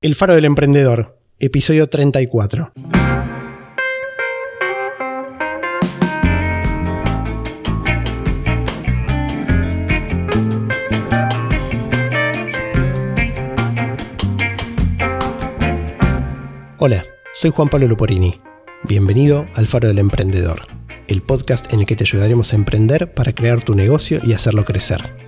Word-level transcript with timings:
El 0.00 0.14
Faro 0.14 0.32
del 0.36 0.44
Emprendedor, 0.44 1.18
episodio 1.40 1.88
34. 1.88 2.72
Hola, 16.78 17.04
soy 17.34 17.50
Juan 17.50 17.68
Pablo 17.68 17.88
Luporini. 17.88 18.40
Bienvenido 18.84 19.46
al 19.54 19.66
Faro 19.66 19.88
del 19.88 19.98
Emprendedor, 19.98 20.60
el 21.08 21.22
podcast 21.22 21.72
en 21.72 21.80
el 21.80 21.86
que 21.86 21.96
te 21.96 22.04
ayudaremos 22.04 22.52
a 22.52 22.56
emprender 22.56 23.12
para 23.14 23.32
crear 23.32 23.64
tu 23.64 23.74
negocio 23.74 24.20
y 24.24 24.32
hacerlo 24.32 24.64
crecer 24.64 25.27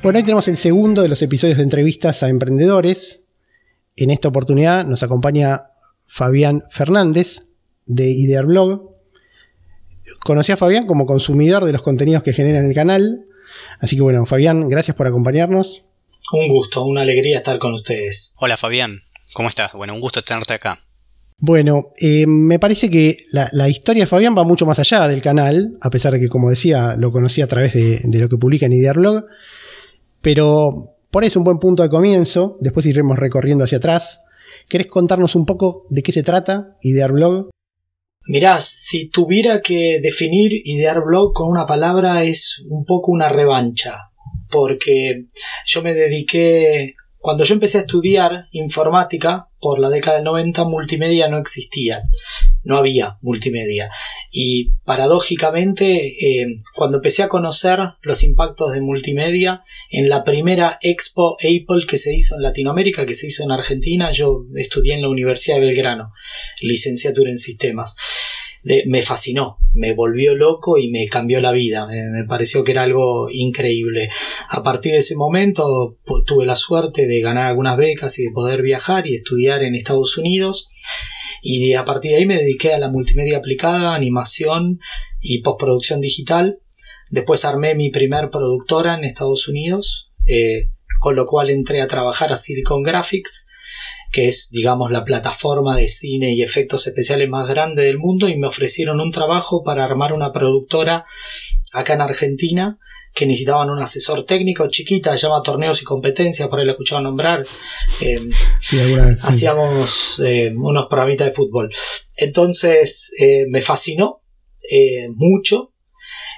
Bueno, 0.00 0.18
hoy 0.18 0.22
tenemos 0.22 0.46
el 0.46 0.56
segundo 0.56 1.02
de 1.02 1.08
los 1.08 1.20
episodios 1.22 1.56
de 1.58 1.64
entrevistas 1.64 2.22
a 2.22 2.28
emprendedores. 2.28 3.24
En 3.96 4.10
esta 4.10 4.28
oportunidad 4.28 4.86
nos 4.86 5.02
acompaña 5.02 5.70
Fabián 6.06 6.62
Fernández 6.70 7.48
de 7.84 8.08
Idear 8.08 8.46
Blog. 8.46 8.94
Conocí 10.20 10.52
a 10.52 10.56
Fabián 10.56 10.86
como 10.86 11.04
consumidor 11.04 11.64
de 11.64 11.72
los 11.72 11.82
contenidos 11.82 12.22
que 12.22 12.32
genera 12.32 12.60
en 12.60 12.66
el 12.66 12.74
canal. 12.74 13.26
Así 13.80 13.96
que 13.96 14.02
bueno, 14.02 14.24
Fabián, 14.24 14.68
gracias 14.68 14.96
por 14.96 15.08
acompañarnos. 15.08 15.88
Un 16.32 16.46
gusto, 16.46 16.84
una 16.84 17.02
alegría 17.02 17.38
estar 17.38 17.58
con 17.58 17.74
ustedes. 17.74 18.34
Hola 18.38 18.56
Fabián, 18.56 19.00
¿cómo 19.32 19.48
estás? 19.48 19.72
Bueno, 19.72 19.94
un 19.94 20.00
gusto 20.00 20.22
tenerte 20.22 20.54
acá. 20.54 20.78
Bueno, 21.38 21.90
eh, 22.00 22.24
me 22.26 22.60
parece 22.60 22.88
que 22.88 23.16
la, 23.32 23.68
historia 23.68 24.04
de 24.04 24.08
Fabián 24.08 24.36
va 24.36 24.44
mucho 24.44 24.64
más 24.64 24.78
allá 24.78 25.08
del 25.08 25.22
canal, 25.22 25.76
a 25.80 25.90
pesar 25.90 26.12
de 26.12 26.20
que, 26.20 26.28
como 26.28 26.50
decía, 26.50 26.94
lo 26.96 27.10
conocí 27.10 27.42
a 27.42 27.46
través 27.48 27.74
de, 27.74 28.00
de 28.04 28.18
lo 28.18 28.28
que 28.28 28.36
publica 28.36 28.66
en 28.66 28.72
Idearblog. 28.72 29.24
Pero 30.28 30.94
por 31.10 31.24
eso 31.24 31.40
un 31.40 31.44
buen 31.46 31.58
punto 31.58 31.82
de 31.82 31.88
comienzo, 31.88 32.58
después 32.60 32.84
iremos 32.84 33.18
recorriendo 33.18 33.64
hacia 33.64 33.78
atrás. 33.78 34.20
¿Querés 34.68 34.88
contarnos 34.88 35.34
un 35.34 35.46
poco 35.46 35.86
de 35.88 36.02
qué 36.02 36.12
se 36.12 36.22
trata 36.22 36.76
Idear 36.82 37.12
Blog? 37.12 37.48
Mirá, 38.26 38.60
si 38.60 39.08
tuviera 39.08 39.62
que 39.62 40.00
definir 40.02 40.52
Idear 40.64 41.02
Blog 41.02 41.32
con 41.32 41.48
una 41.48 41.64
palabra 41.64 42.24
es 42.24 42.62
un 42.68 42.84
poco 42.84 43.10
una 43.10 43.30
revancha, 43.30 44.10
porque 44.50 45.24
yo 45.64 45.82
me 45.82 45.94
dediqué 45.94 46.92
cuando 47.18 47.44
yo 47.44 47.54
empecé 47.54 47.78
a 47.78 47.82
estudiar 47.82 48.46
informática, 48.52 49.48
por 49.60 49.80
la 49.80 49.88
década 49.88 50.16
del 50.16 50.24
90, 50.24 50.64
multimedia 50.64 51.28
no 51.28 51.38
existía, 51.38 52.02
no 52.62 52.76
había 52.76 53.18
multimedia. 53.22 53.90
Y 54.30 54.74
paradójicamente, 54.84 56.06
eh, 56.06 56.60
cuando 56.74 56.98
empecé 56.98 57.24
a 57.24 57.28
conocer 57.28 57.80
los 58.02 58.22
impactos 58.22 58.72
de 58.72 58.80
multimedia, 58.80 59.62
en 59.90 60.08
la 60.08 60.22
primera 60.22 60.78
Expo 60.80 61.36
Apple 61.40 61.86
que 61.88 61.98
se 61.98 62.14
hizo 62.14 62.36
en 62.36 62.42
Latinoamérica, 62.42 63.04
que 63.04 63.14
se 63.14 63.26
hizo 63.26 63.42
en 63.42 63.50
Argentina, 63.50 64.12
yo 64.12 64.44
estudié 64.54 64.94
en 64.94 65.02
la 65.02 65.08
Universidad 65.08 65.56
de 65.56 65.66
Belgrano, 65.66 66.12
licenciatura 66.60 67.30
en 67.30 67.38
sistemas 67.38 67.96
me 68.86 69.02
fascinó, 69.02 69.58
me 69.74 69.94
volvió 69.94 70.34
loco 70.34 70.78
y 70.78 70.90
me 70.90 71.06
cambió 71.06 71.40
la 71.40 71.52
vida. 71.52 71.86
Me, 71.86 72.24
pareció 72.24 72.64
que 72.64 72.72
era 72.72 72.82
algo 72.82 73.28
increíble. 73.30 74.10
A 74.48 74.62
partir 74.62 74.92
de 74.92 74.98
ese 74.98 75.16
momento 75.16 75.96
tuve 76.26 76.44
la 76.44 76.56
suerte 76.56 77.06
de 77.06 77.20
ganar 77.20 77.46
algunas 77.46 77.76
becas 77.76 78.18
y 78.18 78.24
de 78.24 78.30
poder 78.30 78.62
viajar 78.62 79.06
y 79.06 79.14
estudiar 79.14 79.62
en 79.62 79.74
Estados 79.74 80.18
Unidos. 80.18 80.70
Y 81.42 81.74
a 81.74 81.84
partir 81.84 82.10
de 82.10 82.16
ahí 82.18 82.26
me 82.26 82.36
dediqué 82.36 82.72
a 82.72 82.78
la 82.78 82.90
multimedia 82.90 83.38
aplicada, 83.38 83.94
animación 83.94 84.80
y 85.20 85.38
postproducción 85.42 86.00
digital. 86.00 86.60
Después 87.10 87.44
armé 87.44 87.74
mi 87.74 87.90
primer 87.90 88.30
productora 88.30 88.94
en 88.94 89.04
Estados 89.04 89.48
Unidos, 89.48 90.12
eh, 90.26 90.70
con 91.00 91.16
lo 91.16 91.26
cual 91.26 91.48
entré 91.48 91.80
a 91.80 91.86
trabajar 91.86 92.32
a 92.32 92.36
Silicon 92.36 92.82
Graphics 92.82 93.48
que 94.10 94.28
es, 94.28 94.48
digamos, 94.50 94.90
la 94.90 95.04
plataforma 95.04 95.76
de 95.76 95.88
cine 95.88 96.34
y 96.34 96.42
efectos 96.42 96.86
especiales 96.86 97.28
más 97.28 97.48
grande 97.48 97.84
del 97.84 97.98
mundo, 97.98 98.28
y 98.28 98.38
me 98.38 98.46
ofrecieron 98.46 99.00
un 99.00 99.10
trabajo 99.10 99.62
para 99.62 99.84
armar 99.84 100.12
una 100.12 100.32
productora 100.32 101.04
acá 101.72 101.94
en 101.94 102.00
Argentina 102.00 102.78
que 103.14 103.26
necesitaban 103.26 103.68
un 103.70 103.80
asesor 103.82 104.24
técnico 104.24 104.68
chiquita, 104.68 105.12
se 105.12 105.26
llama 105.26 105.42
Torneos 105.42 105.82
y 105.82 105.84
Competencias, 105.84 106.48
por 106.48 106.60
ahí 106.60 106.66
la 106.66 106.72
escuchado 106.72 107.00
nombrar. 107.00 107.44
Em, 108.00 108.30
hacíamos 109.22 110.20
eh, 110.24 110.52
unos 110.56 110.86
programitas 110.88 111.26
de 111.26 111.32
fútbol. 111.32 111.68
Entonces 112.16 113.12
eh, 113.20 113.46
me 113.48 113.60
fascinó 113.60 114.22
eh, 114.70 115.08
mucho 115.14 115.72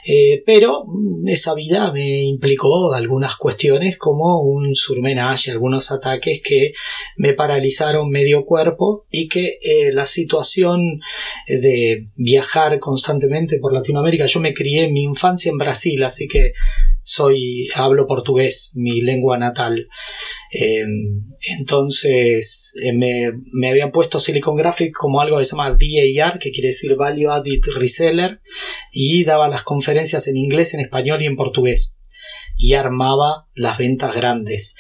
eh, 0.07 0.43
pero 0.45 0.83
mm, 0.85 1.29
esa 1.29 1.55
vida 1.55 1.93
me 1.93 2.23
implicó 2.23 2.93
algunas 2.93 3.37
cuestiones 3.37 3.99
como 3.99 4.41
un 4.43 4.75
surmenage, 4.75 5.51
algunos 5.51 5.91
ataques 5.91 6.41
que 6.43 6.73
me 7.17 7.33
paralizaron 7.33 8.11
medio 8.11 8.45
cuerpo 8.45 9.07
y 9.11 9.29
que 9.29 9.59
eh, 9.63 9.93
la 9.93 10.07
situación 10.07 11.01
de 11.47 12.09
viajar 12.17 12.79
constantemente 12.79 13.59
por 13.59 13.73
Latinoamérica, 13.73 14.27
yo 14.27 14.41
me 14.41 14.55
crié 14.55 14.85
en 14.85 14.93
mi 14.93 15.03
infancia 15.03 15.51
en 15.51 15.59
Brasil, 15.59 16.03
así 16.03 16.29
que 16.29 16.53
soy 17.11 17.67
hablo 17.75 18.07
portugués, 18.07 18.73
mi 18.77 19.01
lengua 19.01 19.37
natal. 19.37 19.89
Em, 20.53 21.25
entonces 21.59 22.75
eh, 22.85 22.93
me, 22.93 23.33
me, 23.53 23.71
habían 23.71 23.91
puesto 23.91 24.21
Silicon 24.21 24.55
Graphics 24.55 24.95
como 24.97 25.21
algo 25.21 25.39
que 25.39 25.45
se 25.45 25.57
llama 25.57 25.71
VAR, 25.71 26.39
que 26.39 26.53
quiere 26.53 26.69
decir 26.69 26.95
Value 26.97 27.31
Added 27.31 27.61
Reseller, 27.77 28.41
y 28.93 29.25
daba 29.25 29.49
las 29.49 29.63
conferencias 29.63 30.29
en 30.29 30.37
inglés, 30.37 30.73
en 30.75 30.81
español 30.81 31.23
y 31.23 31.27
en 31.27 31.35
portugués. 31.35 31.97
Y 32.57 32.75
armaba 32.75 33.49
las 33.55 33.79
ventas 33.79 34.15
grandes. 34.15 34.77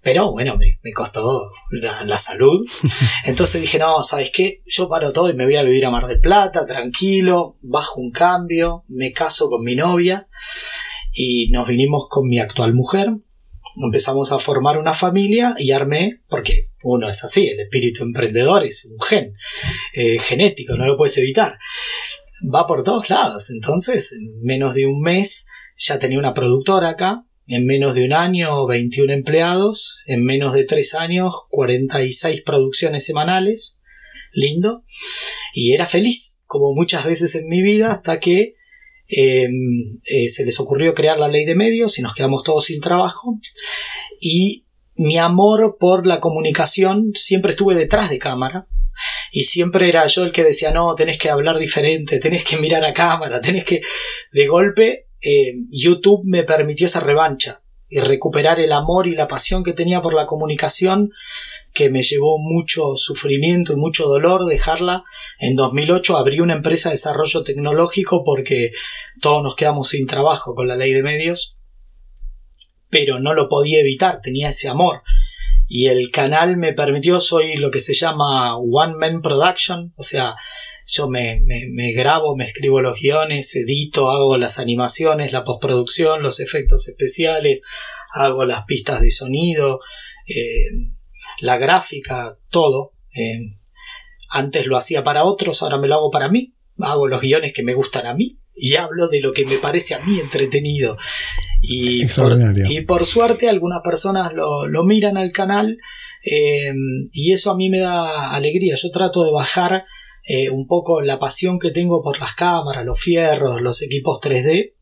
Pero 0.00 0.30
bueno, 0.30 0.56
me, 0.56 0.78
me 0.82 0.92
costó 0.92 1.50
la, 1.70 2.04
la, 2.04 2.16
salud. 2.16 2.64
Entonces 3.24 3.60
dije, 3.60 3.78
no, 3.78 4.02
¿sabes 4.04 4.30
qué? 4.32 4.62
Yo 4.66 4.88
paro 4.88 5.12
todo 5.12 5.28
y 5.28 5.34
me 5.34 5.44
voy 5.44 5.56
a 5.56 5.64
vivir 5.64 5.84
a 5.84 5.90
Mar 5.90 6.06
del 6.06 6.20
Plata, 6.20 6.64
tranquilo, 6.64 7.58
bajo 7.60 8.00
un 8.00 8.12
cambio, 8.12 8.84
me 8.88 9.12
caso 9.12 9.50
con 9.50 9.64
mi 9.64 9.74
novia 9.74 10.28
y 11.14 11.48
nos 11.50 11.68
vinimos 11.68 12.08
con 12.08 12.28
mi 12.28 12.38
actual 12.38 12.74
mujer. 12.74 13.14
Empezamos 13.76 14.32
a 14.32 14.38
formar 14.38 14.78
una 14.78 14.94
familia 14.94 15.54
y 15.58 15.70
armé, 15.70 16.20
porque 16.28 16.70
uno 16.82 17.08
es 17.08 17.24
así, 17.24 17.48
el 17.48 17.60
espíritu 17.60 18.02
emprendedor 18.02 18.64
es 18.64 18.84
un 18.84 19.00
gen 19.00 19.34
eh, 19.94 20.18
genético, 20.18 20.76
no 20.76 20.86
lo 20.86 20.96
puedes 20.96 21.16
evitar. 21.18 21.58
Va 22.54 22.66
por 22.66 22.82
todos 22.84 23.08
lados. 23.08 23.50
Entonces, 23.50 24.12
en 24.12 24.42
menos 24.42 24.74
de 24.74 24.86
un 24.86 25.00
mes 25.00 25.46
ya 25.76 25.98
tenía 25.98 26.18
una 26.18 26.34
productora 26.34 26.90
acá, 26.90 27.26
en 27.46 27.66
menos 27.66 27.94
de 27.94 28.04
un 28.04 28.12
año 28.12 28.66
21 28.66 29.12
empleados, 29.12 30.02
en 30.06 30.24
menos 30.24 30.54
de 30.54 30.64
tres 30.64 30.94
años 30.94 31.32
46 31.50 32.42
producciones 32.42 33.04
semanales, 33.04 33.80
lindo, 34.32 34.84
y 35.52 35.72
era 35.72 35.86
feliz, 35.86 36.38
como 36.46 36.74
muchas 36.74 37.04
veces 37.04 37.34
en 37.34 37.48
mi 37.48 37.62
vida, 37.62 37.92
hasta 37.92 38.18
que 38.18 38.54
Em, 39.08 40.00
eh, 40.06 40.28
se 40.28 40.44
les 40.44 40.58
ocurrió 40.60 40.94
crear 40.94 41.18
la 41.18 41.28
ley 41.28 41.44
de 41.44 41.54
medios 41.54 41.98
y 41.98 42.02
nos 42.02 42.14
quedamos 42.14 42.42
todos 42.42 42.64
sin 42.64 42.80
trabajo. 42.80 43.38
Y 44.20 44.64
mi 44.96 45.18
amor 45.18 45.76
por 45.78 46.06
la 46.06 46.20
comunicación 46.20 47.12
siempre 47.14 47.50
estuve 47.50 47.74
detrás 47.74 48.10
de 48.10 48.18
cámara. 48.18 48.66
Y 49.32 49.44
siempre 49.44 49.88
era 49.88 50.06
yo 50.06 50.24
el 50.24 50.32
que 50.32 50.44
decía, 50.44 50.70
no, 50.70 50.94
tenés 50.94 51.18
que 51.18 51.28
hablar 51.28 51.58
diferente, 51.58 52.20
tenés 52.20 52.44
que 52.44 52.56
mirar 52.56 52.84
a 52.84 52.94
cámara, 52.94 53.40
tenés 53.40 53.64
que... 53.64 53.80
De 54.32 54.46
golpe, 54.46 55.08
em, 55.20 55.68
YouTube 55.70 56.22
me 56.24 56.44
permitió 56.44 56.86
esa 56.86 57.00
revancha 57.00 57.62
y 57.88 58.00
recuperar 58.00 58.60
el 58.60 58.72
amor 58.72 59.08
y 59.08 59.14
la 59.14 59.26
pasión 59.26 59.64
que 59.64 59.72
tenía 59.72 60.00
por 60.00 60.14
la 60.14 60.26
comunicación 60.26 61.10
que 61.74 61.90
me 61.90 62.02
llevó 62.02 62.38
mucho 62.38 62.94
sufrimiento 62.94 63.72
y 63.72 63.76
mucho 63.76 64.06
dolor 64.06 64.46
dejarla. 64.46 65.04
En 65.40 65.56
2008 65.56 66.16
abrí 66.16 66.40
una 66.40 66.54
empresa 66.54 66.88
de 66.88 66.94
desarrollo 66.94 67.42
tecnológico 67.42 68.22
porque 68.24 68.70
todos 69.20 69.42
nos 69.42 69.56
quedamos 69.56 69.88
sin 69.88 70.06
trabajo 70.06 70.54
con 70.54 70.68
la 70.68 70.76
ley 70.76 70.92
de 70.92 71.02
medios, 71.02 71.58
pero 72.88 73.18
no 73.18 73.34
lo 73.34 73.48
podía 73.48 73.80
evitar, 73.80 74.20
tenía 74.22 74.50
ese 74.50 74.68
amor. 74.68 75.02
Y 75.66 75.86
el 75.86 76.10
canal 76.12 76.56
me 76.56 76.74
permitió, 76.74 77.18
soy 77.18 77.56
lo 77.56 77.72
que 77.72 77.80
se 77.80 77.94
llama 77.94 78.56
One 78.56 78.94
Man 78.94 79.20
Production, 79.20 79.92
o 79.96 80.04
sea, 80.04 80.36
yo 80.86 81.08
me, 81.08 81.40
grabo, 81.92 82.36
me 82.36 82.44
escribo 82.44 82.82
los 82.82 83.00
guiones, 83.00 83.56
edito, 83.56 84.10
hago 84.10 84.36
las 84.36 84.60
animaciones, 84.60 85.32
la 85.32 85.42
postproducción, 85.42 86.22
los 86.22 86.38
efectos 86.38 86.86
especiales, 86.86 87.62
hago 88.12 88.44
las 88.44 88.64
pistas 88.66 89.00
de 89.00 89.10
sonido, 89.10 89.80
eh, 90.26 90.93
la 91.44 91.58
gráfica, 91.58 92.38
todo. 92.48 92.92
Eh, 93.14 93.58
antes 94.30 94.66
lo 94.66 94.76
hacía 94.76 95.04
para 95.04 95.24
otros, 95.24 95.62
ahora 95.62 95.78
me 95.78 95.88
lo 95.88 95.96
hago 95.96 96.10
para 96.10 96.30
mí. 96.30 96.54
Hago 96.78 97.06
los 97.06 97.20
guiones 97.20 97.52
que 97.52 97.62
me 97.62 97.74
gustan 97.74 98.06
a 98.06 98.14
mí 98.14 98.40
y 98.54 98.74
hablo 98.74 99.08
de 99.08 99.20
lo 99.20 99.32
que 99.32 99.44
me 99.44 99.58
parece 99.58 99.94
a 99.94 100.00
mí 100.00 100.18
entretenido. 100.18 100.96
Y, 101.60 102.06
por, 102.06 102.38
y 102.68 102.80
por, 102.82 103.04
suerte 103.04 103.48
algunas 103.48 103.80
personas 103.82 104.32
lo, 104.32 104.66
lo 104.66 104.84
miran 104.84 105.16
al 105.16 105.32
canal 105.32 105.78
eh, 106.24 106.72
y 107.12 107.32
eso 107.32 107.50
a 107.50 107.56
mí 107.56 107.68
me 107.68 107.80
da 107.80 108.32
alegría. 108.32 108.74
Yo 108.76 108.90
trato 108.90 109.24
de 109.24 109.30
bajar 109.30 109.84
eh, 110.24 110.48
un 110.48 110.66
poco 110.66 111.02
la 111.02 111.18
pasión 111.18 111.58
que 111.58 111.70
tengo 111.70 112.02
por 112.02 112.18
las 112.20 112.34
cámaras, 112.34 112.84
los 112.84 112.98
fierros, 112.98 113.60
los 113.60 113.82
equipos 113.82 114.18
3D. 114.20 114.73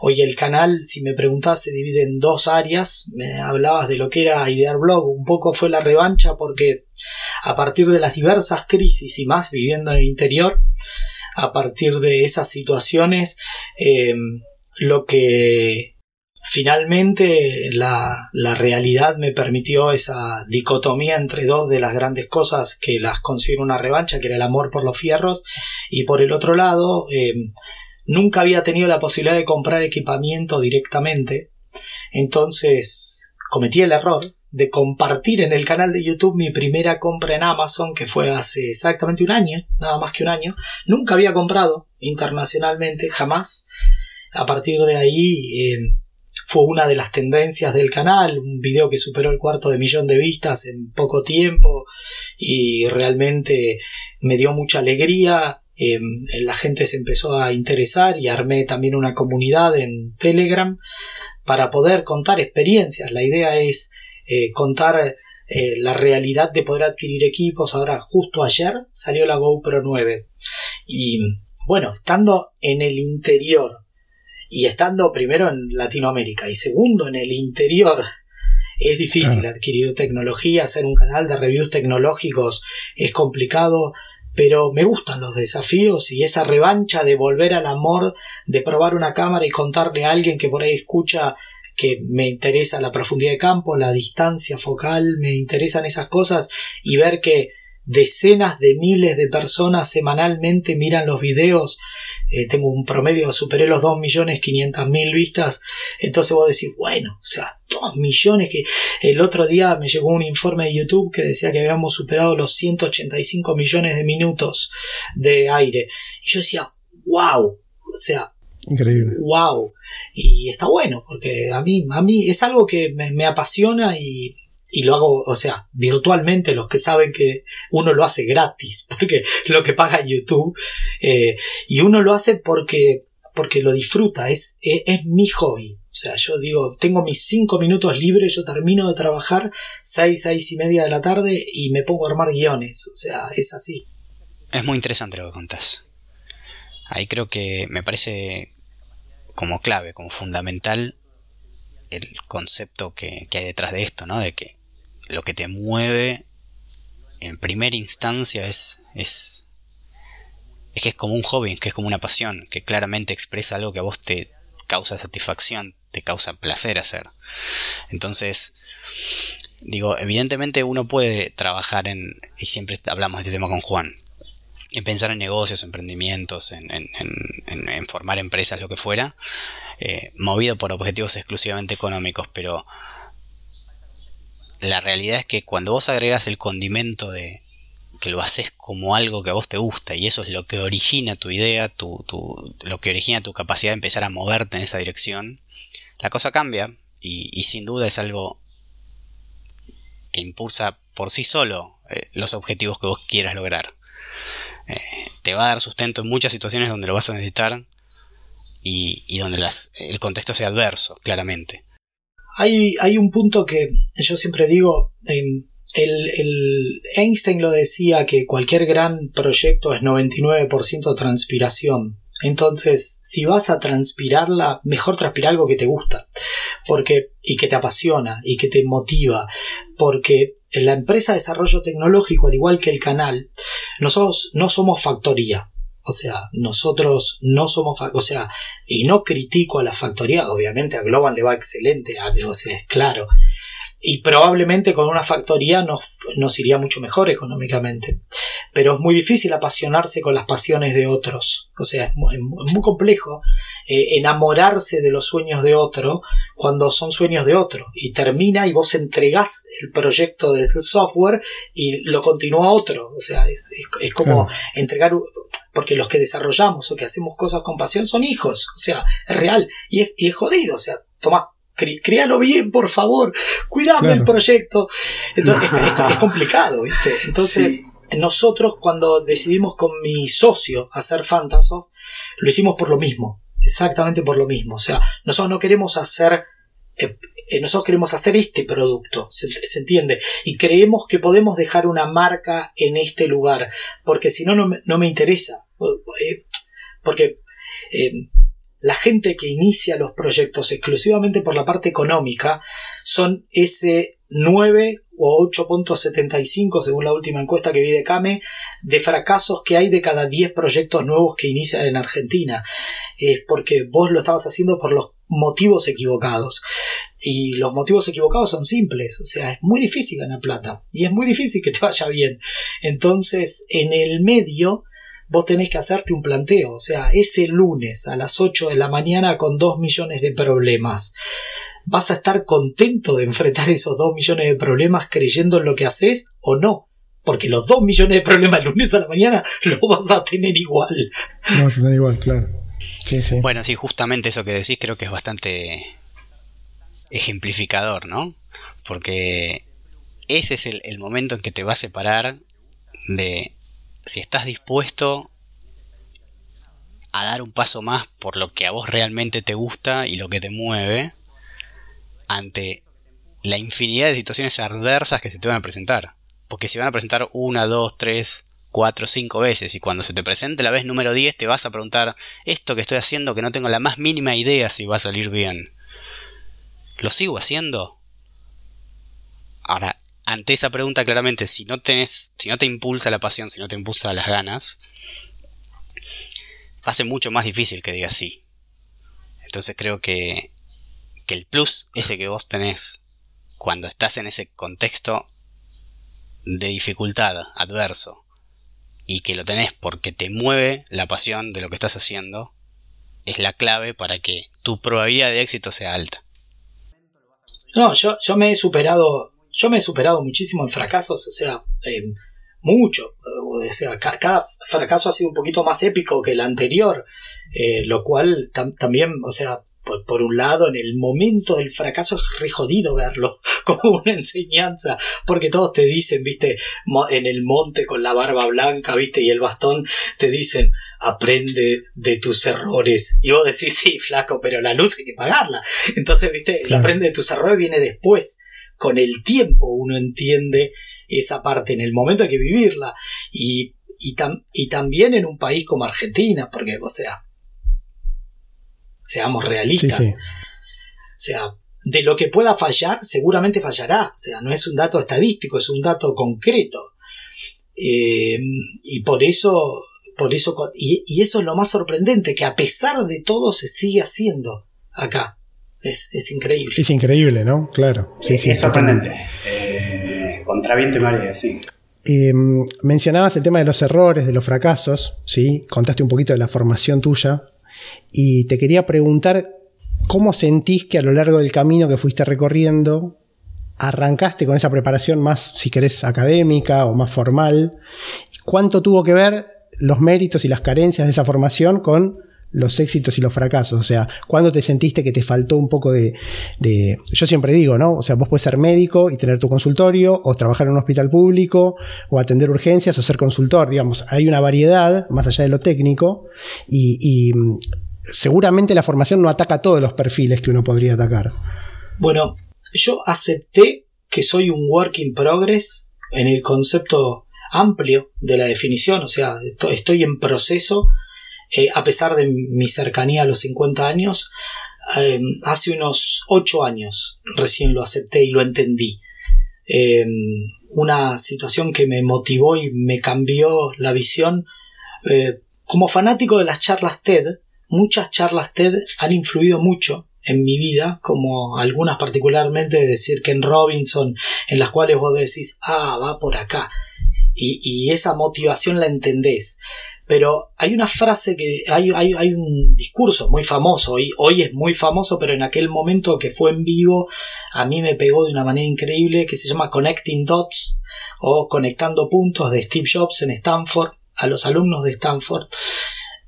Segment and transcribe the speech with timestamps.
[0.00, 3.10] Hoy el canal, si me preguntas, se divide en dos áreas.
[3.14, 5.06] Me hablabas de lo que era Idear Blog.
[5.08, 6.86] Un poco fue la revancha porque
[7.42, 10.60] a partir de las diversas crisis y más viviendo en el interior,
[11.36, 13.36] a partir de esas situaciones,
[13.78, 14.14] eh,
[14.78, 15.96] lo que
[16.48, 23.00] Finalmente, la, la, realidad me permitió esa dicotomía entre dos de las grandes cosas que
[23.00, 25.42] las considero una revancha, que era el amor por los fierros,
[25.90, 27.34] y por el otro lado, eh,
[28.06, 31.50] nunca había tenido la posibilidad de comprar equipamiento directamente,
[32.12, 37.42] entonces cometí el error de compartir en el canal de YouTube mi primera compra en
[37.42, 40.56] Amazon, que fue hace exactamente un año, nada más que un año.
[40.86, 43.68] Nunca había comprado internacionalmente, jamás.
[44.32, 45.96] A partir de ahí eh,
[46.46, 50.06] fue una de las tendencias del canal, un video que superó el cuarto de millón
[50.06, 51.84] de vistas en poco tiempo
[52.38, 53.78] y realmente
[54.20, 55.62] me dio mucha alegría.
[55.76, 60.78] Em, la gente se empezó a interesar y armé también una comunidad en Telegram
[61.44, 63.10] para poder contar experiencias.
[63.10, 63.90] La idea es
[64.26, 65.16] eh, contar
[65.48, 67.74] eh, la realidad de poder adquirir equipos.
[67.74, 70.26] Ahora, justo ayer salió la GoPro 9
[70.86, 71.20] y
[71.66, 73.80] bueno, estando en el interior
[74.48, 78.04] y estando primero en Latinoamérica y segundo en el interior
[78.78, 82.62] es difícil adquirir tecnología, hacer un canal de reviews tecnológicos
[82.94, 83.92] es complicado,
[84.36, 88.14] pero me gustan los desafíos y esa revancha de volver al amor,
[88.46, 91.34] de probar una cámara y contarle a alguien que por ahí escucha
[91.74, 96.48] que me interesa la profundidad de campo, la distancia focal, me interesan esas cosas
[96.82, 97.50] y ver que
[97.84, 101.78] decenas de miles de personas semanalmente miran los videos
[102.30, 105.60] eh, tengo un promedio, superé los 2.500.000 vistas,
[106.00, 108.64] entonces vos decís, bueno, o sea, 2 millones que
[109.02, 112.54] el otro día me llegó un informe de YouTube que decía que habíamos superado los
[112.54, 114.70] 185 millones de minutos
[115.14, 115.88] de aire.
[116.24, 116.72] Y yo decía,
[117.04, 118.32] wow, o sea,
[118.68, 119.12] Increíble.
[119.20, 119.72] Wow.
[120.12, 124.34] Y está bueno, porque a mí, a mí es algo que me apasiona y
[124.76, 129.22] y lo hago, o sea, virtualmente los que saben que uno lo hace gratis, porque
[129.46, 130.54] lo que paga YouTube,
[131.00, 131.34] eh,
[131.66, 135.78] y uno lo hace porque, porque lo disfruta, es, es, mi hobby.
[135.80, 139.50] O sea, yo digo, tengo mis cinco minutos libres, yo termino de trabajar
[139.82, 142.90] seis, seis y media de la tarde y me pongo a armar guiones.
[142.92, 143.86] O sea, es así.
[144.52, 145.86] Es muy interesante lo que contás.
[146.90, 148.52] Ahí creo que me parece
[149.34, 150.98] como clave, como fundamental
[151.88, 154.18] el concepto que, que, hay detrás de esto, ¿no?
[154.18, 154.58] De que
[155.08, 156.26] lo que te mueve
[157.20, 159.48] en primera instancia es, es,
[160.74, 163.72] es que es como un hobby, que es como una pasión, que claramente expresa algo
[163.72, 164.30] que a vos te
[164.66, 167.08] causa satisfacción, te causa placer hacer.
[167.90, 168.54] Entonces,
[169.60, 173.96] digo, evidentemente uno puede trabajar en, y siempre hablamos de este tema con Juan,
[174.72, 176.88] en pensar en negocios, emprendimientos, en, en,
[177.46, 179.16] en, formar empresas, lo que fuera,
[179.78, 182.66] eh, movido por objetivos exclusivamente económicos, pero
[184.60, 187.42] la realidad es que cuando vos agregas el condimento de
[188.00, 190.58] que lo haces como algo que a vos te gusta y eso es lo que
[190.58, 194.62] origina tu idea, tu, tu, lo que origina tu capacidad de empezar a moverte en
[194.62, 195.40] esa dirección,
[195.98, 198.40] la cosa cambia y, sin duda es algo
[200.12, 203.66] que impulsa por sí solo eh, los objetivos que vos quieras lograr.
[204.66, 204.80] Eh,
[205.22, 207.64] te va a dar sustento en muchas situaciones donde lo vas a necesitar
[208.62, 211.65] y, y donde las, el contexto sea adverso, claramente.
[212.38, 219.10] Hay, hay un punto que yo siempre digo, el, Einstein lo decía que cualquier gran
[219.10, 221.98] proyecto es 99% transpiración.
[222.22, 226.08] Entonces, si vas a transpirarla, mejor transpirar algo que te gusta,
[226.66, 229.26] porque y que te apasiona y que te motiva,
[229.76, 233.30] porque en la empresa de desarrollo tecnológico, al igual que el canal,
[233.80, 235.50] nosotros no somos factoría.
[235.86, 238.28] O sea, nosotros no somos, o sea,
[238.66, 241.94] y no critico a la factoría, obviamente a Globan le va excelente,
[242.34, 243.06] sea, es claro.
[243.88, 248.00] Y probablemente con una factoría nos, nos, iría mucho mejor económicamente.
[248.52, 251.52] Pero es muy difícil apasionarse con las pasiones de otros.
[251.56, 253.22] O sea, es muy, complejo
[253.68, 256.02] eh, enamorarse de los sueños de otro
[256.34, 257.66] cuando son sueños de otro.
[257.74, 261.22] Y termina y vos entregás el proyecto del software
[261.54, 262.90] y lo continúa otro.
[262.92, 264.26] O sea, es, es, como
[264.56, 264.90] entregar
[265.52, 269.16] porque los que desarrollamos o que hacemos cosas con pasión son hijos, o sea, es
[269.16, 273.12] real y es, y es jodido, o sea, toma, críalo bien, por favor,
[273.48, 274.68] cuidame el proyecto.
[275.16, 276.94] Entonces, es, complicado, ¿viste?
[277.06, 277.64] Entonces,
[277.96, 281.68] nosotros cuando decidimos con mi socio hacer Fantasoft,
[282.18, 284.56] lo hicimos por lo mismo, exactamente por lo mismo.
[284.56, 286.24] O sea, nosotros no queremos hacer
[286.76, 286.98] eh,
[287.28, 289.26] eh, nosotros queremos hacer este producto, ¿se,
[289.58, 289.98] entiende?
[290.24, 293.50] Y creemos que podemos dejar una marca en este lugar,
[293.82, 295.46] porque si no, no me interesa.
[295.58, 296.26] Eh,
[296.82, 297.18] porque
[298.60, 302.40] la gente que inicia los proyectos exclusivamente por la parte económica
[302.82, 308.22] son ese 9 o 8.75 según la última encuesta que vi de Came
[308.62, 312.42] de fracasos que hay de cada 10 proyectos nuevos que inician en Argentina.
[312.98, 316.40] Es porque vos lo estabas haciendo por los motivos equivocados.
[316.98, 320.90] Y los motivos equivocados son simples o sea es muy difícil ganar plata y es
[320.90, 322.18] muy difícil que te vaya bien.
[322.62, 324.64] Entonces en el medio
[325.08, 326.54] vos tenés que hacerte un planteo.
[326.54, 330.92] O sea, ese lunes a las 8 de la mañana con 2 millones de problemas.
[331.64, 335.66] ¿Vas a estar contento de enfrentar esos 2 millones de problemas creyendo en lo que
[335.66, 336.68] haces o no?
[337.02, 340.36] Porque los 2 millones de problemas el lunes a la mañana los vas a tener
[340.36, 340.74] igual.
[341.36, 342.28] No vas a tener igual, claro.
[343.20, 345.76] Bueno, sí, justamente eso que decís creo que es bastante
[346.90, 348.14] ejemplificador, ¿no?
[348.66, 349.44] Porque
[350.06, 352.18] ese es el, el momento en que te va a separar
[352.88, 353.32] de
[353.86, 355.10] si estás dispuesto
[356.92, 360.08] a dar un paso más por lo que a vos realmente te gusta y lo
[360.08, 360.92] que te mueve
[362.08, 362.62] ante
[363.22, 365.94] la infinidad de situaciones adversas que se te van a presentar.
[366.28, 370.02] Porque se van a presentar una, dos, tres, cuatro, cinco veces y cuando se te
[370.02, 373.30] presente la vez número 10 te vas a preguntar, esto que estoy haciendo que no
[373.30, 375.52] tengo la más mínima idea si va a salir bien,
[376.78, 377.78] ¿lo sigo haciendo?
[379.42, 383.40] Ahora, ante esa pregunta claramente, si no tenés, si no te impulsa la pasión, si
[383.40, 384.60] no te impulsa las ganas,
[386.72, 388.24] ser mucho más difícil que digas sí.
[389.24, 390.30] Entonces creo que,
[391.06, 392.86] que el plus ese que vos tenés
[393.36, 395.08] cuando estás en ese contexto
[396.24, 398.04] de dificultad, adverso,
[398.86, 402.32] y que lo tenés porque te mueve la pasión de lo que estás haciendo,
[403.04, 406.04] es la clave para que tu probabilidad de éxito sea alta.
[407.56, 411.44] No, yo, yo me he superado yo me he superado muchísimo en fracasos, o sea,
[411.64, 411.82] eh,
[412.40, 412.94] mucho.
[413.02, 416.84] O sea, cada fracaso ha sido un poquito más épico que el anterior,
[417.34, 419.42] eh, lo cual también, o sea,
[419.86, 424.78] por, un lado, en el momento del fracaso es re jodido verlo como una enseñanza,
[425.06, 426.38] porque todos te dicen, viste,
[426.90, 429.66] en el monte con la barba blanca, viste, y el bastón,
[429.98, 432.98] te dicen, aprende de tus errores.
[433.02, 435.42] Y vos decís, sí, flaco, pero la luz hay que pagarla.
[435.74, 438.18] Entonces, viste, el aprende de tus errores viene después
[438.56, 440.52] con el tiempo uno entiende
[440.88, 442.74] esa parte, en el momento hay que vivirla.
[443.12, 447.04] Y, y, también en un país como Argentina, porque, o sea,
[448.84, 449.94] seamos realistas.
[449.94, 451.34] O sea,
[451.64, 453.88] de lo que pueda fallar, seguramente fallará.
[453.88, 456.62] O sea, no es un dato estadístico, es un dato concreto.
[457.56, 458.18] Eh,
[458.62, 459.62] y por eso,
[459.96, 463.48] por eso, y, y, eso es lo más sorprendente, que a pesar de todo se
[463.48, 465.18] sigue haciendo acá.
[465.62, 466.54] Es, increíble.
[466.56, 467.50] Es increíble, ¿no?
[467.52, 467.96] Claro.
[468.00, 468.92] Sí, sí, es sorprendente.
[469.26, 471.40] Eh, contra viento y marea, sí.
[471.84, 475.46] Em, mencionabas el tema de los errores, de los fracasos, ¿sí?
[475.48, 477.22] Contaste un poquito de la formación tuya
[477.92, 479.28] y te quería preguntar
[479.86, 482.98] cómo sentís que a lo largo del camino que fuiste recorriendo
[483.58, 487.58] arrancaste con esa preparación más, si querés, académica o más formal.
[488.24, 489.26] ¿Cuánto tuvo que ver
[489.58, 491.98] los méritos y las carencias de esa formación con
[492.32, 493.58] los éxitos y los fracasos.
[493.58, 495.94] O sea, ¿cuándo te sentiste que te faltó un poco de,
[496.92, 497.74] Yo siempre digo, ¿no?
[497.74, 500.90] O sea, vos puedes ser médico y tener tu consultorio, o trabajar en un hospital
[500.90, 501.56] público,
[501.90, 503.48] o atender urgencias, o ser consultor.
[503.48, 506.06] Digamos, hay una variedad más allá de lo técnico,
[506.48, 507.38] y, mm,
[507.92, 511.12] seguramente la formación no ataca todos los perfiles que uno podría atacar.
[511.78, 512.16] Bueno,
[512.52, 518.82] yo acepté que soy un work in progress en el concepto amplio de la definición,
[518.82, 519.16] o sea,
[519.50, 520.68] estoy en proceso
[521.30, 524.10] eh, a pesar de mi cercanía a los 50 años,
[524.76, 528.80] eh, hace unos 8 años recién lo acepté y lo entendí.
[529.48, 529.84] Eh,
[530.56, 534.24] una situación que me motivó y me cambió la visión.
[535.44, 537.04] como fanático de las charlas TED,
[537.48, 543.22] muchas charlas TED han influido mucho en mi vida, como algunas particularmente de decir Ken
[543.22, 543.94] Robinson,
[544.28, 546.50] en las cuales vos decís, ah, va por acá.
[547.14, 549.38] Y esa motivación la entendés.
[549.86, 554.52] Pero hay una frase que hay, hay, un discurso muy famoso, hoy, hoy es muy
[554.52, 556.88] famoso, pero en aquel momento que fue en vivo,
[557.32, 560.60] a mí me pegó de una manera increíble, que se llama Connecting Dots
[561.00, 565.28] o Conectando Puntos de Steve Jobs en Stanford, a los alumnos de Stanford.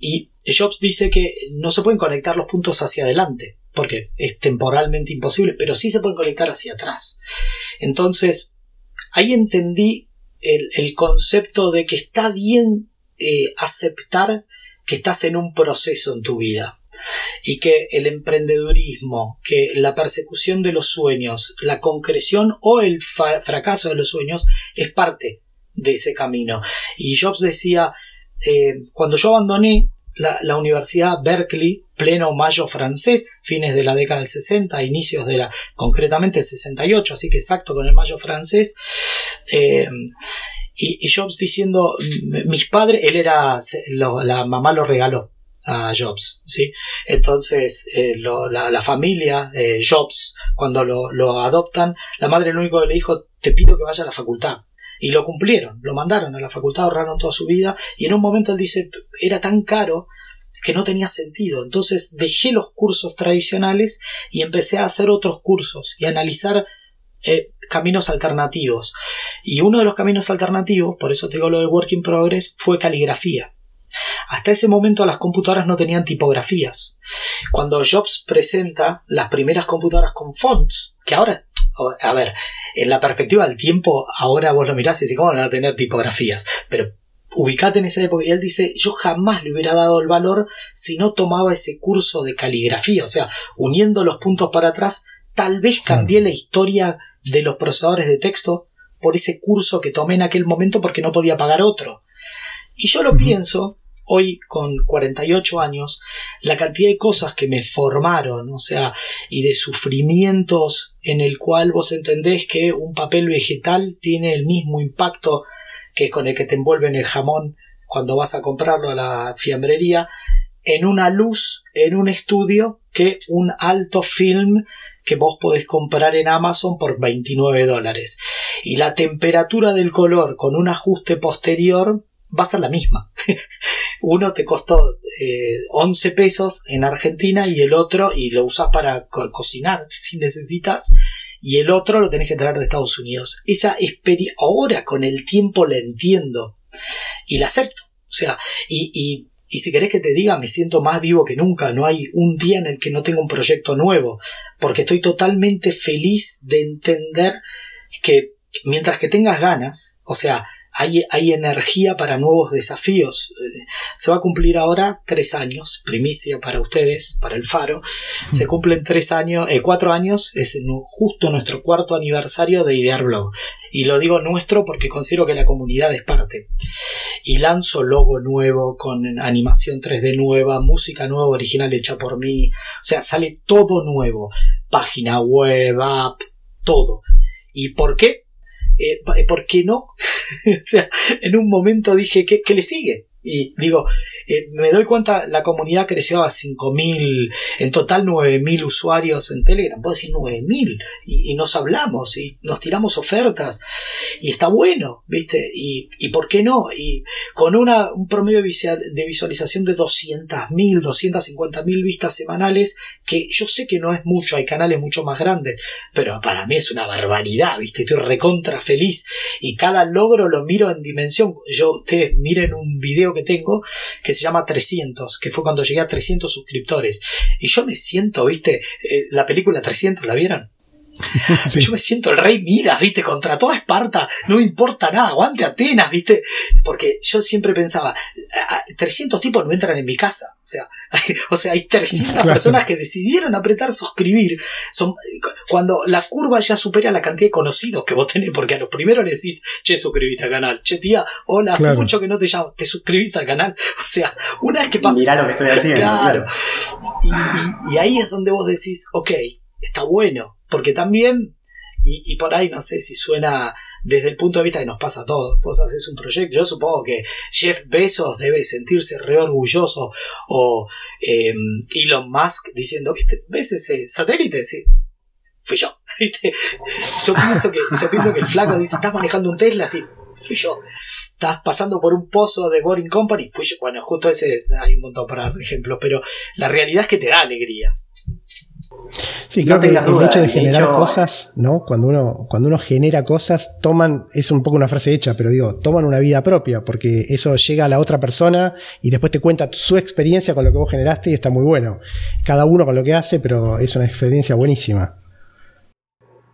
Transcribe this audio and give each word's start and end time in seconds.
Y 0.01 0.31
Jobs 0.57 0.81
dice 0.81 1.11
que 1.11 1.35
no 1.53 1.71
se 1.71 1.83
pueden 1.83 1.99
conectar 1.99 2.37
los 2.37 2.49
puntos 2.49 2.83
hacia 2.83 3.05
adelante, 3.05 3.59
porque 3.73 4.11
es 4.17 4.39
temporalmente 4.39 5.13
imposible, 5.13 5.55
pero 5.57 5.75
sí 5.75 5.91
se 5.91 6.01
pueden 6.01 6.17
conectar 6.17 6.49
hacia 6.51 6.73
atrás. 6.73 7.19
Entonces, 7.81 8.55
ahí 9.13 9.33
entendí 9.33 10.09
el, 10.41 10.69
el 10.75 10.95
concepto 10.95 11.71
de 11.71 11.87
que 11.87 11.97
está 11.97 12.31
bien 12.31 12.91
eh, 13.19 13.55
aceptar 13.57 14.45
que 14.85 14.97
estás 14.97 15.25
en 15.25 15.37
un 15.37 15.53
proceso 15.53 16.15
en 16.15 16.23
tu 16.23 16.39
vida 16.39 16.81
y 17.45 17.59
que 17.59 17.89
el 17.91 18.07
emprendedurismo, 18.07 19.39
que 19.45 19.73
la 19.75 19.95
persecución 19.95 20.63
de 20.63 20.73
los 20.73 20.89
sueños, 20.89 21.55
la 21.61 21.81
concreción 21.81 22.55
o 22.63 22.81
el 22.81 23.01
fracaso 23.01 23.91
de 23.91 23.97
los 23.97 24.09
sueños 24.09 24.47
es 24.75 24.93
parte 24.93 25.43
de 25.75 25.93
ese 25.93 26.15
camino. 26.15 26.63
Y 26.97 27.17
Jobs 27.17 27.41
decía, 27.41 27.93
eh, 28.47 28.89
cuando 28.93 29.17
yo 29.17 29.37
abandoné 29.37 29.91
la, 30.17 30.57
Universidad 30.57 31.19
Berkeley, 31.23 31.85
pleno 31.97 32.35
mayo 32.35 32.67
francés, 32.67 33.41
fines 33.45 33.75
de 33.75 33.85
la 33.85 33.95
década 33.95 34.21
del 34.21 34.29
60, 34.29 34.83
inicios 34.83 35.27
de 35.27 35.39
la, 35.39 35.55
concretamente 35.75 36.41
el 36.41 36.45
68, 36.45 37.15
así 37.15 37.31
que 37.31 37.39
exacto 37.39 37.75
con 37.75 37.87
el 37.87 37.95
mayo 37.95 38.19
francés, 38.19 38.75
eh, 39.53 39.89
y, 40.81 41.09
Jobs 41.13 41.37
diciendo, 41.37 41.97
mis 42.47 42.69
padres, 42.69 43.01
él 43.03 43.17
era, 43.17 43.59
la 43.89 44.45
mamá 44.47 44.73
lo 44.73 44.85
regaló 44.85 45.33
a 45.65 45.93
Jobs, 45.93 46.41
¿sí? 46.45 46.73
Entonces, 47.05 47.87
eh, 47.97 48.13
la, 48.17 48.81
familia, 48.81 49.51
eh, 49.55 49.81
Jobs, 49.87 50.35
cuando 50.55 50.85
lo, 50.85 51.41
adoptan, 51.41 51.97
la 52.21 52.29
madre 52.29 52.53
lo 52.53 52.61
único 52.61 52.81
que 52.81 52.87
le 52.87 52.95
dijo, 52.95 53.27
te 53.41 53.51
pido 53.53 53.77
que 53.77 53.83
vaya 53.83 54.05
a 54.05 54.07
la 54.07 54.13
facultad. 54.13 54.59
Y 55.01 55.11
lo 55.11 55.25
cumplieron, 55.25 55.81
lo 55.83 55.95
mandaron 55.95 56.35
a 56.37 56.41
la 56.41 56.49
facultad, 56.49 56.85
ahorraron 56.85 57.19
toda 57.19 57.33
su 57.33 57.47
vida, 57.47 57.77
y 57.97 58.07
en 58.07 58.15
un 58.15 58.21
momento 58.21 58.53
él 58.53 58.59
dice, 58.59 58.89
era 59.21 59.41
tan 59.41 59.63
caro 59.63 60.07
que 60.63 60.73
no 60.73 60.85
tenía 60.85 61.09
sentido. 61.09 61.65
Entonces 61.65 62.15
dejé 62.17 62.53
los 62.53 62.71
cursos 62.73 63.17
tradicionales 63.17 63.99
y 64.31 64.43
empecé 64.43 64.79
a 64.79 64.85
hacer 64.85 65.11
otros 65.11 65.41
cursos 65.43 65.97
y 65.99 66.05
a 66.05 66.11
analizar 66.11 66.67
eh, 67.25 67.53
caminos 67.69 68.09
alternativos. 68.09 68.93
Y 69.43 69.61
uno 69.61 69.79
de 69.79 69.85
los 69.85 69.95
caminos 69.95 70.31
alternativos, 70.31 70.97
por 70.99 71.13
eso 71.13 71.29
te 71.29 71.37
digo 71.37 71.51
lo 71.51 71.61
de 71.61 71.67
Work 71.67 71.93
in 71.93 72.03
Progress, 72.03 72.55
fue 72.59 72.79
caligrafía. 72.79 73.55
Hasta 74.29 74.51
ese 74.51 74.69
momento 74.69 75.07
las 75.07 75.17
computadoras 75.17 75.67
no 75.67 75.77
tenían 75.77 76.05
tipografías. 76.05 76.99
Cuando 77.51 77.83
Jobs 77.85 78.25
presenta 78.27 79.05
las 79.07 79.29
primeras 79.29 79.67
computadoras 79.67 80.13
con 80.15 80.35
fonts, 80.35 80.97
que 81.05 81.15
ahora, 81.15 81.47
a 82.03 82.13
ver, 82.13 82.35
en 82.75 82.91
la 82.91 83.01
perspectiva 83.01 83.49
del 83.49 83.57
tiempo, 83.57 84.07
ahora 84.19 84.53
vos 84.53 84.67
lo 84.67 84.75
mirás 84.75 85.01
y 85.01 85.05
decís, 85.07 85.17
¿cómo 85.17 85.31
van 85.31 85.41
a 85.41 85.51
tener 85.51 85.75
tipografías? 85.75 86.45
Pero 86.69 86.93
ubicate 87.37 87.79
en 87.79 87.87
esa 87.87 88.03
época 88.03 88.25
y 88.27 88.31
él 88.31 88.41
dice, 88.41 88.73
yo 88.77 88.93
jamás 88.93 89.45
le 89.45 89.53
hubiera 89.53 89.75
dado 89.75 90.01
el 90.01 90.09
valor 90.09 90.49
si 90.75 90.97
no 90.97 91.13
tomaba 91.13 91.53
ese 91.53 91.79
curso 91.79 92.23
de 92.23 92.35
caligrafía, 92.35 93.05
o 93.05 93.09
sea, 93.09 93.31
uniendo 93.57 94.05
los 94.05 94.19
puntos 94.19 94.51
para 94.53 94.69
atrás, 94.69 95.05
tal 95.35 95.61
vez 95.61 95.81
cambié 95.85 96.21
la 96.21 96.31
historia 96.31 96.99
de 97.25 97.43
los 97.43 97.57
procesadores 97.57 98.07
de 98.07 98.19
texto 98.19 98.69
por 99.01 99.17
ese 99.17 99.39
curso 99.41 99.81
que 99.81 99.91
tomé 99.91 100.15
en 100.15 100.23
aquel 100.23 100.45
momento 100.45 100.81
porque 100.81 101.03
no 101.03 101.13
podía 101.13 101.37
pagar 101.37 101.63
otro. 101.63 102.03
Y 102.75 102.89
yo 102.89 103.03
lo 103.03 103.17
pienso, 103.17 103.79
hoy 104.05 104.41
con 104.49 104.77
48 104.87 105.61
años, 105.61 106.01
la 106.43 106.57
cantidad 106.57 106.91
de 106.91 106.99
cosas 106.99 107.35
que 107.35 107.49
me 107.49 107.63
formaron, 107.63 108.53
o 108.53 108.59
sea, 108.59 108.95
y 109.29 109.43
de 109.43 109.55
sufrimientos 109.55 110.97
en 111.03 111.21
el 111.21 111.39
cual 111.39 111.73
vos 111.73 111.93
entendés 111.93 112.47
que 112.47 112.73
un 112.73 112.95
papel 112.95 113.29
vegetal 113.29 113.99
tiene 114.01 114.35
el 114.35 114.47
mismo 114.47 114.81
impacto 114.81 115.45
que 115.95 116.11
con 116.11 116.27
el 116.27 116.37
que 116.37 116.45
te 116.45 116.55
envuelven 116.55 116.97
el 116.97 117.05
jamón 117.05 117.57
cuando 117.87 118.17
vas 118.17 118.35
a 118.35 118.43
comprarlo 118.43 118.91
a 118.91 118.95
la 118.95 119.35
fiambrería, 119.37 120.09
en 120.63 120.85
una 120.85 121.09
luz, 121.09 121.65
en 121.73 121.97
un 121.97 122.09
estudio, 122.09 122.81
que 122.93 123.19
un 123.29 123.51
alto 123.59 124.03
film 124.03 124.65
que 125.09 125.17
vos 125.17 125.39
podés 125.41 125.67
comprar 125.67 126.15
en 126.15 126.29
Amazon 126.29 126.77
por 126.79 127.01
29 127.01 127.67
dólares. 127.67 128.19
Y 128.63 128.77
la 128.77 128.95
temperatura 128.95 129.73
del 129.73 129.91
color 129.91 130.37
con 130.37 130.55
un 130.55 130.69
ajuste 130.69 131.17
posterior 131.17 132.05
va 132.39 132.45
a 132.45 132.49
ser 132.49 132.61
la 132.61 132.69
misma. 132.69 133.11
Uno 134.03 134.33
te 134.33 134.45
costó 134.45 134.99
11 135.71 136.09
eh, 136.09 136.11
pesos 136.13 136.63
en 136.67 136.85
Argentina 136.85 137.47
y 137.47 137.61
el 137.61 137.73
otro, 137.73 138.11
y 138.15 138.31
lo 138.31 138.45
usas 138.45 138.69
para 138.73 139.09
cocinar 139.09 139.87
si 139.89 140.19
necesitas, 140.19 140.91
y 141.41 141.59
el 141.59 141.71
otro 141.71 142.01
lo 142.01 142.11
tenés 142.11 142.29
que 142.29 142.37
traer 142.37 142.57
de 142.57 142.65
Estados 142.65 142.99
Unidos. 142.99 143.41
Esa 143.47 143.77
experiencia, 143.79 144.35
ahora 144.39 144.85
con 144.85 145.05
el 145.05 145.25
tiempo 145.25 145.67
la 145.67 145.79
entiendo 145.79 146.59
y 147.27 147.39
la 147.39 147.47
acepto. 147.47 147.83
O 147.87 148.11
sea, 148.11 148.39
y 148.69 148.91
y 148.95 149.28
si 149.49 149.73
querés 149.73 149.91
que 149.91 150.01
te 150.01 150.13
diga, 150.13 150.39
me 150.39 150.47
siento 150.47 150.83
más 150.83 151.01
vivo 151.01 151.25
que 151.25 151.37
nunca. 151.37 151.73
No 151.73 151.87
hay 151.87 152.05
un 152.13 152.37
día 152.37 152.59
en 152.59 152.67
el 152.67 152.79
que 152.79 152.91
no 152.91 153.03
tenga 153.03 153.21
un 153.21 153.29
proyecto 153.29 153.77
nuevo. 153.77 154.21
Porque 154.59 154.83
estoy 154.83 155.01
totalmente 155.01 155.73
feliz 155.73 156.39
de 156.43 156.63
entender 156.63 157.35
que 158.03 158.35
mientras 158.65 158.99
que 158.99 159.09
tengas 159.09 159.41
ganas, 159.41 160.01
o 160.05 160.15
sea, 160.15 160.47
hay, 160.79 161.33
energía 161.33 161.97
para 161.97 162.19
nuevos 162.19 162.53
desafíos. 162.53 163.33
Eh, 163.33 163.65
se 163.97 164.11
va 164.11 164.19
a 164.19 164.21
cumplir 164.21 164.59
ahora 164.59 165.03
tres 165.07 165.35
años, 165.35 165.83
primicia 165.85 166.39
para 166.39 166.61
ustedes, 166.61 167.19
para 167.21 167.35
el 167.35 167.43
Faro. 167.43 167.83
Se 168.29 168.47
cumplen 168.47 168.85
tres 168.85 169.11
años, 169.11 169.51
eh, 169.51 169.61
cuatro 169.61 169.93
años, 169.93 170.33
es 170.37 170.57
justo 170.85 171.31
nuestro 171.31 171.63
cuarto 171.63 171.97
aniversario 171.97 172.63
de 172.63 172.77
Idear 172.77 173.03
Blog. 173.03 173.33
Y 173.73 173.85
lo 173.85 173.99
digo 173.99 174.21
nuestro 174.21 174.65
porque 174.65 174.89
considero 174.89 175.27
que 175.27 175.35
la 175.35 175.45
comunidad 175.45 175.93
es 175.93 176.05
parte. 176.05 176.49
Y 177.25 177.39
lanzo 177.39 177.83
logo 177.83 178.21
nuevo, 178.21 178.77
con 178.77 179.19
animación 179.19 179.81
3D 179.81 180.17
nueva, 180.17 180.61
música 180.61 181.09
nueva, 181.09 181.27
original 181.27 181.73
hecha 181.73 181.99
por 181.99 182.19
mí. 182.19 182.49
O 182.49 182.85
sea, 182.85 183.03
sale 183.03 183.41
todo 183.45 183.85
nuevo. 183.85 184.31
Página 184.71 185.21
web, 185.21 185.77
app, 185.83 186.21
todo. 186.65 187.03
¿Y 187.53 187.71
por 187.75 187.97
qué? 187.97 188.28
Eh, 188.79 189.01
¿por 189.27 189.47
qué 189.47 189.65
no? 189.65 189.77
o 189.77 190.67
sea, 190.67 190.89
en 191.21 191.37
un 191.37 191.49
momento 191.49 191.95
dije, 191.95 192.25
¿qué, 192.25 192.41
¿qué 192.45 192.55
le 192.55 192.63
sigue? 192.63 193.09
Y 193.23 193.55
digo, 193.59 193.85
eh, 194.29 194.49
me 194.53 194.71
doy 194.71 194.85
cuenta, 194.85 195.27
la 195.27 195.43
comunidad 195.43 195.87
creció 195.87 196.23
a 196.23 196.29
5.000, 196.29 197.31
en 197.59 197.71
total 197.71 198.05
9.000 198.05 198.65
usuarios 198.65 199.31
en 199.31 199.43
Telegram, 199.43 199.81
puedo 199.81 199.95
decir 199.95 200.11
9.000, 200.11 200.79
y, 201.07 201.33
y 201.33 201.35
nos 201.35 201.57
hablamos, 201.57 202.17
y 202.17 202.39
nos 202.43 202.61
tiramos 202.61 202.99
ofertas, 202.99 203.61
y 204.21 204.31
está 204.31 204.49
bueno, 204.49 205.03
¿viste? 205.07 205.51
Y, 205.53 205.89
y 205.99 206.09
¿por 206.11 206.29
qué 206.29 206.43
no? 206.43 206.67
Y 206.77 207.05
con 207.35 207.57
una, 207.57 207.93
un 207.93 208.07
promedio 208.07 208.41
de 208.41 209.07
visualización 209.07 209.65
de 209.65 209.75
200.000, 209.75 210.83
250.000 210.83 211.83
vistas 211.83 212.15
semanales, 212.15 212.77
que 213.09 213.27
yo 213.31 213.47
sé 213.47 213.67
que 213.67 213.79
no 213.79 213.95
es 213.95 214.01
mucho, 214.05 214.37
hay 214.37 214.45
canales 214.45 214.79
mucho 214.79 215.03
más 215.03 215.19
grandes, 215.19 215.65
pero 215.95 216.21
para 216.23 216.47
mí 216.47 216.57
es 216.57 216.71
una 216.71 216.87
barbaridad, 216.87 217.59
¿viste? 217.59 217.83
Estoy 217.83 218.01
recontra 218.01 218.61
feliz, 218.61 219.05
y 219.41 219.57
cada 219.57 219.87
logro 219.87 220.29
lo 220.29 220.45
miro 220.45 220.71
en 220.71 220.83
dimensión. 220.83 221.35
Yo, 221.51 221.73
ustedes 221.73 222.13
miren 222.17 222.53
un 222.53 222.79
video 222.79 223.15
que 223.15 223.23
tengo, 223.23 223.63
que 224.05 224.13
se 224.13 224.21
llama 224.21 224.45
300, 224.45 225.19
que 225.19 225.31
fue 225.31 225.43
cuando 225.43 225.63
llegué 225.63 225.81
a 225.81 225.87
300 225.87 226.31
suscriptores. 226.31 227.01
Y 227.41 227.49
yo 227.49 227.65
me 227.65 227.75
siento, 227.75 228.27
viste, 228.27 228.57
eh, 228.57 229.07
la 229.11 229.25
película 229.25 229.63
300, 229.63 230.05
¿la 230.05 230.15
vieron? 230.15 230.51
Yo 231.55 231.71
me 231.71 231.79
siento 231.79 232.11
el 232.11 232.17
rey 232.17 232.43
Midas, 232.43 232.81
viste, 232.81 233.03
contra 233.03 233.39
toda 233.39 233.55
Esparta, 233.55 234.09
no 234.27 234.37
me 234.37 234.43
importa 234.43 234.91
nada, 234.91 235.11
aguante 235.11 235.45
Atenas, 235.45 235.91
viste, 235.91 236.23
porque 236.65 236.99
yo 237.03 237.23
siempre 237.23 237.53
pensaba, 237.53 237.95
300 238.77 239.21
tipos 239.21 239.47
no 239.47 239.53
entran 239.53 239.79
en 239.79 239.85
mi 239.85 239.95
casa, 239.95 240.27
o 240.35 240.47
sea, 240.47 240.69
o 241.31 241.37
sea, 241.37 241.53
hay 241.53 241.67
300 241.67 242.25
personas 242.25 242.65
que 242.65 242.77
decidieron 242.77 243.35
apretar 243.35 243.73
suscribir. 243.73 244.41
Son, 244.73 244.95
cuando 245.49 245.81
la 245.87 246.03
curva 246.03 246.41
ya 246.41 246.57
supera 246.57 246.91
la 246.91 247.03
cantidad 247.03 247.27
de 247.27 247.33
conocidos 247.33 247.85
que 247.85 247.95
vos 247.95 248.07
tenés, 248.07 248.31
porque 248.33 248.55
a 248.55 248.59
los 248.59 248.69
primeros 248.69 249.05
le 249.05 249.11
decís, 249.11 249.43
che, 249.63 249.79
suscribiste 249.79 250.25
al 250.25 250.31
canal. 250.31 250.61
Che, 250.63 250.79
tía, 250.79 251.05
hola, 251.27 251.55
hace 251.55 251.75
mucho 251.75 252.01
que 252.01 252.09
no 252.09 252.19
te 252.19 252.27
llamo, 252.27 252.55
te 252.57 252.67
suscribís 252.67 253.17
al 253.17 253.27
canal. 253.27 253.55
O 253.79 253.91
sea, 253.91 254.15
una 254.43 254.61
vez 254.61 254.71
que 254.71 254.81
pasa. 254.81 254.99
Mirá 254.99 255.15
lo 255.15 255.27
que 255.27 255.33
estoy 255.33 255.49
haciendo. 255.49 255.81
Claro. 255.81 256.25
Y, 257.03 257.75
y 257.75 257.79
ahí 257.79 257.99
es 257.99 258.11
donde 258.11 258.31
vos 258.31 258.47
decís, 258.47 258.85
ok, 258.93 259.13
está 259.61 259.83
bueno. 259.83 260.37
Porque 260.49 260.73
también, 260.73 261.37
y, 261.83 262.03
y 262.05 262.17
por 262.17 262.35
ahí 262.35 262.51
no 262.51 262.61
sé 262.61 262.81
si 262.81 262.95
suena 262.95 263.55
desde 263.85 264.11
el 264.11 264.17
punto 264.17 264.39
de 264.39 264.45
vista 264.45 264.59
que 264.59 264.67
nos 264.67 264.79
pasa 264.79 265.03
a 265.03 265.05
todos. 265.05 265.41
Vos 265.41 265.61
haces 265.61 265.89
un 265.89 265.97
proyecto, 265.97 266.37
yo 266.37 266.45
supongo 266.45 266.83
que 266.85 267.03
Jeff 267.33 267.65
Bezos 267.67 268.19
debe 268.19 268.43
sentirse 268.43 268.99
re 268.99 269.19
orgulloso 269.19 269.91
o 270.29 270.69
em, 271.01 271.37
Elon 271.75 272.11
Musk 272.11 272.49
diciendo, 272.55 272.93
¿viste? 272.93 273.25
¿Ves 273.29 273.53
ese 273.53 273.87
satélite? 273.89 274.45
Sí, 274.45 274.65
fui 275.43 275.57
yo. 275.57 275.79
Yo 277.07 277.15
pienso 277.15 277.51
que, 277.51 277.59
yo 277.59 277.91
pienso 277.91 278.13
que 278.13 278.21
el 278.21 278.27
flaco 278.27 278.57
dice, 278.57 278.77
estás 278.77 278.95
manejando 278.95 279.31
un 279.31 279.37
Tesla, 279.37 279.67
sí, 279.67 279.83
fui 280.15 280.37
yo. 280.37 280.61
Estás 281.13 281.41
pasando 281.45 281.81
por 281.81 281.95
un 281.95 282.09
pozo 282.09 282.49
de 282.51 282.61
Boring 282.61 282.89
Company, 282.89 283.31
fui 283.33 283.45
yo. 283.45 283.57
Bueno, 283.61 283.81
justo 283.83 284.09
ese 284.11 284.45
hay 284.61 284.75
un 284.75 284.83
montón 284.83 285.07
para 285.07 285.33
ejemplos, 285.41 285.79
pero 285.81 286.01
la 286.37 286.49
realidad 286.49 286.83
es 286.83 286.89
que 286.89 286.99
te 286.99 287.09
da 287.09 287.21
alegría. 287.21 287.75
Sí, 288.91 289.45
creo 289.45 289.61
que 289.61 289.69
el 289.69 289.77
hecho 289.77 290.21
de 290.21 290.29
generar 290.29 290.69
cosas, 290.71 291.33
¿no? 291.37 291.65
Cuando 291.67 291.89
uno, 291.89 292.27
cuando 292.29 292.49
uno 292.49 292.59
genera 292.59 293.05
cosas, 293.05 293.59
toman, 293.61 294.07
es 294.13 294.31
un 294.31 294.43
poco 294.43 294.57
una 294.57 294.69
frase 294.69 294.93
hecha, 294.93 295.15
pero 295.17 295.31
digo, 295.31 295.57
toman 295.57 295.85
una 295.85 295.99
vida 295.99 296.23
propia, 296.23 296.63
porque 296.63 297.05
eso 297.09 297.37
llega 297.37 297.65
a 297.67 297.69
la 297.69 297.79
otra 297.79 297.99
persona 297.99 298.55
y 298.83 298.91
después 298.91 299.11
te 299.11 299.21
cuenta 299.21 299.49
su 299.53 299.77
experiencia 299.77 300.35
con 300.35 300.45
lo 300.45 300.53
que 300.53 300.59
vos 300.59 300.71
generaste 300.71 301.11
y 301.11 301.15
está 301.15 301.31
muy 301.31 301.45
bueno. 301.45 301.79
Cada 302.25 302.45
uno 302.47 302.65
con 302.65 302.75
lo 302.75 302.83
que 302.83 302.95
hace, 302.95 303.21
pero 303.21 303.59
es 303.59 303.75
una 303.77 303.87
experiencia 303.87 304.35
buenísima. 304.35 304.97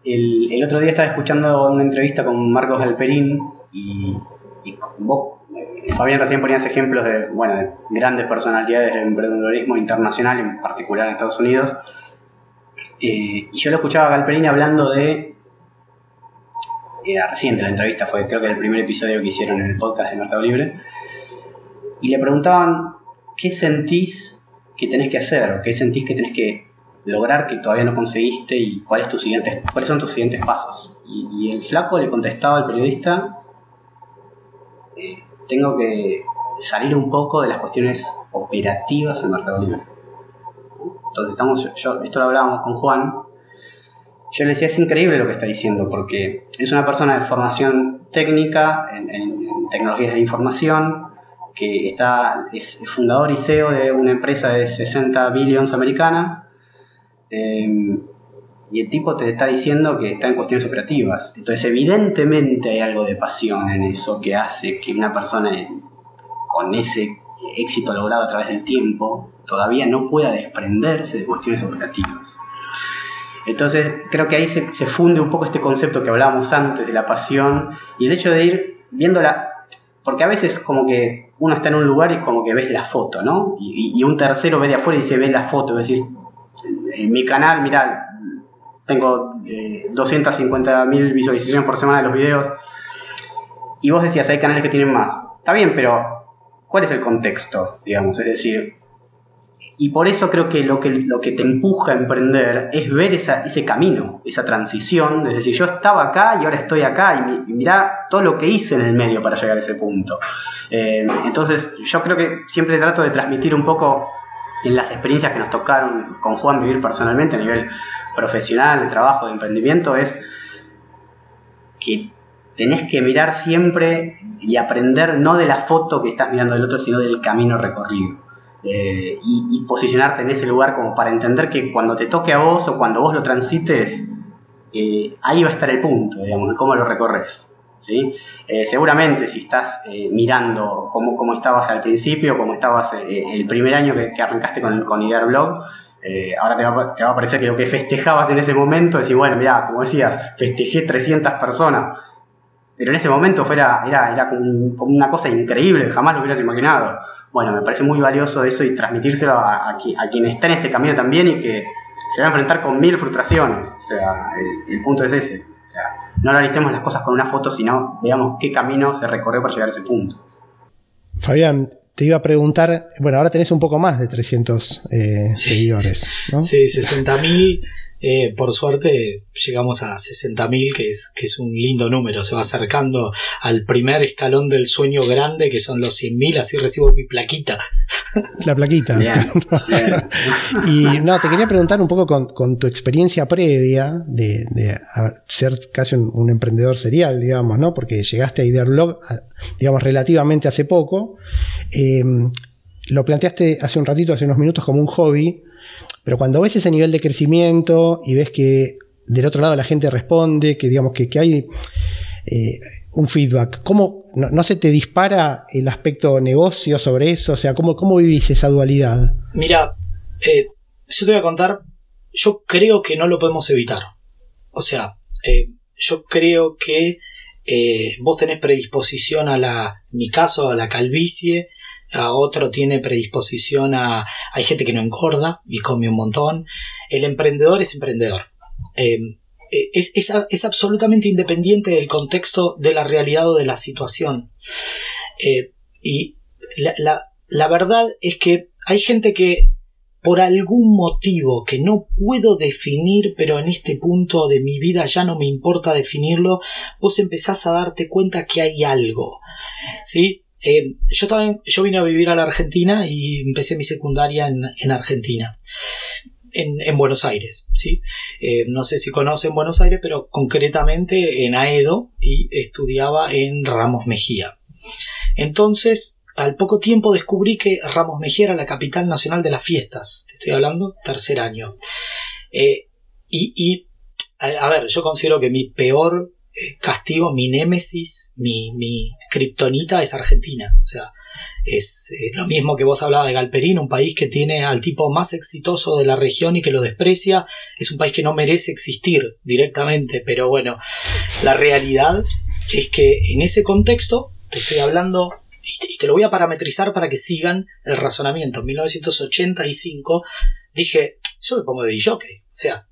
El, 0.04 0.62
otro 0.64 0.80
día 0.80 0.90
estaba 0.90 1.08
escuchando 1.08 1.70
una 1.70 1.82
entrevista 1.82 2.24
con 2.24 2.52
Marcos 2.52 2.78
Galperín 2.78 3.38
y, 3.72 4.16
y 4.64 4.78
vos, 4.98 5.40
Fabián, 5.96 6.20
recién 6.20 6.40
ponías 6.40 6.64
ejemplos 6.64 7.04
de, 7.04 7.28
bueno, 7.28 7.56
de 7.56 7.70
grandes 7.90 8.26
personalidades 8.26 8.94
del 8.94 9.08
emprendedorismo 9.08 9.76
internacional, 9.76 10.38
en 10.38 10.60
particular 10.60 11.06
en 11.06 11.12
Estados 11.12 11.38
Unidos. 11.38 11.74
Eh, 13.06 13.50
y 13.52 13.58
yo 13.58 13.70
lo 13.70 13.76
escuchaba 13.76 14.06
a 14.06 14.16
Galperín 14.16 14.46
hablando 14.46 14.90
de. 14.90 15.34
Era 17.04 17.28
reciente 17.28 17.60
la 17.60 17.68
entrevista, 17.68 18.06
fue 18.06 18.26
creo 18.26 18.40
que 18.40 18.46
el 18.46 18.56
primer 18.56 18.80
episodio 18.80 19.20
que 19.20 19.28
hicieron 19.28 19.60
en 19.60 19.66
el 19.66 19.76
podcast 19.76 20.12
de 20.12 20.16
Mercado 20.16 20.40
Libre. 20.40 20.80
Y 22.00 22.08
le 22.08 22.18
preguntaban: 22.18 22.94
¿Qué 23.36 23.50
sentís 23.50 24.42
que 24.74 24.86
tenés 24.86 25.10
que 25.10 25.18
hacer? 25.18 25.52
¿O 25.52 25.62
qué 25.62 25.74
sentís 25.74 26.06
que 26.06 26.14
tenés 26.14 26.34
que 26.34 26.66
lograr 27.04 27.46
que 27.46 27.58
todavía 27.58 27.84
no 27.84 27.94
conseguiste? 27.94 28.56
¿Y 28.56 28.80
cuál 28.80 29.02
es 29.02 29.10
tu 29.10 29.18
siguiente, 29.18 29.62
cuáles 29.70 29.86
son 29.86 29.98
tus 29.98 30.12
siguientes 30.12 30.40
pasos? 30.42 30.96
Y, 31.06 31.52
el 31.52 31.62
flaco 31.62 31.98
le 31.98 32.08
contestaba 32.08 32.56
al 32.56 32.66
periodista: 32.66 33.40
eh, 34.96 35.18
Tengo 35.46 35.76
que 35.76 36.22
salir 36.60 36.96
un 36.96 37.10
poco 37.10 37.42
de 37.42 37.48
las 37.48 37.58
cuestiones 37.58 38.06
operativas 38.32 39.22
en 39.22 39.30
Mercado 39.30 39.60
Libre 39.62 39.93
entonces 41.14 41.32
estamos, 41.32 41.74
yo, 41.76 42.02
esto 42.02 42.18
lo 42.18 42.24
hablábamos 42.24 42.62
con 42.62 42.74
Juan, 42.74 43.14
yo 44.32 44.44
le 44.44 44.50
decía, 44.50 44.66
es 44.66 44.78
increíble 44.80 45.16
lo 45.16 45.28
que 45.28 45.34
está 45.34 45.46
diciendo, 45.46 45.88
porque 45.88 46.48
es 46.58 46.72
una 46.72 46.84
persona 46.84 47.20
de 47.20 47.26
formación 47.26 48.08
técnica 48.12 48.88
en, 48.92 49.12
tecnologías 49.70 50.14
de 50.14 50.20
información, 50.20 51.06
que 51.54 51.90
está, 51.90 52.46
es 52.52 52.82
fundador 52.96 53.30
y 53.30 53.36
CEO 53.36 53.70
de 53.70 53.92
una 53.92 54.10
empresa 54.10 54.48
de 54.48 54.66
60 54.66 55.30
billions 55.30 55.72
americana, 55.72 56.48
eh, 57.30 57.96
y 58.72 58.80
el 58.80 58.90
tipo 58.90 59.16
te 59.16 59.30
está 59.30 59.46
diciendo 59.46 59.98
que 59.98 60.14
está 60.14 60.26
en 60.26 60.34
cuestiones 60.34 60.66
operativas. 60.66 61.32
Entonces, 61.36 61.64
evidentemente 61.66 62.70
hay 62.70 62.80
algo 62.80 63.04
de 63.04 63.14
pasión 63.14 63.70
en 63.70 63.84
eso 63.84 64.20
que 64.20 64.34
hace 64.34 64.80
que 64.80 64.92
una 64.92 65.14
persona 65.14 65.50
con 66.48 66.74
ese 66.74 67.18
éxito 67.56 67.92
logrado 67.92 68.24
a 68.24 68.28
través 68.28 68.48
del 68.48 68.64
tiempo 68.64 69.30
todavía 69.46 69.86
no 69.86 70.08
pueda 70.08 70.30
desprenderse 70.32 71.18
de 71.18 71.26
cuestiones 71.26 71.62
operativas. 71.62 72.36
Entonces 73.46 74.04
creo 74.10 74.26
que 74.28 74.36
ahí 74.36 74.46
se, 74.46 74.86
funde 74.86 75.20
un 75.20 75.30
poco 75.30 75.44
este 75.44 75.60
concepto 75.60 76.02
que 76.02 76.08
hablábamos 76.08 76.52
antes 76.52 76.86
de 76.86 76.92
la 76.92 77.06
pasión 77.06 77.70
y 77.98 78.06
el 78.06 78.12
hecho 78.12 78.30
de 78.30 78.44
ir 78.44 78.84
viéndola, 78.90 79.66
porque 80.02 80.24
a 80.24 80.28
veces 80.28 80.58
como 80.58 80.86
que 80.86 81.32
uno 81.38 81.54
está 81.54 81.68
en 81.68 81.74
un 81.74 81.84
lugar 81.84 82.12
y 82.12 82.20
como 82.20 82.44
que 82.44 82.54
ves 82.54 82.70
la 82.70 82.84
foto, 82.84 83.22
¿no? 83.22 83.56
Y, 83.60 84.02
un 84.02 84.16
tercero 84.16 84.60
ve 84.60 84.68
de 84.68 84.76
afuera 84.76 84.98
y 84.98 85.02
se 85.02 85.18
ve 85.18 85.28
la 85.28 85.48
foto, 85.48 85.74
decir, 85.74 86.02
en 86.94 87.12
mi 87.12 87.24
canal, 87.26 87.60
mira, 87.62 88.06
tengo 88.86 89.34
eh, 89.44 89.90
250.000 89.92 91.12
visualizaciones 91.12 91.66
por 91.66 91.76
semana 91.76 91.98
de 91.98 92.04
los 92.04 92.14
videos 92.14 92.48
y 93.82 93.90
vos 93.90 94.02
decías, 94.02 94.28
hay 94.30 94.38
canales 94.38 94.62
que 94.62 94.70
tienen 94.70 94.90
más. 94.90 95.14
Está 95.38 95.52
bien, 95.52 95.74
pero 95.74 96.23
¿Cuál 96.74 96.82
es 96.82 96.90
el 96.90 97.02
contexto? 97.02 97.78
Digamos, 97.84 98.18
es 98.18 98.26
decir, 98.26 98.74
y 99.78 99.90
por 99.90 100.08
eso 100.08 100.28
creo 100.28 100.48
que 100.48 100.64
lo 100.64 100.80
que, 100.80 100.90
lo 100.90 101.20
que 101.20 101.30
te 101.30 101.42
empuja 101.44 101.92
a 101.92 101.94
emprender 101.94 102.70
es 102.72 102.92
ver 102.92 103.14
ese 103.14 103.64
camino, 103.64 104.22
esa 104.24 104.44
transición, 104.44 105.24
es 105.28 105.36
decir, 105.36 105.54
yo 105.54 105.66
estaba 105.66 106.02
acá 106.02 106.36
y 106.42 106.44
ahora 106.44 106.56
estoy 106.56 106.82
acá 106.82 107.14
y, 107.46 107.52
mirá 107.52 108.08
todo 108.10 108.22
lo 108.22 108.36
que 108.36 108.48
hice 108.48 108.74
en 108.74 108.80
el 108.80 108.92
medio 108.92 109.22
para 109.22 109.36
llegar 109.36 109.56
a 109.56 109.60
ese 109.60 109.76
punto. 109.76 110.18
Eh, 110.68 111.06
entonces 111.24 111.76
yo 111.84 112.02
creo 112.02 112.16
que 112.16 112.40
siempre 112.48 112.76
trato 112.78 113.02
de 113.02 113.10
transmitir 113.10 113.54
un 113.54 113.64
poco 113.64 114.10
en 114.64 114.74
las 114.74 114.90
experiencias 114.90 115.30
que 115.30 115.38
nos 115.38 115.50
tocaron 115.50 116.16
con 116.20 116.38
Juan 116.38 116.60
vivir 116.60 116.82
personalmente 116.82 117.36
a 117.36 117.38
nivel 117.38 117.70
profesional, 118.16 118.80
de 118.80 118.86
trabajo, 118.88 119.26
de 119.26 119.32
emprendimiento, 119.34 119.94
es 119.94 120.12
que 121.78 122.10
tenés 122.56 122.90
que 122.90 123.02
mirar 123.02 123.34
siempre 123.34 124.18
y 124.40 124.56
aprender 124.56 125.18
no 125.18 125.36
de 125.36 125.46
la 125.46 125.62
foto 125.62 126.02
que 126.02 126.10
estás 126.10 126.30
mirando 126.30 126.54
del 126.54 126.64
otro, 126.64 126.78
sino 126.78 126.98
del 126.98 127.20
camino 127.20 127.58
recorrido. 127.58 128.24
Eh, 128.66 129.18
y, 129.22 129.62
posicionarte 129.66 130.22
en 130.22 130.30
ese 130.30 130.46
lugar 130.46 130.74
como 130.74 130.94
para 130.94 131.10
entender 131.10 131.50
que 131.50 131.70
cuando 131.70 131.96
te 131.96 132.06
toque 132.06 132.32
a 132.32 132.38
vos 132.38 132.66
o 132.66 132.78
cuando 132.78 133.00
vos 133.00 133.14
lo 133.14 133.22
transites, 133.22 134.08
eh, 134.72 135.16
ahí 135.20 135.42
va 135.42 135.50
a 135.50 135.52
estar 135.52 135.68
el 135.68 135.80
punto, 135.80 136.22
digamos, 136.22 136.48
de 136.48 136.54
cómo 136.54 136.74
lo 136.74 136.84
recorres. 136.84 137.50
¿sí? 137.80 138.14
Eh, 138.48 138.64
seguramente 138.64 139.26
si 139.26 139.40
estás 139.40 139.82
mirando 140.10 140.88
cómo, 140.90 141.16
cómo, 141.16 141.34
estabas 141.34 141.68
al 141.68 141.82
principio, 141.82 142.38
cómo 142.38 142.54
estabas 142.54 142.94
el 142.94 143.46
primer 143.46 143.74
año 143.74 143.94
que, 143.94 144.22
arrancaste 144.22 144.62
con, 144.62 144.84
con 144.84 145.02
Idear 145.02 145.26
Blog, 145.26 145.62
ahora 146.40 146.56
te 146.56 146.64
va, 146.64 146.94
te 146.94 147.04
va, 147.04 147.10
a 147.10 147.14
parecer 147.14 147.40
que 147.40 147.46
lo 147.46 147.56
que 147.56 147.66
festejabas 147.66 148.30
en 148.30 148.38
ese 148.38 148.54
momento, 148.54 148.98
decir, 148.98 149.16
bueno, 149.16 149.36
mira, 149.36 149.66
como 149.66 149.82
decías, 149.82 150.34
festejé 150.38 150.82
300 150.82 151.34
personas, 151.34 151.98
pero 152.76 152.90
en 152.90 152.96
ese 152.96 153.08
momento 153.08 153.44
fuera, 153.44 153.84
era, 153.86 154.12
era 154.12 154.28
como, 154.28 154.84
una 154.84 155.10
cosa 155.10 155.28
increíble, 155.28 155.90
jamás 155.90 156.14
lo 156.14 156.20
hubieras 156.20 156.40
imaginado. 156.40 156.98
Bueno, 157.32 157.52
me 157.52 157.62
parece 157.62 157.82
muy 157.82 158.00
valioso 158.00 158.44
eso 158.44 158.62
y 158.64 158.74
transmitírselo 158.74 159.32
a, 159.32 159.70
a, 159.70 159.78
quien 160.10 160.26
está 160.26 160.46
en 160.46 160.52
este 160.54 160.70
camino 160.70 160.94
también 160.94 161.28
y 161.28 161.40
que 161.40 161.64
se 162.14 162.20
va 162.20 162.28
a 162.28 162.30
enfrentar 162.30 162.62
con 162.62 162.78
mil 162.78 162.96
frustraciones. 162.98 163.68
O 163.68 163.82
sea, 163.82 164.30
el, 164.68 164.82
punto 164.82 165.04
es 165.04 165.12
ese. 165.12 165.42
O 165.42 165.64
sea, 165.64 165.82
no 166.22 166.30
analicemos 166.30 166.70
las 166.72 166.82
cosas 166.82 167.02
con 167.02 167.14
una 167.14 167.30
foto, 167.30 167.50
sino 167.50 168.00
veamos 168.02 168.36
qué 168.40 168.52
camino 168.52 168.98
se 168.98 169.06
recorrió 169.06 169.42
para 169.42 169.54
llegar 169.54 169.68
a 169.68 169.72
ese 169.72 169.82
punto. 169.82 170.16
Fabián, 171.18 171.70
te 171.94 172.04
iba 172.04 172.16
a 172.16 172.22
preguntar, 172.22 172.90
bueno, 173.00 173.18
ahora 173.18 173.30
tenés 173.30 173.50
un 173.50 173.60
poco 173.60 173.78
más 173.78 173.98
de 173.98 174.08
300 174.08 174.88
eh, 174.90 175.30
seguidores, 175.34 176.28
¿no? 176.32 176.42
Sí, 176.42 176.64
60.000 176.66 177.60
eh, 178.00 178.34
por 178.36 178.52
suerte 178.52 179.24
llegamos 179.46 179.82
a 179.82 179.94
60.000, 179.94 180.74
que 180.74 180.90
es, 180.90 181.12
que 181.14 181.26
es 181.26 181.38
un 181.38 181.52
lindo 181.52 181.88
número. 181.88 182.22
Se 182.22 182.34
va 182.34 182.42
acercando 182.42 183.12
al 183.40 183.64
primer 183.64 184.02
escalón 184.02 184.48
del 184.48 184.66
sueño 184.66 185.02
grande, 185.02 185.50
que 185.50 185.60
son 185.60 185.80
los 185.80 186.00
100.000, 186.02 186.38
así 186.38 186.58
recibo 186.58 186.92
mi 186.92 187.04
plaquita. 187.04 187.58
La 188.46 188.54
plaquita. 188.54 188.98
y 190.68 191.00
no, 191.00 191.18
te 191.18 191.28
quería 191.28 191.48
preguntar 191.48 191.80
un 191.80 191.88
poco 191.88 192.06
con, 192.06 192.58
tu 192.58 192.66
experiencia 192.66 193.26
previa 193.26 194.02
de, 194.06 194.46
ser 195.26 195.70
casi 195.72 195.96
un, 195.96 196.30
emprendedor 196.30 196.76
serial, 196.76 197.20
digamos, 197.20 197.58
¿no? 197.58 197.74
Porque 197.74 198.02
llegaste 198.02 198.42
a 198.42 198.44
Idearblog, 198.44 198.98
digamos, 199.58 199.82
relativamente 199.82 200.46
hace 200.46 200.64
poco. 200.64 201.16
Eh, 201.72 202.04
lo 202.88 203.04
planteaste 203.04 203.58
hace 203.60 203.78
un 203.78 203.86
ratito, 203.86 204.12
hace 204.12 204.26
unos 204.26 204.38
minutos, 204.38 204.64
como 204.64 204.80
un 204.80 204.86
hobby. 204.86 205.42
Pero 206.04 206.18
cuando 206.18 206.40
ves 206.42 206.56
ese 206.56 206.70
nivel 206.70 206.92
de 206.92 207.00
crecimiento 207.00 208.02
y 208.04 208.14
ves 208.14 208.30
que 208.30 208.78
del 209.06 209.26
otro 209.26 209.40
lado 209.40 209.56
la 209.56 209.64
gente 209.64 209.90
responde, 209.90 210.56
que 210.56 210.68
digamos 210.68 210.92
que, 210.92 211.08
hay 211.18 211.46
eh, 212.26 212.60
un 212.92 213.08
feedback, 213.08 213.62
¿cómo 213.62 214.04
no, 214.14 214.42
se 214.42 214.56
te 214.56 214.70
dispara 214.70 215.46
el 215.50 215.66
aspecto 215.66 216.20
negocio 216.20 216.78
sobre 216.78 217.10
eso? 217.10 217.32
O 217.32 217.36
sea, 217.36 217.54
¿cómo, 217.54 217.74
cómo 217.74 217.96
vivís 217.96 218.30
esa 218.30 218.48
dualidad? 218.48 219.14
Mira, 219.32 219.76
eh, 220.20 220.46
yo 220.86 221.06
te 221.06 221.12
voy 221.12 221.20
a 221.20 221.22
contar, 221.22 221.60
yo 222.12 222.42
creo 222.46 222.82
que 222.82 222.96
no 222.96 223.06
lo 223.06 223.18
podemos 223.18 223.48
evitar. 223.50 223.80
O 224.50 224.60
sea, 224.60 224.94
eh, 225.24 225.48
yo 225.76 226.04
creo 226.04 226.56
que 226.56 226.98
vos 228.00 228.16
tenés 228.16 228.38
predisposición 228.38 229.28
a 229.28 229.36
la, 229.36 229.82
mi 229.90 230.08
caso, 230.08 230.50
a 230.50 230.54
la 230.54 230.68
calvicie, 230.68 231.48
a 231.94 232.14
otro 232.14 232.50
tiene 232.50 232.80
predisposición 232.80 233.74
a... 233.74 234.06
Hay 234.32 234.44
gente 234.44 234.64
que 234.64 234.72
no 234.72 234.82
engorda 234.82 235.40
y 235.46 235.58
come 235.58 235.88
un 235.88 235.96
montón. 235.96 236.46
El 236.90 237.04
emprendedor 237.04 237.62
es 237.62 237.74
emprendedor. 237.74 238.22
Eh, 238.76 238.98
eh, 239.50 239.70
es, 239.72 240.44
absolutamente 240.44 241.08
independiente 241.08 241.70
del 241.70 241.86
contexto 241.86 242.56
de 242.58 242.74
la 242.74 242.84
realidad 242.84 243.30
o 243.30 243.36
de 243.36 243.44
la 243.44 243.56
situación. 243.56 244.32
Eh, 245.24 245.52
y 245.82 246.18
la, 246.56 247.48
verdad 247.48 247.86
es 248.00 248.18
que 248.18 248.50
hay 248.66 248.80
gente 248.80 249.12
que 249.12 249.48
por 250.02 250.20
algún 250.20 250.76
motivo 250.76 251.44
que 251.44 251.60
no 251.60 251.88
puedo 251.96 252.36
definir, 252.36 253.14
pero 253.16 253.38
en 253.38 253.48
este 253.48 253.78
punto 253.80 254.28
de 254.28 254.40
mi 254.40 254.58
vida 254.58 254.84
ya 254.86 255.04
no 255.04 255.18
me 255.18 255.26
importa 255.26 255.72
definirlo, 255.72 256.40
vos 256.80 256.98
empezás 256.98 257.46
a 257.46 257.52
darte 257.52 257.88
cuenta 257.88 258.26
que 258.26 258.42
hay 258.42 258.64
algo. 258.64 259.20
¿Sí? 259.84 260.23
Eh, 260.44 260.76
yo, 260.88 261.08
también, 261.08 261.40
yo 261.44 261.62
vine 261.62 261.78
a 261.78 261.82
vivir 261.82 262.10
a 262.10 262.14
la 262.14 262.24
Argentina 262.24 262.86
y 262.86 263.20
empecé 263.20 263.56
mi 263.56 263.64
secundaria 263.64 264.26
en, 264.28 264.70
Argentina. 264.70 265.36
En, 266.32 266.76
Buenos 266.76 267.04
Aires, 267.04 267.48
¿sí? 267.54 267.80
Eh, 268.20 268.44
no 268.48 268.64
sé 268.64 268.78
si 268.78 268.90
conocen 268.90 269.34
Buenos 269.34 269.60
Aires, 269.60 269.78
pero 269.80 270.08
concretamente 270.10 271.24
en 271.24 271.34
Aedo 271.34 271.92
y 272.00 272.28
estudiaba 272.30 273.14
en 273.14 273.44
Ramos 273.44 273.86
Mejía. 273.86 274.38
Entonces, 275.16 276.02
al 276.16 276.36
poco 276.36 276.58
tiempo 276.58 276.92
descubrí 276.92 277.38
que 277.38 277.58
Ramos 277.74 277.98
Mejía 277.98 278.26
era 278.26 278.34
la 278.34 278.46
capital 278.46 278.88
nacional 278.88 279.22
de 279.22 279.30
las 279.30 279.42
fiestas. 279.42 280.04
Te 280.08 280.14
estoy 280.14 280.32
hablando, 280.32 280.74
tercer 280.84 281.20
año. 281.20 281.56
Eh, 282.32 282.68
y, 283.08 283.68
a, 284.18 284.48
ver, 284.48 284.66
yo 284.66 284.82
considero 284.82 285.20
que 285.20 285.30
mi 285.30 285.50
peor 285.50 286.13
castigo, 286.60 287.12
mi 287.12 287.28
némesis, 287.28 288.12
mi, 288.16 288.52
mi 288.54 288.92
kriptonita 289.10 289.82
es 289.82 289.94
Argentina. 289.94 290.54
O 290.62 290.66
sea, 290.66 290.92
es 291.44 291.90
eh, 291.92 292.10
lo 292.14 292.26
mismo 292.26 292.56
que 292.56 292.64
vos 292.64 292.82
hablabas 292.82 293.06
de 293.06 293.12
Galperín, 293.12 293.58
un 293.58 293.68
país 293.68 293.94
que 293.94 294.06
tiene 294.06 294.44
al 294.44 294.60
tipo 294.60 294.90
más 294.90 295.12
exitoso 295.12 295.76
de 295.76 295.84
la 295.84 295.96
región 295.96 296.36
y 296.36 296.42
que 296.42 296.50
lo 296.50 296.60
desprecia. 296.60 297.26
Es 297.58 297.70
un 297.70 297.78
país 297.78 297.92
que 297.92 298.02
no 298.02 298.14
merece 298.14 298.50
existir 298.50 299.18
directamente, 299.22 300.02
pero 300.04 300.28
bueno, 300.28 300.56
la 301.22 301.34
realidad 301.34 302.02
es 302.52 302.70
que 302.70 302.98
en 303.12 303.22
ese 303.22 303.42
contexto, 303.42 304.12
te 304.30 304.38
estoy 304.38 304.58
hablando 304.58 305.10
y 305.42 305.76
te, 305.76 305.86
lo 305.86 305.92
voy 305.92 306.02
a 306.02 306.10
parametrizar 306.10 306.72
para 306.72 306.88
que 306.88 306.96
sigan 306.96 307.46
el 307.64 307.76
razonamiento. 307.76 308.40
En 308.40 308.46
1985 308.46 310.02
dije, 310.54 310.98
yo 311.20 311.36
me 311.36 311.42
pongo 311.44 311.64
de 311.64 311.72
DJ. 311.72 311.92
O 311.92 312.00
sea, 312.30 312.66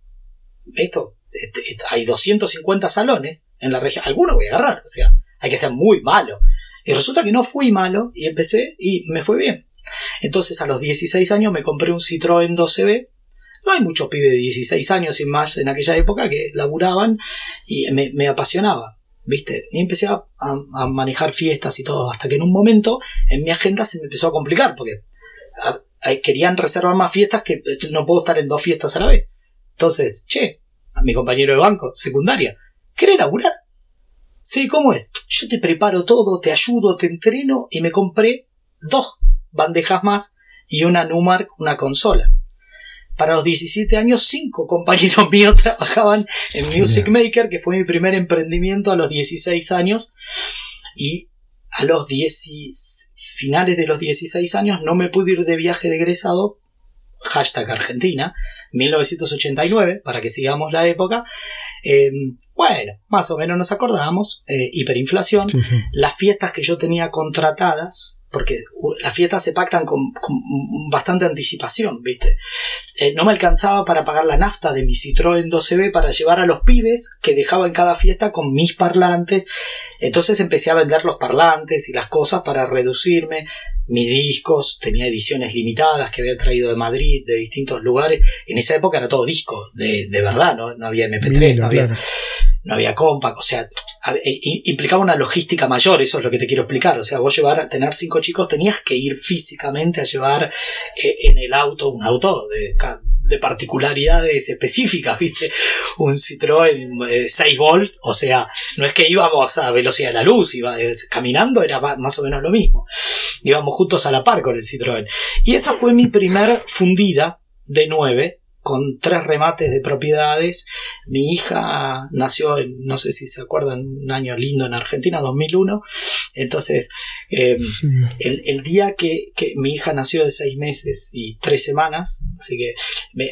esto, 0.76 1.16
este, 1.30 1.60
hay 1.90 2.06
250 2.06 2.88
salones 2.88 3.42
en 3.62 3.72
la 3.72 3.80
región. 3.80 4.04
Alguno 4.06 4.34
voy 4.34 4.46
a 4.46 4.56
agarrar. 4.56 4.78
O 4.78 4.88
sea, 4.88 5.14
hay 5.38 5.50
que 5.50 5.56
ser 5.56 5.70
muy 5.72 6.02
malo. 6.02 6.38
Y 6.84 6.92
resulta 6.92 7.24
que 7.24 7.32
no 7.32 7.44
fui 7.44 7.72
malo 7.72 8.10
y 8.14 8.26
empecé 8.26 8.74
y 8.78 9.04
me 9.08 9.22
fue 9.22 9.38
bien. 9.38 9.66
Entonces 10.20 10.60
a 10.60 10.66
los 10.66 10.80
16 10.80 11.32
años 11.32 11.52
me 11.52 11.62
compré 11.62 11.92
un 11.92 12.00
Citroën 12.00 12.54
12B. 12.54 13.08
No 13.64 13.72
hay 13.72 13.80
muchos 13.80 14.08
pibes 14.08 14.32
de 14.32 14.36
16 14.36 14.90
años 14.90 15.20
y 15.20 15.24
más 15.24 15.56
en 15.56 15.68
aquella 15.68 15.96
época 15.96 16.28
que 16.28 16.50
laburaban 16.52 17.16
y 17.66 17.86
me 17.92 18.28
apasionaba. 18.28 18.98
¿viste? 19.24 19.68
Y 19.70 19.80
empecé 19.80 20.06
a, 20.06 20.24
manejar 20.88 21.32
fiestas 21.32 21.78
y 21.78 21.84
todo, 21.84 22.10
hasta 22.10 22.28
que 22.28 22.36
en 22.36 22.42
un 22.42 22.52
momento 22.52 23.00
en 23.28 23.42
mi 23.42 23.50
agenda 23.50 23.84
se 23.84 23.98
me 23.98 24.04
empezó 24.04 24.28
a 24.28 24.32
complicar, 24.32 24.74
porque 24.76 25.02
querían 26.22 26.56
reservar 26.56 26.94
más 26.96 27.12
fiestas 27.12 27.42
que 27.42 27.54
eh, 27.54 27.62
no 27.90 28.04
puedo 28.04 28.22
estar 28.22 28.38
en 28.38 28.48
dos 28.48 28.60
fiestas 28.60 28.96
a 28.96 29.00
la 29.00 29.06
vez. 29.06 29.28
Entonces, 29.72 30.24
che, 30.26 30.60
a 30.94 31.02
mi 31.02 31.14
compañero 31.14 31.52
de 31.52 31.60
banco, 31.60 31.92
secundaria, 31.94 32.56
¿querés 33.04 33.18
laburar? 33.18 33.52
Sí, 34.40 34.68
¿cómo 34.68 34.92
es? 34.92 35.12
Yo 35.28 35.48
te 35.48 35.58
preparo 35.58 36.04
todo, 36.04 36.40
te 36.40 36.52
ayudo, 36.52 36.96
te 36.96 37.06
entreno 37.06 37.68
y 37.70 37.80
me 37.80 37.90
compré 37.90 38.48
dos 38.80 39.18
bandejas 39.50 40.02
más 40.02 40.34
y 40.68 40.84
una 40.84 41.04
Numark, 41.04 41.48
una 41.58 41.76
consola 41.76 42.32
para 43.16 43.34
los 43.34 43.44
17 43.44 43.96
años, 43.96 44.24
cinco 44.24 44.66
compañeros 44.66 45.28
míos 45.32 45.56
trabajaban 45.62 46.26
en 46.54 46.78
Music 46.78 47.08
Maker, 47.08 47.48
que 47.48 47.60
fue 47.60 47.78
mi 47.78 47.84
primer 47.84 48.14
emprendimiento 48.14 48.90
a 48.90 48.96
los 48.96 49.08
16 49.08 49.70
años. 49.72 50.14
Y 50.96 51.28
a 51.70 51.84
los 51.84 52.06
10, 52.06 53.12
finales 53.14 53.76
de 53.76 53.86
los 53.86 53.98
16 53.98 54.54
años 54.54 54.80
no 54.84 54.94
me 54.94 55.08
pude 55.08 55.32
ir 55.32 55.44
de 55.44 55.56
viaje 55.56 55.88
de 55.88 55.96
egresado, 55.96 56.58
hashtag 57.20 57.70
Argentina, 57.70 58.34
1989, 58.72 60.02
para 60.04 60.20
que 60.20 60.28
sigamos 60.28 60.72
la 60.72 60.86
época. 60.86 61.24
Em, 61.84 62.38
bueno, 62.54 62.92
más 63.08 63.30
o 63.30 63.38
menos 63.38 63.56
nos 63.56 63.72
acordamos, 63.72 64.42
eh, 64.46 64.70
hiperinflación, 64.72 65.48
las 65.92 66.14
fiestas 66.16 66.52
que 66.52 66.62
yo 66.62 66.76
tenía 66.76 67.10
contratadas, 67.10 68.22
porque 68.30 68.56
las 69.00 69.12
fiestas 69.12 69.42
se 69.42 69.52
pactan 69.52 69.84
con, 69.84 70.12
bastante 70.90 71.24
anticipación, 71.24 72.02
¿viste? 72.02 72.36
Eh, 73.00 73.14
no 73.14 73.24
me 73.24 73.32
alcanzaba 73.32 73.84
para 73.84 74.04
pagar 74.04 74.26
la 74.26 74.36
nafta 74.36 74.72
de 74.72 74.84
mi 74.84 74.92
Citroën 74.92 75.50
12B 75.50 75.92
para 75.92 76.10
llevar 76.10 76.40
a 76.40 76.46
los 76.46 76.60
pibes 76.60 77.16
que 77.22 77.34
dejaba 77.34 77.66
en 77.66 77.72
cada 77.72 77.94
fiesta 77.94 78.32
con 78.32 78.52
mis 78.52 78.74
parlantes. 78.74 79.46
Entonces 79.98 80.38
empecé 80.40 80.70
a 80.70 80.74
vender 80.74 81.04
los 81.04 81.16
parlantes 81.18 81.88
y 81.88 81.92
las 81.92 82.06
cosas 82.06 82.42
para 82.44 82.68
reducirme 82.68 83.46
mis 83.86 84.08
discos, 84.08 84.78
tenía 84.80 85.06
ediciones 85.06 85.54
limitadas 85.54 86.10
que 86.10 86.22
había 86.22 86.36
traído 86.36 86.70
de 86.70 86.76
Madrid, 86.76 87.24
de 87.26 87.36
distintos 87.36 87.82
lugares. 87.82 88.24
En 88.46 88.58
esa 88.58 88.76
época 88.76 88.98
era 88.98 89.08
todo 89.08 89.24
disco, 89.26 89.60
de, 89.74 90.08
verdad, 90.10 90.56
¿no? 90.56 90.74
no 90.74 90.86
había 90.86 91.08
MP3, 91.08 91.56
no, 91.56 91.66
había, 91.66 91.90
no 92.64 92.74
había 92.74 92.94
compact, 92.94 93.38
o 93.38 93.42
sea, 93.42 93.68
implicaba 94.64 95.02
una 95.02 95.16
logística 95.16 95.68
mayor, 95.68 96.02
eso 96.02 96.18
es 96.18 96.24
lo 96.24 96.30
que 96.30 96.38
te 96.38 96.46
quiero 96.46 96.62
explicar. 96.62 96.98
O 96.98 97.04
sea, 97.04 97.18
vos 97.18 97.36
llevar 97.36 97.60
a 97.60 97.68
tener 97.68 97.92
cinco 97.94 98.20
chicos 98.20 98.48
tenías 98.48 98.80
que 98.84 98.96
ir 98.96 99.16
físicamente 99.16 100.00
a 100.00 100.04
llevar 100.04 100.44
eh, 101.02 101.16
en 101.28 101.38
el 101.38 101.52
auto, 101.54 101.90
un 101.90 102.02
auto 102.04 102.46
de 102.48 102.74
de 103.24 103.38
particularidades 103.38 104.48
específicas, 104.48 105.18
¿viste? 105.18 105.50
Un 105.98 106.14
Citroën 106.14 107.28
6 107.28 107.54
eh, 107.54 107.56
volt, 107.56 107.94
o 108.02 108.14
sea, 108.14 108.48
no 108.76 108.86
es 108.86 108.92
que 108.92 109.08
íbamos 109.08 109.58
a 109.58 109.70
velocidad 109.70 110.08
de 110.08 110.14
la 110.14 110.22
luz, 110.22 110.54
iba, 110.54 110.80
eh, 110.80 110.96
caminando 111.10 111.62
era 111.62 111.80
más 111.80 112.18
o 112.18 112.22
menos 112.22 112.42
lo 112.42 112.50
mismo. 112.50 112.86
Íbamos 113.42 113.74
juntos 113.74 114.06
a 114.06 114.10
la 114.10 114.24
par 114.24 114.42
con 114.42 114.54
el 114.54 114.62
Citroën. 114.62 115.06
Y 115.44 115.54
esa 115.54 115.72
fue 115.72 115.92
mi 115.92 116.08
primer 116.08 116.62
fundida 116.66 117.40
de 117.64 117.86
9 117.86 118.41
con 118.62 118.98
tres 118.98 119.24
remates 119.24 119.70
de 119.70 119.80
propiedades. 119.80 120.66
Mi 121.06 121.32
hija 121.32 122.08
nació, 122.12 122.58
en, 122.58 122.78
no 122.84 122.96
sé 122.96 123.12
si 123.12 123.26
se 123.26 123.42
acuerdan, 123.42 123.80
un 123.80 124.10
año 124.10 124.36
lindo 124.36 124.66
en 124.66 124.74
Argentina, 124.74 125.20
2001. 125.20 125.82
Entonces, 126.34 126.88
em, 127.28 127.60
el, 128.20 128.62
día 128.62 128.94
que, 128.94 129.32
mi 129.56 129.74
hija 129.74 129.92
nació 129.92 130.24
de 130.24 130.30
seis 130.30 130.56
meses 130.56 131.10
y 131.12 131.36
tres 131.38 131.64
semanas, 131.64 132.22
así 132.38 132.56
que 132.56 132.74
me, 133.14 133.26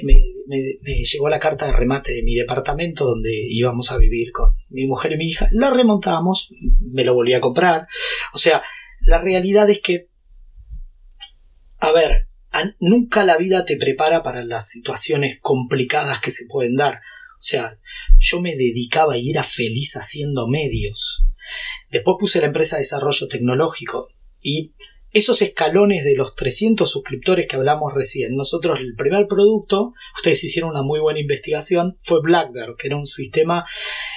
llegó 1.12 1.29
la 1.29 1.38
carta 1.38 1.66
de 1.66 1.73
remate 1.73 2.12
de 2.12 2.23
mi 2.23 2.35
departamento 2.35 3.05
donde 3.05 3.31
íbamos 3.33 3.90
a 3.93 3.99
vivir 3.99 4.33
con 4.33 4.51
mi 4.69 4.87
mujer 4.87 5.12
y 5.12 5.16
mi 5.16 5.29
hija, 5.29 5.49
lo 5.53 5.71
remontamos, 5.71 6.49
me 6.81 7.05
lo 7.05 7.14
volví 7.14 7.35
a 7.35 7.40
comprar. 7.40 7.87
O 8.35 8.38
sea, 8.38 8.62
la 9.03 9.19
realidad 9.19 9.71
es 9.71 9.81
que, 9.81 10.09
a 11.79 11.93
ver, 11.93 12.30
nunca 12.79 13.25
la 13.25 13.37
vida 13.37 13.65
te 13.65 13.77
prepara 13.77 14.23
para 14.23 14.45
las 14.45 14.69
situaciones 14.69 15.39
complicadas 15.41 16.21
que 16.21 16.31
se 16.31 16.47
pueden 16.47 16.77
dar. 16.77 16.95
O 16.95 17.43
sea, 17.43 17.79
yo 18.19 18.41
me 18.41 18.55
dedicaba 18.55 19.17
y 19.17 19.31
era 19.31 19.43
feliz 19.43 19.97
haciendo 19.97 20.47
medios. 20.49 21.25
Después 21.91 22.17
puse 22.19 22.41
la 22.41 22.47
empresa 22.47 22.77
de 22.77 22.83
desarrollo 22.83 23.29
tecnológico 23.29 24.09
y 24.43 24.73
esos 25.13 25.43
escalones 25.43 26.05
de 26.05 26.15
los 26.15 26.37
300 26.37 26.89
suscriptores 26.89 27.49
que 27.49 27.57
hablamos 27.57 27.93
recién, 27.93 28.37
nosotros 28.37 28.79
el 28.79 28.95
primer 28.95 29.27
producto, 29.27 29.93
ustedes 30.15 30.45
hicieron 30.45 30.71
una 30.71 30.83
muy 30.83 31.01
buena 31.01 31.19
investigación, 31.19 31.99
fue 32.03 32.21
Blackbird, 32.23 32.77
que 32.77 32.87
era 32.87 32.97
un 32.97 33.09
sistema, 33.09 33.67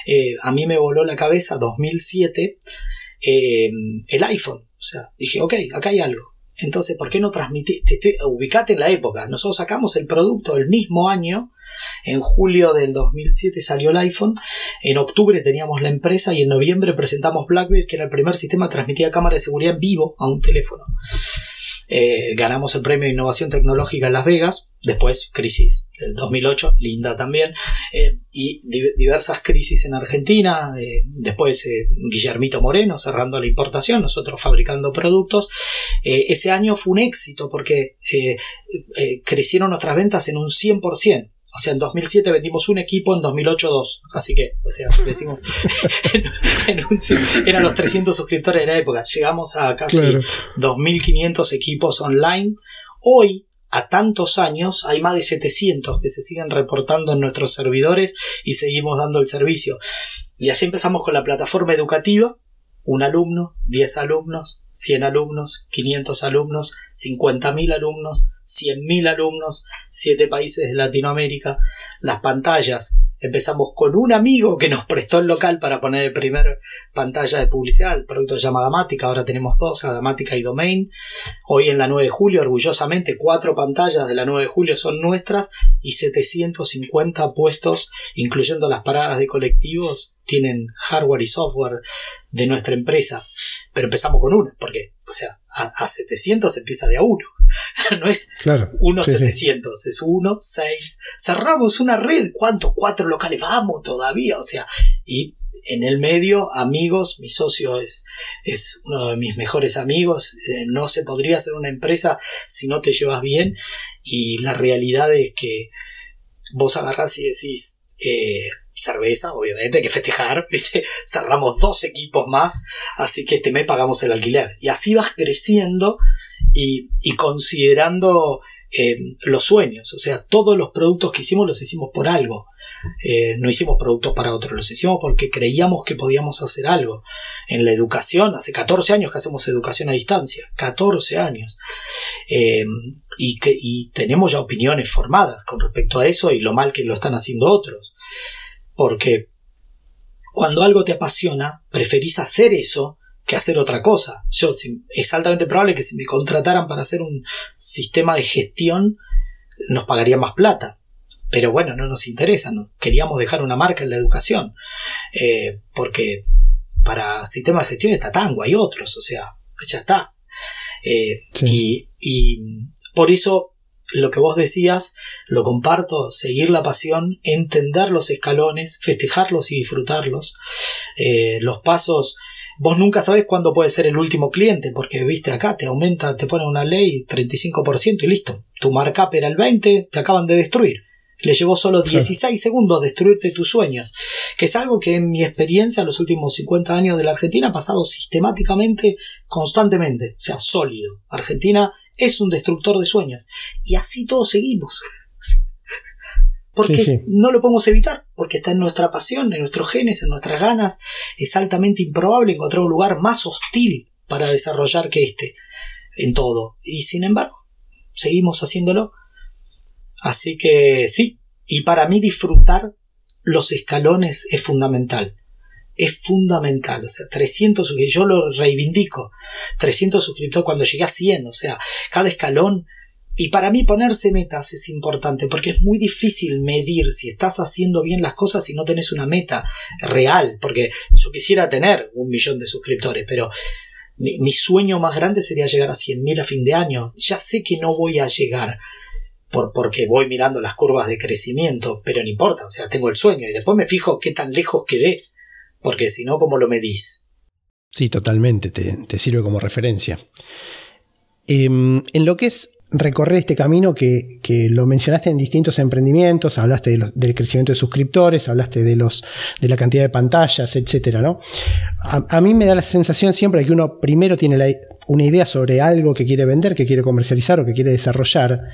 eh, 0.06 0.34
a 0.40 0.52
mí 0.52 0.66
me 0.66 0.78
voló 0.78 1.04
la 1.04 1.16
cabeza, 1.16 1.58
2007, 1.58 2.58
eh, 3.26 3.70
el 4.06 4.24
iPhone. 4.24 4.68
O 4.68 4.86
sea, 4.86 5.10
dije, 5.18 5.40
ok, 5.40 5.54
acá 5.74 5.88
hay 5.88 5.98
algo. 5.98 6.33
Entonces, 6.56 6.96
¿por 6.96 7.10
qué 7.10 7.20
no 7.20 7.30
transmitir? 7.30 7.82
ubicate 8.26 8.74
en 8.74 8.80
la 8.80 8.90
época. 8.90 9.26
Nosotros 9.26 9.56
sacamos 9.56 9.96
el 9.96 10.06
producto 10.06 10.56
el 10.56 10.68
mismo 10.68 11.08
año. 11.08 11.50
En 12.04 12.20
julio 12.20 12.72
del 12.72 12.92
2007 12.92 13.60
salió 13.60 13.90
el 13.90 13.96
iPhone. 13.96 14.36
En 14.82 14.98
octubre 14.98 15.40
teníamos 15.40 15.82
la 15.82 15.88
empresa 15.88 16.32
y 16.32 16.42
en 16.42 16.48
noviembre 16.48 16.94
presentamos 16.94 17.46
BlackBerry, 17.46 17.86
que 17.86 17.96
era 17.96 18.04
el 18.04 18.10
primer 18.10 18.34
sistema 18.34 18.68
que 18.68 18.74
transmitía 18.74 19.10
cámara 19.10 19.34
de 19.34 19.40
seguridad 19.40 19.74
en 19.74 19.80
vivo 19.80 20.14
a 20.18 20.28
un 20.28 20.40
teléfono. 20.40 20.84
Eh, 21.88 22.34
ganamos 22.36 22.74
el 22.74 22.82
premio 22.82 23.06
de 23.06 23.12
innovación 23.12 23.50
tecnológica 23.50 24.06
en 24.06 24.12
Las 24.14 24.24
Vegas, 24.24 24.70
después 24.82 25.30
crisis 25.32 25.88
del 25.98 26.14
2008, 26.14 26.74
linda 26.78 27.16
también, 27.16 27.52
eh, 27.92 28.18
y 28.32 28.60
diversas 28.96 29.42
crisis 29.42 29.84
en 29.84 29.94
Argentina, 29.94 30.74
eh, 30.80 31.02
después 31.06 31.68
Guillermito 32.10 32.60
Moreno 32.60 32.98
cerrando 32.98 33.38
la 33.38 33.46
importación, 33.46 34.02
nosotros 34.02 34.40
fabricando 34.40 34.92
productos. 34.92 35.48
ese 36.04 36.50
año 36.50 36.76
fue 36.76 36.92
un 36.92 36.98
éxito 36.98 37.48
porque 37.48 37.96
crecieron 39.24 39.70
nuestras 39.70 39.96
ventas 39.96 40.28
en 40.28 40.36
un 40.36 40.48
100%. 40.48 41.33
O 41.54 41.58
sea, 41.58 41.72
en 41.72 41.78
2007 41.78 42.32
vendimos 42.32 42.68
un 42.68 42.78
equipo, 42.78 43.14
en 43.14 43.22
2008 43.22 43.68
dos. 43.68 44.02
Así 44.12 44.34
que, 44.34 44.54
o 44.64 44.70
sea, 44.70 44.88
decimos, 45.04 45.40
eran 47.46 47.62
los 47.62 47.74
300 47.74 48.14
suscriptores 48.14 48.62
de 48.62 48.66
la 48.66 48.78
época. 48.78 49.04
Llegamos 49.04 49.54
a 49.54 49.76
casi 49.76 49.98
2.500 49.98 51.52
equipos 51.52 52.00
online. 52.00 52.56
Hoy, 53.00 53.46
a 53.70 53.88
tantos 53.88 54.38
años, 54.38 54.84
hay 54.84 55.00
más 55.00 55.14
de 55.14 55.22
700 55.22 56.00
que 56.02 56.08
se 56.08 56.22
siguen 56.22 56.50
reportando 56.50 57.12
en 57.12 57.20
nuestros 57.20 57.54
servidores 57.54 58.14
y 58.42 58.54
seguimos 58.54 58.98
dando 58.98 59.20
el 59.20 59.26
servicio. 59.26 59.78
Y 60.36 60.50
así 60.50 60.64
empezamos 60.64 61.04
con 61.04 61.14
la 61.14 61.22
plataforma 61.22 61.72
educativa, 61.72 62.36
un 62.84 63.02
alumno, 63.02 63.56
10 63.64 63.96
alumnos, 63.96 64.62
100 64.70 65.04
alumnos, 65.04 65.66
500 65.70 66.22
alumnos, 66.24 66.76
50.000 66.92 67.74
alumnos, 67.74 68.28
100.000 68.44 69.08
alumnos, 69.08 69.64
7 69.88 70.28
países 70.28 70.68
de 70.68 70.74
Latinoamérica, 70.74 71.58
las 72.00 72.20
pantallas. 72.20 72.98
Empezamos 73.20 73.70
con 73.74 73.96
un 73.96 74.12
amigo 74.12 74.58
que 74.58 74.68
nos 74.68 74.84
prestó 74.84 75.20
el 75.20 75.26
local 75.26 75.58
para 75.58 75.80
poner 75.80 76.04
el 76.04 76.12
primer 76.12 76.58
pantalla 76.92 77.38
de 77.38 77.46
publicidad, 77.46 77.96
el 77.96 78.04
producto 78.04 78.34
se 78.34 78.42
llama 78.42 78.60
Adamática, 78.60 79.06
ahora 79.06 79.24
tenemos 79.24 79.56
dos, 79.58 79.82
Adamática 79.84 80.36
y 80.36 80.42
Domain. 80.42 80.90
Hoy 81.48 81.70
en 81.70 81.78
la 81.78 81.88
9 81.88 82.02
de 82.02 82.10
julio, 82.10 82.42
orgullosamente, 82.42 83.16
cuatro 83.16 83.54
pantallas 83.54 84.06
de 84.06 84.14
la 84.14 84.26
9 84.26 84.42
de 84.42 84.48
julio 84.48 84.76
son 84.76 85.00
nuestras 85.00 85.48
y 85.80 85.92
750 85.92 87.32
puestos, 87.32 87.90
incluyendo 88.14 88.68
las 88.68 88.82
paradas 88.82 89.18
de 89.18 89.26
colectivos, 89.26 90.14
tienen 90.26 90.66
hardware 90.76 91.22
y 91.22 91.26
software 91.26 91.80
de 92.34 92.46
nuestra 92.48 92.74
empresa. 92.74 93.22
Pero 93.72 93.86
empezamos 93.86 94.20
con 94.20 94.34
una, 94.34 94.54
porque, 94.58 94.94
o 95.08 95.12
sea, 95.12 95.40
a, 95.48 95.88
700 95.88 96.56
empieza 96.58 96.86
de 96.86 96.96
a 96.96 97.02
uno. 97.02 97.26
no 98.00 98.08
es 98.08 98.28
claro, 98.40 98.70
1 98.80 99.04
700, 99.04 99.86
es 99.86 100.02
1, 100.02 100.36
6. 100.40 100.98
Cerramos 101.18 101.80
una 101.80 101.96
red, 101.96 102.30
¿cuántos? 102.32 102.72
Cuatro 102.74 103.08
locales, 103.08 103.40
vamos 103.40 103.82
todavía, 103.82 104.38
o 104.38 104.42
sea, 104.42 104.66
y 105.04 105.36
en 105.66 105.82
el 105.82 105.98
medio, 105.98 106.54
amigos, 106.54 107.18
mi 107.20 107.28
socio 107.28 107.80
es, 107.80 108.04
es 108.44 108.80
uno 108.84 109.10
de 109.10 109.16
mis 109.16 109.36
mejores 109.36 109.76
amigos, 109.76 110.34
eh, 110.48 110.64
no 110.66 110.88
se 110.88 111.04
podría 111.04 111.38
hacer 111.38 111.54
una 111.54 111.68
empresa 111.68 112.18
si 112.48 112.66
no 112.66 112.80
te 112.80 112.92
llevas 112.92 113.22
bien 113.22 113.54
y 114.02 114.38
la 114.42 114.52
realidad 114.52 115.12
es 115.14 115.32
que 115.34 115.70
vos 116.52 116.76
agarrás 116.76 117.16
y 117.18 117.24
decís, 117.24 117.78
eh, 117.98 118.48
cerveza, 118.74 119.32
obviamente, 119.32 119.78
hay 119.78 119.82
que 119.82 119.90
festejar, 119.90 120.46
cerramos 121.06 121.60
dos 121.60 121.84
equipos 121.84 122.26
más, 122.28 122.64
así 122.96 123.24
que 123.24 123.36
este 123.36 123.52
mes 123.52 123.64
pagamos 123.64 124.02
el 124.02 124.12
alquiler. 124.12 124.56
Y 124.60 124.68
así 124.68 124.94
vas 124.94 125.12
creciendo 125.16 125.98
y, 126.52 126.90
considerando 127.16 128.40
eh, 128.76 128.96
los 129.22 129.44
sueños, 129.44 129.92
o 129.94 129.98
sea, 129.98 130.22
todos 130.24 130.56
los 130.56 130.70
productos 130.72 131.12
que 131.12 131.22
hicimos 131.22 131.46
los 131.46 131.62
hicimos 131.62 131.90
por 131.92 132.08
algo. 132.08 132.46
Eh, 133.02 133.36
no 133.38 133.48
hicimos 133.48 133.76
productos 133.78 134.12
para 134.14 134.34
otros, 134.34 134.52
los 134.52 134.70
hicimos 134.70 134.98
porque 135.00 135.30
creíamos 135.30 135.84
que 135.84 135.96
podíamos 135.96 136.42
hacer 136.42 136.66
algo. 136.66 137.02
En 137.48 137.64
la 137.64 137.72
educación, 137.72 138.34
hace 138.34 138.52
14 138.52 138.94
años 138.94 139.12
que 139.12 139.18
hacemos 139.18 139.46
educación 139.48 139.88
a 139.88 139.92
distancia, 139.92 140.44
14 140.56 141.18
años. 141.18 141.58
Eh, 142.28 142.64
y, 143.18 143.38
que, 143.38 143.54
y 143.58 143.90
tenemos 143.90 144.32
ya 144.32 144.40
opiniones 144.40 144.90
formadas 144.90 145.44
con 145.44 145.60
respecto 145.60 146.00
a 146.00 146.06
eso 146.06 146.30
y 146.30 146.40
lo 146.40 146.52
mal 146.52 146.72
que 146.72 146.84
lo 146.84 146.94
están 146.94 147.14
haciendo 147.14 147.46
otros. 147.46 147.93
Porque 148.74 149.30
cuando 150.32 150.62
algo 150.62 150.84
te 150.84 150.92
apasiona, 150.92 151.62
preferís 151.70 152.18
hacer 152.18 152.54
eso 152.54 152.98
que 153.24 153.36
hacer 153.36 153.58
otra 153.58 153.82
cosa. 153.82 154.24
Yo, 154.30 154.50
es 154.88 155.14
altamente 155.14 155.46
probable 155.46 155.74
que 155.74 155.82
si 155.82 155.96
me 155.96 156.04
contrataran 156.04 156.66
para 156.66 156.82
hacer 156.82 157.02
un 157.02 157.24
sistema 157.56 158.14
de 158.14 158.22
gestión, 158.22 158.96
nos 159.68 159.86
pagarían 159.86 160.20
más 160.20 160.34
plata. 160.34 160.78
Pero 161.30 161.50
bueno, 161.50 161.74
no 161.74 161.86
nos 161.86 162.06
interesa, 162.06 162.52
¿no? 162.52 162.70
queríamos 162.78 163.18
dejar 163.18 163.42
una 163.42 163.56
marca 163.56 163.82
en 163.82 163.90
la 163.90 163.96
educación. 163.96 164.54
Eh, 165.12 165.60
porque 165.74 166.24
para 166.84 167.24
sistema 167.26 167.60
de 167.60 167.66
gestión 167.66 167.92
está 167.92 168.12
Tango, 168.12 168.42
hay 168.42 168.54
otros, 168.54 168.96
o 168.96 169.00
sea, 169.00 169.36
ya 169.66 169.78
está. 169.78 170.14
Eh, 170.84 171.22
y, 171.42 171.88
y 171.98 172.40
por 172.94 173.10
eso 173.10 173.53
lo 173.92 174.10
que 174.10 174.20
vos 174.20 174.36
decías, 174.36 174.94
lo 175.26 175.42
comparto, 175.42 176.10
seguir 176.10 176.50
la 176.50 176.62
pasión, 176.62 177.18
entender 177.22 177.90
los 177.90 178.10
escalones, 178.10 178.80
festejarlos 178.82 179.52
y 179.52 179.56
disfrutarlos. 179.56 180.34
Eh, 180.96 181.38
los 181.40 181.60
pasos, 181.60 182.16
vos 182.58 182.78
nunca 182.78 183.02
sabés 183.02 183.24
cuándo 183.26 183.52
puede 183.52 183.70
ser 183.70 183.86
el 183.86 183.96
último 183.96 184.30
cliente, 184.30 184.72
porque 184.74 185.04
viste 185.04 185.30
acá, 185.32 185.56
te 185.56 185.66
aumenta, 185.66 186.16
te 186.16 186.26
pone 186.26 186.46
una 186.46 186.64
ley 186.64 187.04
35% 187.06 188.02
y 188.02 188.06
listo. 188.06 188.44
Tu 188.60 188.72
markup 188.72 189.12
era 189.14 189.28
el 189.28 189.36
20, 189.36 189.88
te 189.90 189.98
acaban 189.98 190.26
de 190.26 190.36
destruir. 190.36 190.78
Le 191.20 191.32
llevó 191.32 191.56
solo 191.56 191.82
16 191.82 192.40
segundos 192.40 192.82
destruirte 192.82 193.30
tus 193.30 193.48
sueños, 193.48 193.92
que 194.36 194.46
es 194.46 194.56
algo 194.56 194.78
que 194.80 194.96
en 194.96 195.08
mi 195.08 195.24
experiencia 195.24 195.80
en 195.80 195.86
los 195.86 196.00
últimos 196.00 196.34
50 196.34 196.76
años 196.76 196.98
de 196.98 197.04
la 197.04 197.12
Argentina 197.12 197.48
ha 197.48 197.52
pasado 197.52 197.84
sistemáticamente, 197.84 198.96
constantemente, 199.26 200.14
o 200.16 200.20
sea, 200.20 200.38
sólido. 200.38 201.00
Argentina 201.08 201.72
es 201.96 202.20
un 202.20 202.30
destructor 202.30 202.78
de 202.78 202.86
sueños. 202.86 203.22
Y 203.64 203.76
así 203.76 204.06
todos 204.06 204.30
seguimos. 204.30 204.82
porque 206.54 207.02
no 207.08 207.32
lo 207.32 207.40
podemos 207.40 207.66
evitar, 207.66 208.06
porque 208.14 208.36
está 208.36 208.52
en 208.52 208.58
nuestra 208.58 208.90
pasión, 208.90 209.32
en 209.32 209.40
nuestros 209.40 209.68
genes, 209.70 210.02
en 210.02 210.08
nuestras 210.08 210.40
ganas. 210.40 210.78
Es 211.16 211.36
altamente 211.36 211.82
improbable 211.82 212.34
encontrar 212.34 212.62
un 212.62 212.70
lugar 212.70 213.00
más 213.00 213.26
hostil 213.26 213.90
para 214.06 214.30
desarrollar 214.30 214.88
que 214.88 215.02
este, 215.02 215.34
en 215.96 216.14
todo. 216.14 216.56
Y 216.62 216.82
sin 216.82 217.04
embargo, 217.04 217.34
seguimos 217.92 218.40
haciéndolo. 218.40 218.92
Así 220.00 220.36
que 220.36 220.86
sí, 220.88 221.20
y 221.46 221.62
para 221.62 221.88
mí 221.88 222.00
disfrutar 222.00 222.74
los 223.22 223.52
escalones 223.52 224.26
es 224.30 224.42
fundamental 224.42 225.16
es 225.76 225.98
fundamental. 226.00 226.84
O 226.84 226.88
sea, 226.88 227.06
300 227.10 227.66
suscriptores, 227.66 227.94
yo 227.94 228.04
lo 228.04 228.30
reivindico. 228.30 229.10
300 229.58 230.04
suscriptores 230.04 230.44
cuando 230.44 230.64
llegué 230.64 230.84
a 230.84 230.88
100, 230.88 231.26
o 231.26 231.32
sea, 231.32 231.58
cada 231.90 232.08
escalón. 232.08 232.66
Y 233.16 233.28
para 233.28 233.50
mí 233.50 233.62
ponerse 233.62 234.10
metas 234.10 234.52
es 234.54 234.68
importante 234.68 235.28
porque 235.28 235.50
es 235.50 235.62
muy 235.62 235.78
difícil 235.78 236.40
medir 236.40 236.90
si 236.90 237.08
estás 237.08 237.38
haciendo 237.38 237.80
bien 237.82 238.00
las 238.00 238.14
cosas 238.14 238.44
si 238.44 238.54
no 238.54 238.64
tenés 238.64 238.90
una 238.92 239.06
meta 239.06 239.44
real. 239.88 240.38
Porque 240.40 240.70
yo 240.92 241.12
quisiera 241.12 241.48
tener 241.48 241.90
un 241.94 242.08
millón 242.08 242.40
de 242.40 242.46
suscriptores, 242.46 243.04
pero 243.06 243.30
mi, 243.96 244.32
sueño 244.32 244.80
más 244.80 244.96
grande 244.96 245.22
sería 245.22 245.46
llegar 245.46 245.70
a 245.70 245.74
100.000 245.74 246.20
a 246.20 246.24
fin 246.24 246.42
de 246.42 246.54
año. 246.54 246.92
Ya 246.96 247.18
sé 247.18 247.44
que 247.44 247.58
no 247.58 247.76
voy 247.76 248.00
a 248.00 248.08
llegar 248.08 248.58
por, 249.30 249.52
porque 249.52 249.86
voy 249.88 250.08
mirando 250.08 250.40
las 250.40 250.54
curvas 250.54 250.88
de 250.88 250.98
crecimiento, 250.98 251.82
pero 251.84 252.02
no 252.02 252.08
importa, 252.08 252.44
o 252.46 252.50
sea, 252.50 252.68
tengo 252.68 252.88
el 252.88 252.96
sueño 252.96 253.28
y 253.28 253.32
después 253.32 253.56
me 253.56 253.66
fijo 253.66 253.98
qué 254.00 254.12
tan 254.12 254.32
lejos 254.32 254.64
quedé 254.66 255.02
porque 255.64 255.88
si 255.88 256.04
no, 256.04 256.18
¿cómo 256.18 256.36
lo 256.36 256.46
medís? 256.46 257.06
Sí, 257.70 257.88
totalmente, 257.88 258.50
te, 258.50 258.98
sirve 258.98 259.22
como 259.22 259.40
referencia. 259.40 259.98
Em, 261.26 261.82
en 261.94 262.04
lo 262.04 262.18
que 262.18 262.26
es 262.26 262.50
recorrer 262.70 263.20
este 263.20 263.34
camino 263.34 263.74
que, 263.74 264.20
lo 264.50 264.66
mencionaste 264.66 265.08
en 265.08 265.16
distintos 265.16 265.58
emprendimientos, 265.58 266.36
hablaste 266.36 266.78
del 266.94 267.14
crecimiento 267.14 267.52
de 267.52 267.56
suscriptores, 267.56 268.28
hablaste 268.28 268.62
de, 268.62 268.76
los, 268.76 269.04
de 269.40 269.48
la 269.48 269.56
cantidad 269.56 269.84
de 269.84 269.88
pantallas, 269.88 270.54
etc. 270.54 270.98
¿no? 271.00 271.18
A, 271.82 272.20
mí 272.20 272.34
me 272.34 272.44
da 272.44 272.54
la 272.54 272.62
sensación 272.62 273.14
siempre 273.14 273.40
de 273.40 273.46
que 273.46 273.52
uno 273.54 273.80
primero 273.80 274.18
tiene 274.18 274.36
una 274.86 275.04
idea 275.04 275.24
sobre 275.24 275.62
algo 275.62 275.94
que 275.94 276.04
quiere 276.04 276.26
vender, 276.26 276.54
que 276.54 276.66
quiere 276.66 276.82
comercializar 276.82 277.40
o 277.40 277.46
que 277.46 277.54
quiere 277.54 277.72
desarrollar, 277.72 278.50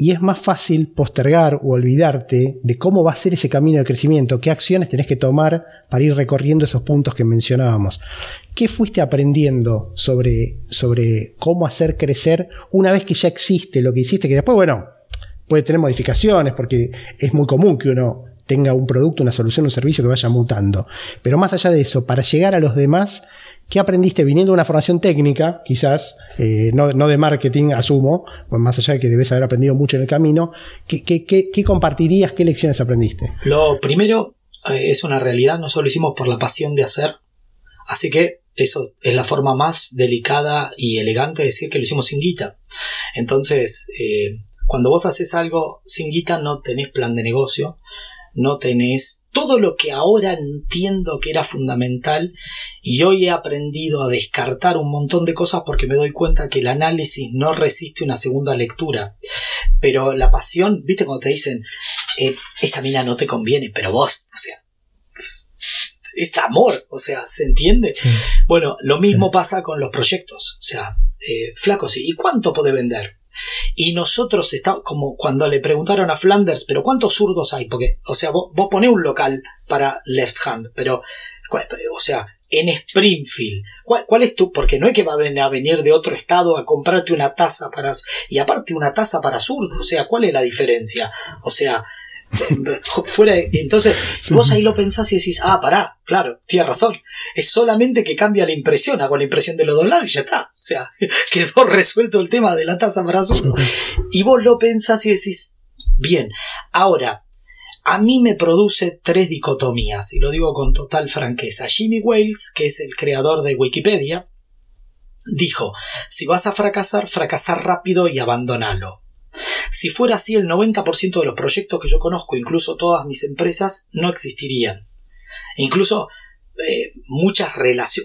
y 0.00 0.12
es 0.12 0.22
más 0.22 0.38
fácil 0.38 0.92
postergar 0.96 1.56
o 1.56 1.74
olvidarte 1.74 2.58
de 2.62 2.78
cómo 2.78 3.04
va 3.04 3.12
a 3.12 3.16
ser 3.16 3.34
ese 3.34 3.50
camino 3.50 3.80
de 3.80 3.84
crecimiento, 3.84 4.40
qué 4.40 4.50
acciones 4.50 4.88
tenés 4.88 5.06
que 5.06 5.16
tomar 5.16 5.62
para 5.90 6.02
ir 6.02 6.14
recorriendo 6.14 6.64
esos 6.64 6.80
puntos 6.80 7.14
que 7.14 7.22
mencionábamos. 7.22 8.00
¿Qué 8.54 8.66
fuiste 8.66 9.02
aprendiendo 9.02 9.92
sobre, 9.94 10.60
sobre 10.70 11.34
cómo 11.38 11.66
hacer 11.66 11.98
crecer 11.98 12.48
una 12.72 12.92
vez 12.92 13.04
que 13.04 13.12
ya 13.12 13.28
existe 13.28 13.82
lo 13.82 13.92
que 13.92 14.00
hiciste? 14.00 14.26
Que 14.26 14.36
después, 14.36 14.54
bueno, 14.54 14.86
puede 15.46 15.64
tener 15.64 15.78
modificaciones 15.78 16.54
porque 16.54 16.90
es 17.18 17.34
muy 17.34 17.46
común 17.46 17.76
que 17.76 17.90
uno 17.90 18.24
tenga 18.46 18.72
un 18.72 18.86
producto, 18.86 19.22
una 19.22 19.32
solución, 19.32 19.66
un 19.66 19.70
servicio 19.70 20.02
que 20.02 20.08
vaya 20.08 20.30
mutando. 20.30 20.86
Pero 21.20 21.36
más 21.36 21.52
allá 21.52 21.68
de 21.68 21.82
eso, 21.82 22.06
para 22.06 22.22
llegar 22.22 22.54
a 22.54 22.60
los 22.60 22.74
demás, 22.74 23.28
¿Qué 23.70 23.78
aprendiste 23.78 24.24
viniendo 24.24 24.50
de 24.50 24.54
una 24.54 24.64
formación 24.64 25.00
técnica, 25.00 25.62
quizás, 25.64 26.16
eh, 26.38 26.72
no, 26.74 26.88
de 26.88 27.16
marketing, 27.16 27.70
asumo, 27.70 28.24
pues 28.48 28.60
más 28.60 28.76
allá 28.78 28.94
de 28.94 29.00
que 29.00 29.06
debes 29.06 29.30
haber 29.30 29.44
aprendido 29.44 29.76
mucho 29.76 29.96
en 29.96 30.02
el 30.02 30.08
camino? 30.08 30.50
¿Qué, 30.88 31.04
qué, 31.04 31.64
compartirías? 31.64 32.32
¿Qué 32.32 32.44
lecciones 32.44 32.80
aprendiste? 32.80 33.26
Lo 33.44 33.78
primero 33.78 34.34
eh, 34.68 34.90
es 34.90 35.04
una 35.04 35.20
realidad, 35.20 35.60
nosotros 35.60 35.84
lo 35.84 35.88
hicimos 35.88 36.14
por 36.16 36.26
la 36.26 36.36
pasión 36.36 36.74
de 36.74 36.82
hacer, 36.82 37.14
así 37.86 38.10
que 38.10 38.40
eso 38.56 38.82
es 39.02 39.14
la 39.14 39.22
forma 39.22 39.54
más 39.54 39.90
delicada 39.92 40.72
y 40.76 40.98
elegante 40.98 41.42
de 41.42 41.46
decir 41.46 41.70
que 41.70 41.78
lo 41.78 41.84
hicimos 41.84 42.06
sin 42.06 42.18
guita. 42.18 42.58
Entonces, 43.14 43.86
eh, 44.00 44.40
cuando 44.66 44.90
vos 44.90 45.06
haces 45.06 45.32
algo 45.34 45.80
sin 45.84 46.10
guita 46.10 46.42
no 46.42 46.60
tenés 46.60 46.88
plan 46.90 47.14
de 47.14 47.22
negocio, 47.22 47.78
no 48.34 48.58
tenés 48.58 49.24
todo 49.32 49.58
lo 49.58 49.76
que 49.76 49.92
ahora 49.92 50.32
entiendo 50.32 51.18
que 51.20 51.30
era 51.30 51.44
fundamental 51.44 52.32
y 52.82 53.02
hoy 53.02 53.26
he 53.26 53.30
aprendido 53.30 54.02
a 54.02 54.08
descartar 54.08 54.76
un 54.76 54.90
montón 54.90 55.24
de 55.24 55.34
cosas 55.34 55.62
porque 55.64 55.86
me 55.86 55.94
doy 55.94 56.12
cuenta 56.12 56.48
que 56.48 56.60
el 56.60 56.66
análisis 56.66 57.28
no 57.32 57.54
resiste 57.54 58.04
una 58.04 58.16
segunda 58.16 58.54
lectura. 58.54 59.16
Pero 59.80 60.12
la 60.12 60.30
pasión, 60.30 60.82
viste 60.84 61.04
cuando 61.04 61.20
te 61.20 61.30
dicen, 61.30 61.62
eh, 62.18 62.34
esa 62.60 62.82
mina 62.82 63.02
no 63.02 63.16
te 63.16 63.26
conviene, 63.26 63.70
pero 63.72 63.92
vos, 63.92 64.26
o 64.32 64.36
sea, 64.36 64.62
es 66.14 66.36
amor, 66.38 66.74
o 66.90 66.98
sea, 66.98 67.22
¿se 67.26 67.44
entiende? 67.44 67.94
Bueno, 68.46 68.76
lo 68.80 69.00
mismo 69.00 69.30
pasa 69.30 69.62
con 69.62 69.80
los 69.80 69.90
proyectos, 69.90 70.58
o 70.58 70.62
sea, 70.62 70.96
eh, 71.20 71.50
flacos, 71.54 71.96
¿y 71.96 72.12
cuánto 72.12 72.52
puede 72.52 72.72
vender? 72.72 73.19
Y 73.74 73.92
nosotros 73.94 74.52
estamos, 74.52 74.82
como 74.84 75.16
cuando 75.16 75.48
le 75.48 75.60
preguntaron 75.60 76.10
a 76.10 76.16
Flanders, 76.16 76.64
pero 76.64 76.82
¿cuántos 76.82 77.14
zurdos 77.14 77.52
hay? 77.54 77.66
Porque, 77.66 77.98
o 78.06 78.14
sea, 78.14 78.30
vos, 78.30 78.50
vos 78.54 78.68
ponés 78.70 78.90
un 78.90 79.02
local 79.02 79.42
para 79.68 80.02
left 80.04 80.36
hand, 80.46 80.68
pero, 80.74 81.02
o 81.52 82.00
sea, 82.00 82.26
en 82.50 82.68
Springfield. 82.68 83.64
¿Cuál, 83.84 84.22
es 84.22 84.34
tu? 84.34 84.52
Porque 84.52 84.78
no 84.78 84.86
es 84.88 84.92
que 84.92 85.02
va 85.02 85.14
a 85.14 85.48
venir 85.48 85.82
de 85.82 85.92
otro 85.92 86.14
estado 86.14 86.56
a 86.56 86.64
comprarte 86.64 87.12
una 87.12 87.34
taza 87.34 87.70
para. 87.70 87.92
Y 88.28 88.38
aparte 88.38 88.74
una 88.74 88.92
taza 88.92 89.20
para 89.20 89.40
zurdo. 89.40 89.80
O 89.80 89.82
sea, 89.82 90.06
¿cuál 90.06 90.24
es 90.24 90.32
la 90.32 90.42
diferencia? 90.42 91.10
O 91.42 91.50
sea, 91.50 91.84
fuera 93.06 93.34
entonces 93.36 93.96
vos 94.30 94.50
ahí 94.52 94.62
lo 94.62 94.72
pensás 94.72 95.10
y 95.12 95.16
decís 95.16 95.40
ah 95.42 95.58
pará 95.60 95.98
claro 96.04 96.40
tienes 96.46 96.68
razón 96.68 96.94
es 97.34 97.50
solamente 97.50 98.04
que 98.04 98.14
cambia 98.14 98.46
la 98.46 98.52
impresión 98.52 99.00
hago 99.00 99.16
la 99.16 99.24
impresión 99.24 99.56
de 99.56 99.64
los 99.64 99.74
dos 99.74 99.88
lados 99.88 100.06
y 100.06 100.10
ya 100.10 100.20
está 100.20 100.52
o 100.56 100.62
sea 100.62 100.90
quedó 101.32 101.64
resuelto 101.64 102.20
el 102.20 102.28
tema 102.28 102.54
de 102.54 102.64
la 102.64 102.78
taza 102.78 103.04
para 103.04 103.24
zurdo 103.24 103.54
y 104.12 104.22
vos 104.22 104.42
lo 104.42 104.58
pensás 104.58 105.04
y 105.06 105.10
decís 105.10 105.56
bien 105.98 106.30
ahora 106.70 107.24
a 107.82 107.98
mí 107.98 108.20
me 108.20 108.34
produce 108.34 109.00
tres 109.02 109.28
dicotomías, 109.30 110.12
y 110.12 110.18
lo 110.18 110.30
digo 110.30 110.52
con 110.52 110.72
total 110.72 111.08
franqueza. 111.08 111.66
Jimmy 111.66 112.00
Wales, 112.00 112.52
que 112.54 112.66
es 112.66 112.78
el 112.80 112.94
creador 112.94 113.42
de 113.42 113.54
Wikipedia, 113.54 114.28
dijo, 115.34 115.72
si 116.08 116.26
vas 116.26 116.46
a 116.46 116.52
fracasar, 116.52 117.08
fracasar 117.08 117.64
rápido 117.64 118.08
y 118.08 118.18
abandonalo. 118.18 119.02
Si 119.70 119.88
fuera 119.88 120.16
así, 120.16 120.34
el 120.34 120.46
90% 120.46 121.20
de 121.20 121.26
los 121.26 121.34
proyectos 121.34 121.80
que 121.80 121.88
yo 121.88 121.98
conozco, 121.98 122.36
incluso 122.36 122.76
todas 122.76 123.06
mis 123.06 123.22
empresas, 123.24 123.88
no 123.92 124.08
existirían. 124.08 124.86
Incluso 125.56 126.08
eh, 126.68 126.92
muchas, 127.06 127.52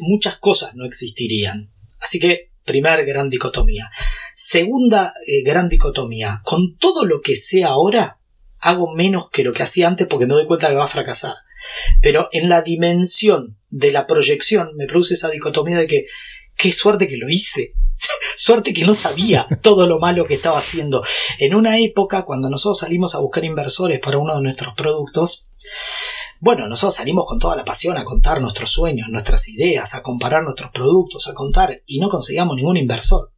muchas 0.02 0.38
cosas 0.38 0.76
no 0.76 0.86
existirían. 0.86 1.72
Así 2.00 2.20
que, 2.20 2.52
primer 2.64 3.06
gran 3.06 3.30
dicotomía. 3.30 3.90
Segunda 4.34 5.14
eh, 5.26 5.44
gran 5.44 5.70
dicotomía. 5.70 6.42
Con 6.44 6.78
todo 6.78 7.06
lo 7.06 7.22
que 7.22 7.36
sé 7.36 7.64
ahora, 7.64 8.20
hago 8.60 8.94
menos 8.94 9.30
que 9.30 9.44
lo 9.44 9.54
que 9.54 9.64
hacía 9.64 9.88
antes 9.88 10.08
porque 10.08 10.26
me 10.26 10.34
doy 10.34 10.46
cuenta 10.46 10.70
que 10.70 10.76
va 10.76 10.86
a 10.86 10.88
fracasar. 10.88 11.36
Pero 12.02 12.30
en 12.32 12.50
la 12.50 12.62
dimensión 12.62 13.58
de 13.70 13.92
la 13.92 14.06
proyección 14.06 14.76
me 14.76 14.86
produce 14.86 15.16
esa 15.16 15.30
dicotomía 15.30 15.78
de 15.78 15.88
que 15.88 16.06
qué 16.56 16.72
suerte 16.72 17.08
que 17.08 17.18
lo 17.18 17.30
hice. 17.30 17.74
suerte 18.36 18.74
que 18.74 18.86
no 18.86 18.94
sabía 18.94 19.48
todo 19.62 19.88
lo 19.88 20.00
malo 20.00 20.26
que 20.26 20.36
estaba 20.36 20.60
haciendo. 20.60 21.04
En 21.40 21.56
una 21.56 21.80
época, 21.80 22.26
cuando 22.26 22.50
nosotros 22.50 22.80
salimos 22.80 23.16
a 23.16 23.20
buscar 23.20 23.44
inversores 23.44 24.00
para 24.00 24.18
uno 24.18 24.36
de 24.36 24.42
nuestros 24.42 24.74
productos, 24.76 25.44
bueno, 26.40 26.68
nosotros 26.68 26.96
salimos 26.96 27.26
con 27.28 27.40
toda 27.40 27.56
la 27.56 27.66
pasión 27.66 27.98
a 27.98 28.04
contar 28.04 28.42
nuestros 28.42 28.70
sueños, 28.70 29.08
nuestras 29.10 29.48
ideas, 29.48 29.96
a 29.96 30.02
comparar 30.02 30.44
nuestros 30.44 30.72
productos, 30.72 31.28
a 31.28 31.34
contar, 31.34 31.82
y 31.86 32.00
no 32.00 32.10
conseguíamos 32.10 32.58
ningún 32.58 32.78
inversor. 32.78 33.32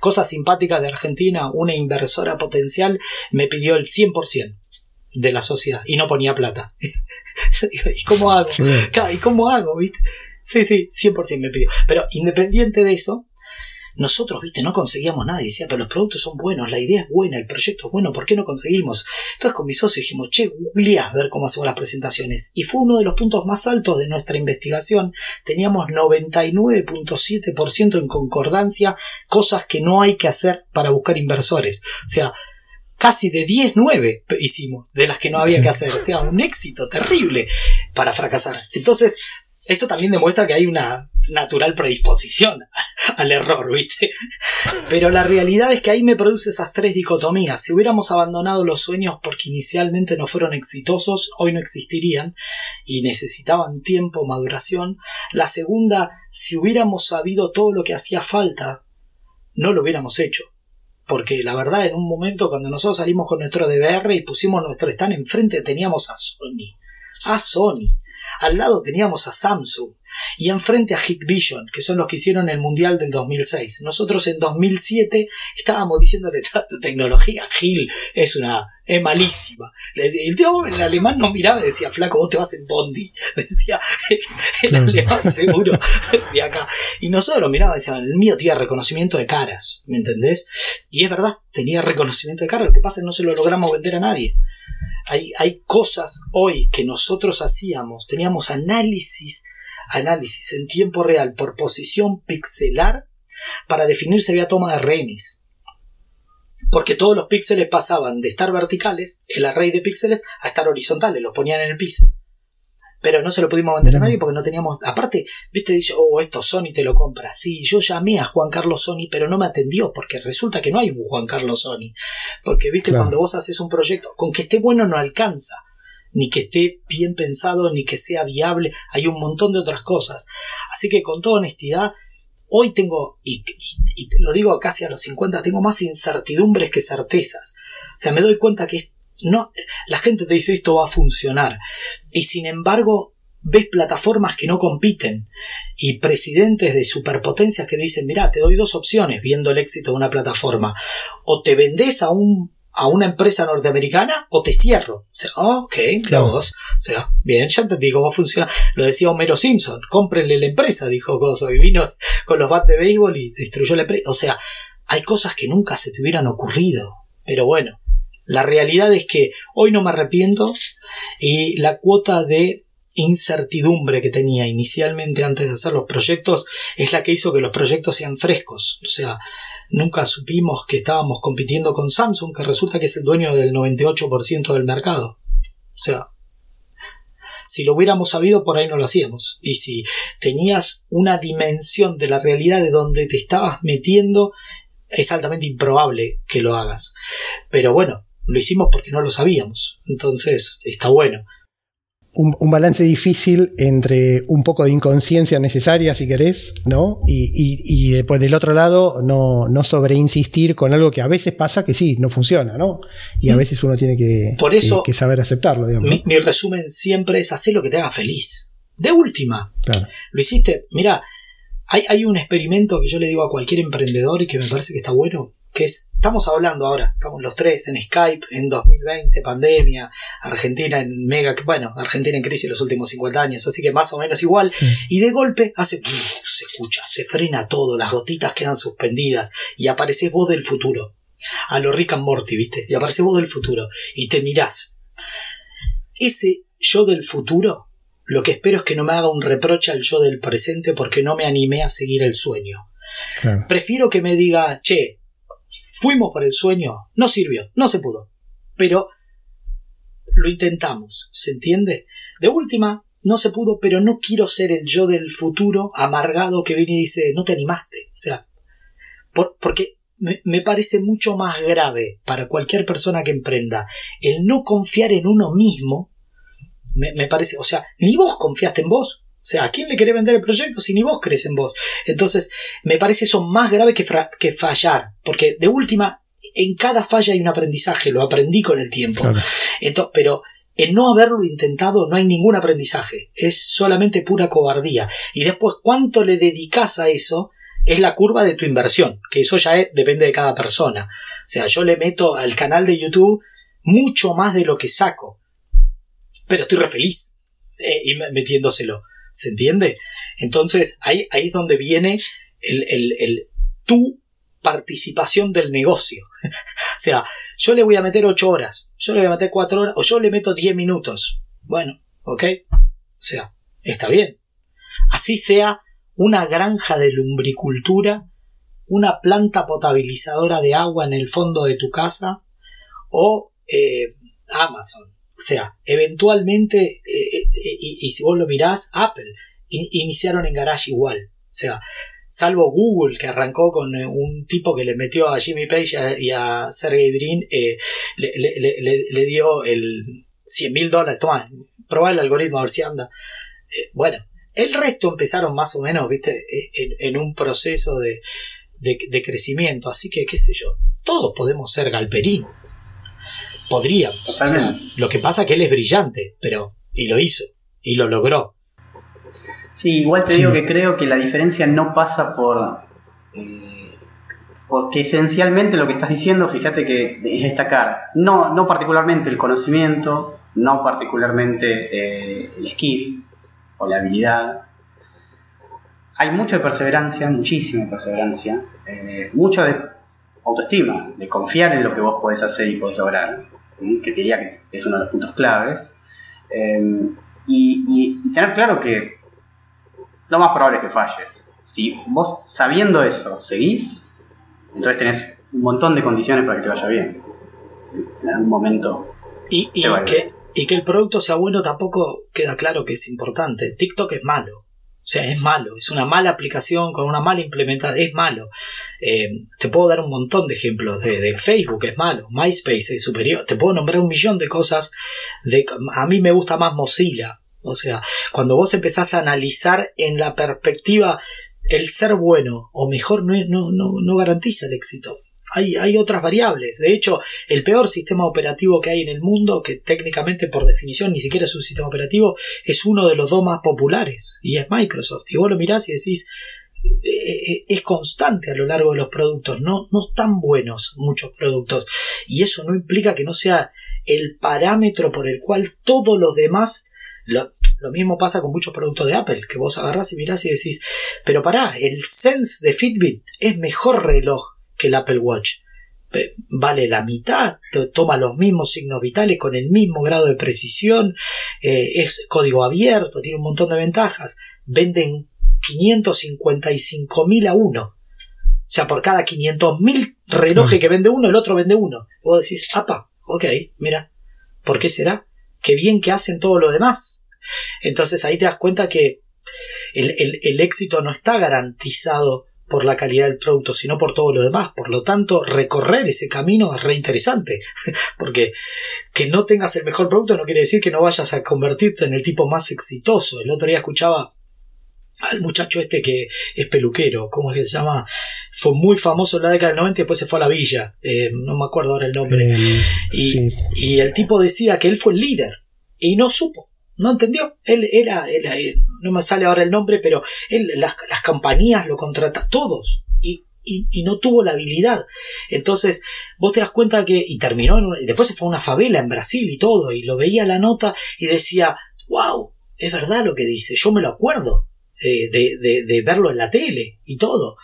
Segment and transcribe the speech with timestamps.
[0.00, 3.00] Cosa simpática de Argentina, una inversora potencial
[3.32, 4.56] me pidió el 100%
[5.14, 6.70] de la sociedad y no ponía plata.
[7.70, 8.50] ¿y cómo hago?
[9.12, 9.76] ¿Y cómo hago?
[9.76, 9.98] ¿viste?
[10.44, 11.68] Sí, sí, 100% me pidió.
[11.88, 13.26] Pero independiente de eso,
[13.96, 15.42] nosotros, viste, no conseguíamos nada.
[15.42, 18.12] Y decía, pero los productos son buenos, la idea es buena, el proyecto es bueno,
[18.12, 19.04] ¿por qué no conseguimos?
[19.34, 22.52] Entonces con mi socio dijimos, che, googleá a ver cómo hacemos las presentaciones.
[22.54, 25.14] Y fue uno de los puntos más altos de nuestra investigación.
[25.44, 28.96] Teníamos 99.7% en concordancia,
[29.28, 31.80] cosas que no hay que hacer para buscar inversores.
[32.04, 32.34] O sea,
[32.98, 35.92] casi de 10, 9 hicimos, de las que no había que hacer.
[35.92, 37.46] O sea, un éxito terrible
[37.94, 38.60] para fracasar.
[38.72, 39.16] Entonces,
[39.66, 42.60] esto también demuestra que hay una natural predisposición
[43.16, 44.10] al error, ¿viste?
[44.90, 47.62] Pero la realidad es que ahí me produce esas tres dicotomías.
[47.62, 52.34] Si hubiéramos abandonado los sueños porque inicialmente no fueron exitosos, hoy no existirían
[52.84, 54.98] y necesitaban tiempo, maduración.
[55.32, 58.84] La segunda, si hubiéramos sabido todo lo que hacía falta,
[59.54, 60.44] no lo hubiéramos hecho.
[61.06, 64.88] Porque la verdad, en un momento cuando nosotros salimos con nuestro DVR y pusimos nuestro
[64.88, 66.76] stand enfrente, teníamos a Sony.
[67.26, 68.03] A Sony.
[68.40, 69.94] Al lado teníamos a Samsung.
[70.38, 73.82] Y enfrente a Hikvision, que son los que hicieron el Mundial del 2006.
[73.82, 75.26] Nosotros en 2007
[75.56, 79.72] estábamos diciéndole, tu tecnología, Gil, es una es malísima.
[79.94, 83.12] El tío en alemán nos miraba y decía, flaco, vos te vas en Bondi.
[83.36, 83.80] Decía,
[84.62, 85.78] el alemán seguro
[86.32, 86.68] de acá.
[87.00, 90.46] Y nosotros mirábamos y decíamos, el mío tiene reconocimiento de caras, ¿me entendés?
[90.90, 93.34] Y es verdad, tenía reconocimiento de caras, lo que pasa es que no se lo
[93.34, 94.36] logramos vender a nadie.
[95.06, 99.44] Hay, hay cosas hoy que nosotros hacíamos, teníamos análisis,
[99.90, 103.06] análisis en tiempo real por posición pixelar
[103.68, 105.40] para definir si había toma de rehenes
[106.70, 111.22] porque todos los píxeles pasaban de estar verticales, el array de píxeles, a estar horizontales,
[111.22, 112.12] los ponían en el piso.
[113.04, 114.78] Pero no se lo pudimos vender a nadie porque no teníamos.
[114.82, 117.30] Aparte, viste, dice, oh, esto Sony te lo compra.
[117.34, 120.80] Sí, yo llamé a Juan Carlos Sony, pero no me atendió porque resulta que no
[120.80, 121.92] hay un Juan Carlos Sony.
[122.42, 125.56] Porque, viste, cuando vos haces un proyecto, con que esté bueno no alcanza.
[126.14, 128.72] Ni que esté bien pensado, ni que sea viable.
[128.92, 130.24] Hay un montón de otras cosas.
[130.72, 131.92] Así que, con toda honestidad,
[132.56, 137.54] Hoy tengo, y, te lo digo casi a los 50, tengo más incertidumbres que certezas.
[137.96, 139.52] O sea, me doy cuenta que no,
[139.86, 141.58] la gente te dice esto va a funcionar.
[142.10, 145.28] Y sin embargo, ves plataformas que no compiten
[145.76, 149.96] y presidentes de superpotencias que dicen, mira, te doy dos opciones viendo el éxito de
[149.96, 150.74] una plataforma.
[151.24, 154.96] O te vendes a un a una empresa norteamericana o te cierro.
[154.96, 156.34] O sea, ok, claro.
[156.34, 156.42] O
[156.78, 158.50] sea, bien, ya entendí cómo funciona.
[158.74, 161.92] Lo decía Homero Simpson, cómprenle la empresa, dijo Gozo, y vino
[162.26, 164.10] con los bats de béisbol y destruyó la empresa.
[164.10, 164.38] O sea,
[164.86, 166.84] hay cosas que nunca se te hubieran ocurrido.
[167.24, 167.78] Pero bueno,
[168.26, 170.52] la realidad es que hoy no me arrepiento
[171.20, 172.64] y la cuota de
[172.94, 176.46] incertidumbre que tenía inicialmente antes de hacer los proyectos
[176.76, 178.80] es la que hizo que los proyectos sean frescos.
[178.82, 179.18] O sea,
[179.70, 184.52] nunca supimos que estábamos compitiendo con Samsung, que resulta que es el dueño del 98%
[184.52, 185.18] del mercado.
[185.18, 186.08] O sea,
[187.48, 189.38] si lo hubiéramos sabido, por ahí no lo hacíamos.
[189.42, 189.84] Y si
[190.20, 194.32] tenías una dimensión de la realidad de donde te estabas metiendo,
[194.88, 196.94] es altamente improbable que lo hagas.
[197.50, 199.80] Pero bueno, lo hicimos porque no lo sabíamos.
[199.86, 201.24] Entonces, está bueno
[202.14, 207.00] un, balance difícil entre un poco de inconsciencia necesaria, si querés, ¿no?
[207.06, 211.64] Y, y, después del otro lado, no, no sobreinsistir con algo que a veces pasa
[211.64, 212.80] que sí, no funciona, ¿no?
[213.20, 213.38] Y a mm.
[213.38, 215.88] veces uno tiene que, Por eso, que, saber aceptarlo, digamos.
[216.04, 218.52] Mi, resumen siempre es hacer lo que te haga feliz.
[218.76, 219.52] De última.
[219.62, 219.86] Claro.
[220.12, 220.66] Lo hiciste.
[220.70, 221.02] Mira,
[221.66, 224.72] hay, hay un experimento que yo le digo a cualquier emprendedor y que me parece
[224.72, 229.22] que está bueno, que es, estamos hablando ahora, estamos los tres en Skype en 2020,
[229.22, 229.90] pandemia,
[230.20, 233.98] Argentina en mega, bueno, Argentina en crisis los últimos 50 años, así que más o
[233.98, 234.52] menos igual,
[234.90, 240.10] y de golpe hace, se escucha, se frena todo, las gotitas quedan suspendidas y apareces
[240.10, 240.94] vos del futuro,
[241.48, 242.66] a lo Rick and Morty, ¿viste?
[242.68, 244.76] Y apareces vos del futuro y te mirás.
[245.94, 247.70] Ese yo del futuro,
[248.04, 251.02] lo que espero es que no me haga un reproche al yo del presente porque
[251.02, 252.68] no me animé a seguir el sueño.
[253.22, 253.46] Claro.
[253.48, 254.98] Prefiero que me diga, che,
[255.84, 258.10] fuimos por el sueño, no sirvió, no se pudo.
[258.56, 258.88] Pero
[260.16, 261.84] lo intentamos, ¿se entiende?
[262.20, 266.54] De última, no se pudo, pero no quiero ser el yo del futuro amargado que
[266.54, 267.76] viene y dice, no te animaste.
[267.92, 268.26] O sea,
[269.12, 273.66] por- porque me, me parece mucho más grave para cualquier persona que emprenda
[274.00, 275.90] el no confiar en uno mismo.
[276.76, 279.03] Me, me parece, o sea, ni vos confiaste en vos.
[279.24, 281.54] O sea, ¿a quién le querés vender el proyecto si ni vos crees en vos?
[281.86, 282.28] Entonces,
[282.62, 283.86] me parece eso más grave que,
[284.18, 284.88] que fallar.
[285.02, 286.02] Porque de última,
[286.34, 289.00] en cada falla hay un aprendizaje, lo aprendí con el tiempo.
[289.02, 289.20] Claro.
[289.62, 290.20] Ento- pero
[290.56, 294.90] en no haberlo intentado no hay ningún aprendizaje, es solamente pura cobardía.
[295.14, 297.30] Y después, ¿cuánto le dedicas a eso?
[297.64, 300.84] Es la curva de tu inversión, que eso ya es- depende de cada persona.
[300.84, 303.22] O sea, yo le meto al canal de YouTube
[303.62, 305.18] mucho más de lo que saco.
[306.28, 307.14] Pero estoy re feliz
[307.58, 307.80] eh,
[308.12, 308.82] metiéndoselo.
[309.14, 309.78] ¿Se entiende?
[310.18, 311.98] Entonces, ahí, ahí es donde viene
[312.40, 313.28] el, el, el-
[313.64, 314.02] tu
[314.42, 316.04] participación del negocio.
[316.24, 317.04] o sea,
[317.38, 319.82] yo le voy a meter 8 horas, yo le voy a meter 4 horas, o
[319.82, 321.22] yo le meto 10 minutos.
[321.42, 322.24] Bueno, ¿ok?
[322.52, 322.56] O
[322.98, 324.18] sea, está bien.
[324.90, 325.60] Así sea
[325.96, 328.10] una granja de lumbricultura,
[328.66, 332.22] una planta potabilizadora de agua en el fondo de tu casa,
[332.90, 333.94] o eh,
[334.32, 334.92] Amazon.
[335.16, 339.04] O sea, eventualmente, eh, eh, y, y si vos lo mirás, Apple
[339.48, 340.98] in- iniciaron en Garage igual.
[341.06, 341.60] O sea,
[342.08, 346.10] salvo Google, que arrancó con eh, un tipo que le metió a Jimmy Page y
[346.10, 347.56] a, Sergey Brin, eh,
[347.96, 348.12] le,
[348.92, 350.98] le- dio el 100 mil dólares.
[351.00, 351.28] Toma,
[351.68, 352.88] probá el algoritmo a ver si anda.
[353.48, 353.98] Eh, bueno,
[354.34, 358.00] el resto empezaron más o menos, viste, Eh, en, un proceso de,
[358.58, 359.70] de, de crecimiento.
[359.70, 362.24] Así que, qué sé yo, todos podemos ser Galperín.
[363.48, 364.20] Podríamos.
[364.20, 366.54] O sea, lo que pasa es que él es brillante, pero.
[366.72, 367.24] Y lo hizo.
[367.62, 368.34] Y lo logró.
[369.52, 370.16] Sí, igual te Sí.
[370.18, 372.60] digo que creo que la diferencia no pasa por.
[373.14, 373.50] eh,
[374.48, 380.18] porque esencialmente lo que estás diciendo, fíjate que es destacar, no, no particularmente el conocimiento,
[380.36, 381.46] no particularmente
[382.26, 383.04] eh, el skill
[383.58, 384.42] o la habilidad.
[385.96, 389.56] Hay mucha perseverancia, muchísima perseverancia, eh, mucho de
[390.24, 393.24] autoestima, de confiar en lo que vos podés hacer y podés lograr,
[393.64, 393.80] ¿sí?
[393.82, 395.74] que diría que es uno de los puntos claves.
[396.30, 396.90] Eh,
[397.26, 398.98] y, y- y tener claro que
[400.08, 401.26] lo más probable es que falles.
[401.42, 403.86] Si vos sabiendo eso seguís,
[404.54, 405.02] entonces tenés
[405.32, 407.02] un montón de condiciones para que te vaya bien.
[407.64, 408.94] Sí, en algún momento.
[409.30, 412.74] Y, y Te va que, y que el producto sea bueno tampoco queda claro que
[412.74, 413.54] es importante.
[413.56, 414.43] TikTok es malo.
[414.84, 415.56] O sea, es malo.
[415.56, 417.86] Es una mala aplicación con una mala implementación.
[417.86, 418.28] Es malo.
[418.82, 419.08] Eh,
[419.38, 422.06] te puedo dar un montón de ejemplos de, de Facebook, es malo.
[422.10, 423.24] MySpace es superior.
[423.24, 424.70] Te puedo nombrar un millón de cosas.
[425.24, 427.22] De, a mí me gusta más Mozilla.
[427.40, 427.82] O sea,
[428.12, 431.00] cuando vos empezás a analizar en la perspectiva
[431.44, 434.98] el ser bueno o mejor no, no, no, no garantiza el éxito.
[435.36, 436.58] Hay, hay otras variables.
[436.58, 440.92] De hecho, el peor sistema operativo que hay en el mundo, que técnicamente por definición
[440.92, 444.46] ni siquiera es un sistema operativo, es uno de los dos más populares, y es
[444.48, 445.04] Microsoft.
[445.10, 446.06] Y vos lo mirás y decís,
[446.64, 451.12] eh, eh, es constante a lo largo de los productos, no, no están buenos muchos
[451.18, 451.66] productos.
[452.06, 453.50] Y eso no implica que no sea
[453.86, 456.66] el parámetro por el cual todos los demás...
[457.06, 460.30] Lo, lo mismo pasa con muchos productos de Apple, que vos agarrás y mirás y
[460.30, 460.60] decís,
[461.04, 465.30] pero pará, el Sense de Fitbit es mejor reloj que el Apple Watch.
[466.28, 470.94] Vale la mitad, to- toma los mismos signos vitales con el mismo grado de precisión,
[471.40, 474.16] eh, es código abierto, tiene un montón de ventajas.
[474.44, 475.08] Venden
[475.92, 477.62] 555.000 a uno.
[477.62, 481.86] O sea, por cada 500.000 relojes que vende uno, el otro vende uno.
[482.02, 483.24] Y vos decís, apa, ok,
[483.58, 483.92] mira,
[484.42, 485.06] ¿por qué será?
[485.40, 487.06] Qué bien que hacen todo lo demás.
[487.62, 489.02] Entonces ahí te das cuenta que
[489.74, 494.12] el, el- el éxito no está garantizado por la calidad del producto, sino por todo
[494.12, 494.50] lo demás.
[494.54, 497.40] Por lo tanto, recorrer ese camino es re interesante.
[497.98, 498.32] Porque
[498.92, 501.94] que no tengas el mejor producto no quiere decir que no vayas a convertirte en
[501.94, 503.20] el tipo más exitoso.
[503.20, 504.14] El otro día escuchaba
[505.00, 507.84] al muchacho este que es peluquero, ¿cómo es que se llama?
[508.32, 510.76] Fue muy famoso en la década del 90 y después se fue a la villa.
[510.82, 512.32] Eh, no me acuerdo ahora el nombre.
[512.32, 512.60] Eh,
[512.92, 513.28] Y, sí.
[513.56, 515.30] y el tipo decía que él fue el líder
[515.78, 516.50] y no supo.
[516.76, 517.36] no entendió.
[517.44, 518.34] Él era, era,
[518.84, 522.84] no me sale ahora el nombre, pero él, las, las compañías lo contratan, todos.
[523.00, 524.86] Y, y, no tuvo la habilidad.
[525.28, 525.82] Entonces,
[526.18, 528.88] vos te das cuenta que, y terminó, y después se fue a una favela en
[528.88, 531.56] Brasil y todo, y lo veía la nota y decía,
[531.88, 534.48] wow, es verdad lo que dice, yo me lo acuerdo
[534.80, 537.36] eh, de, de, verlo en la tele y todo.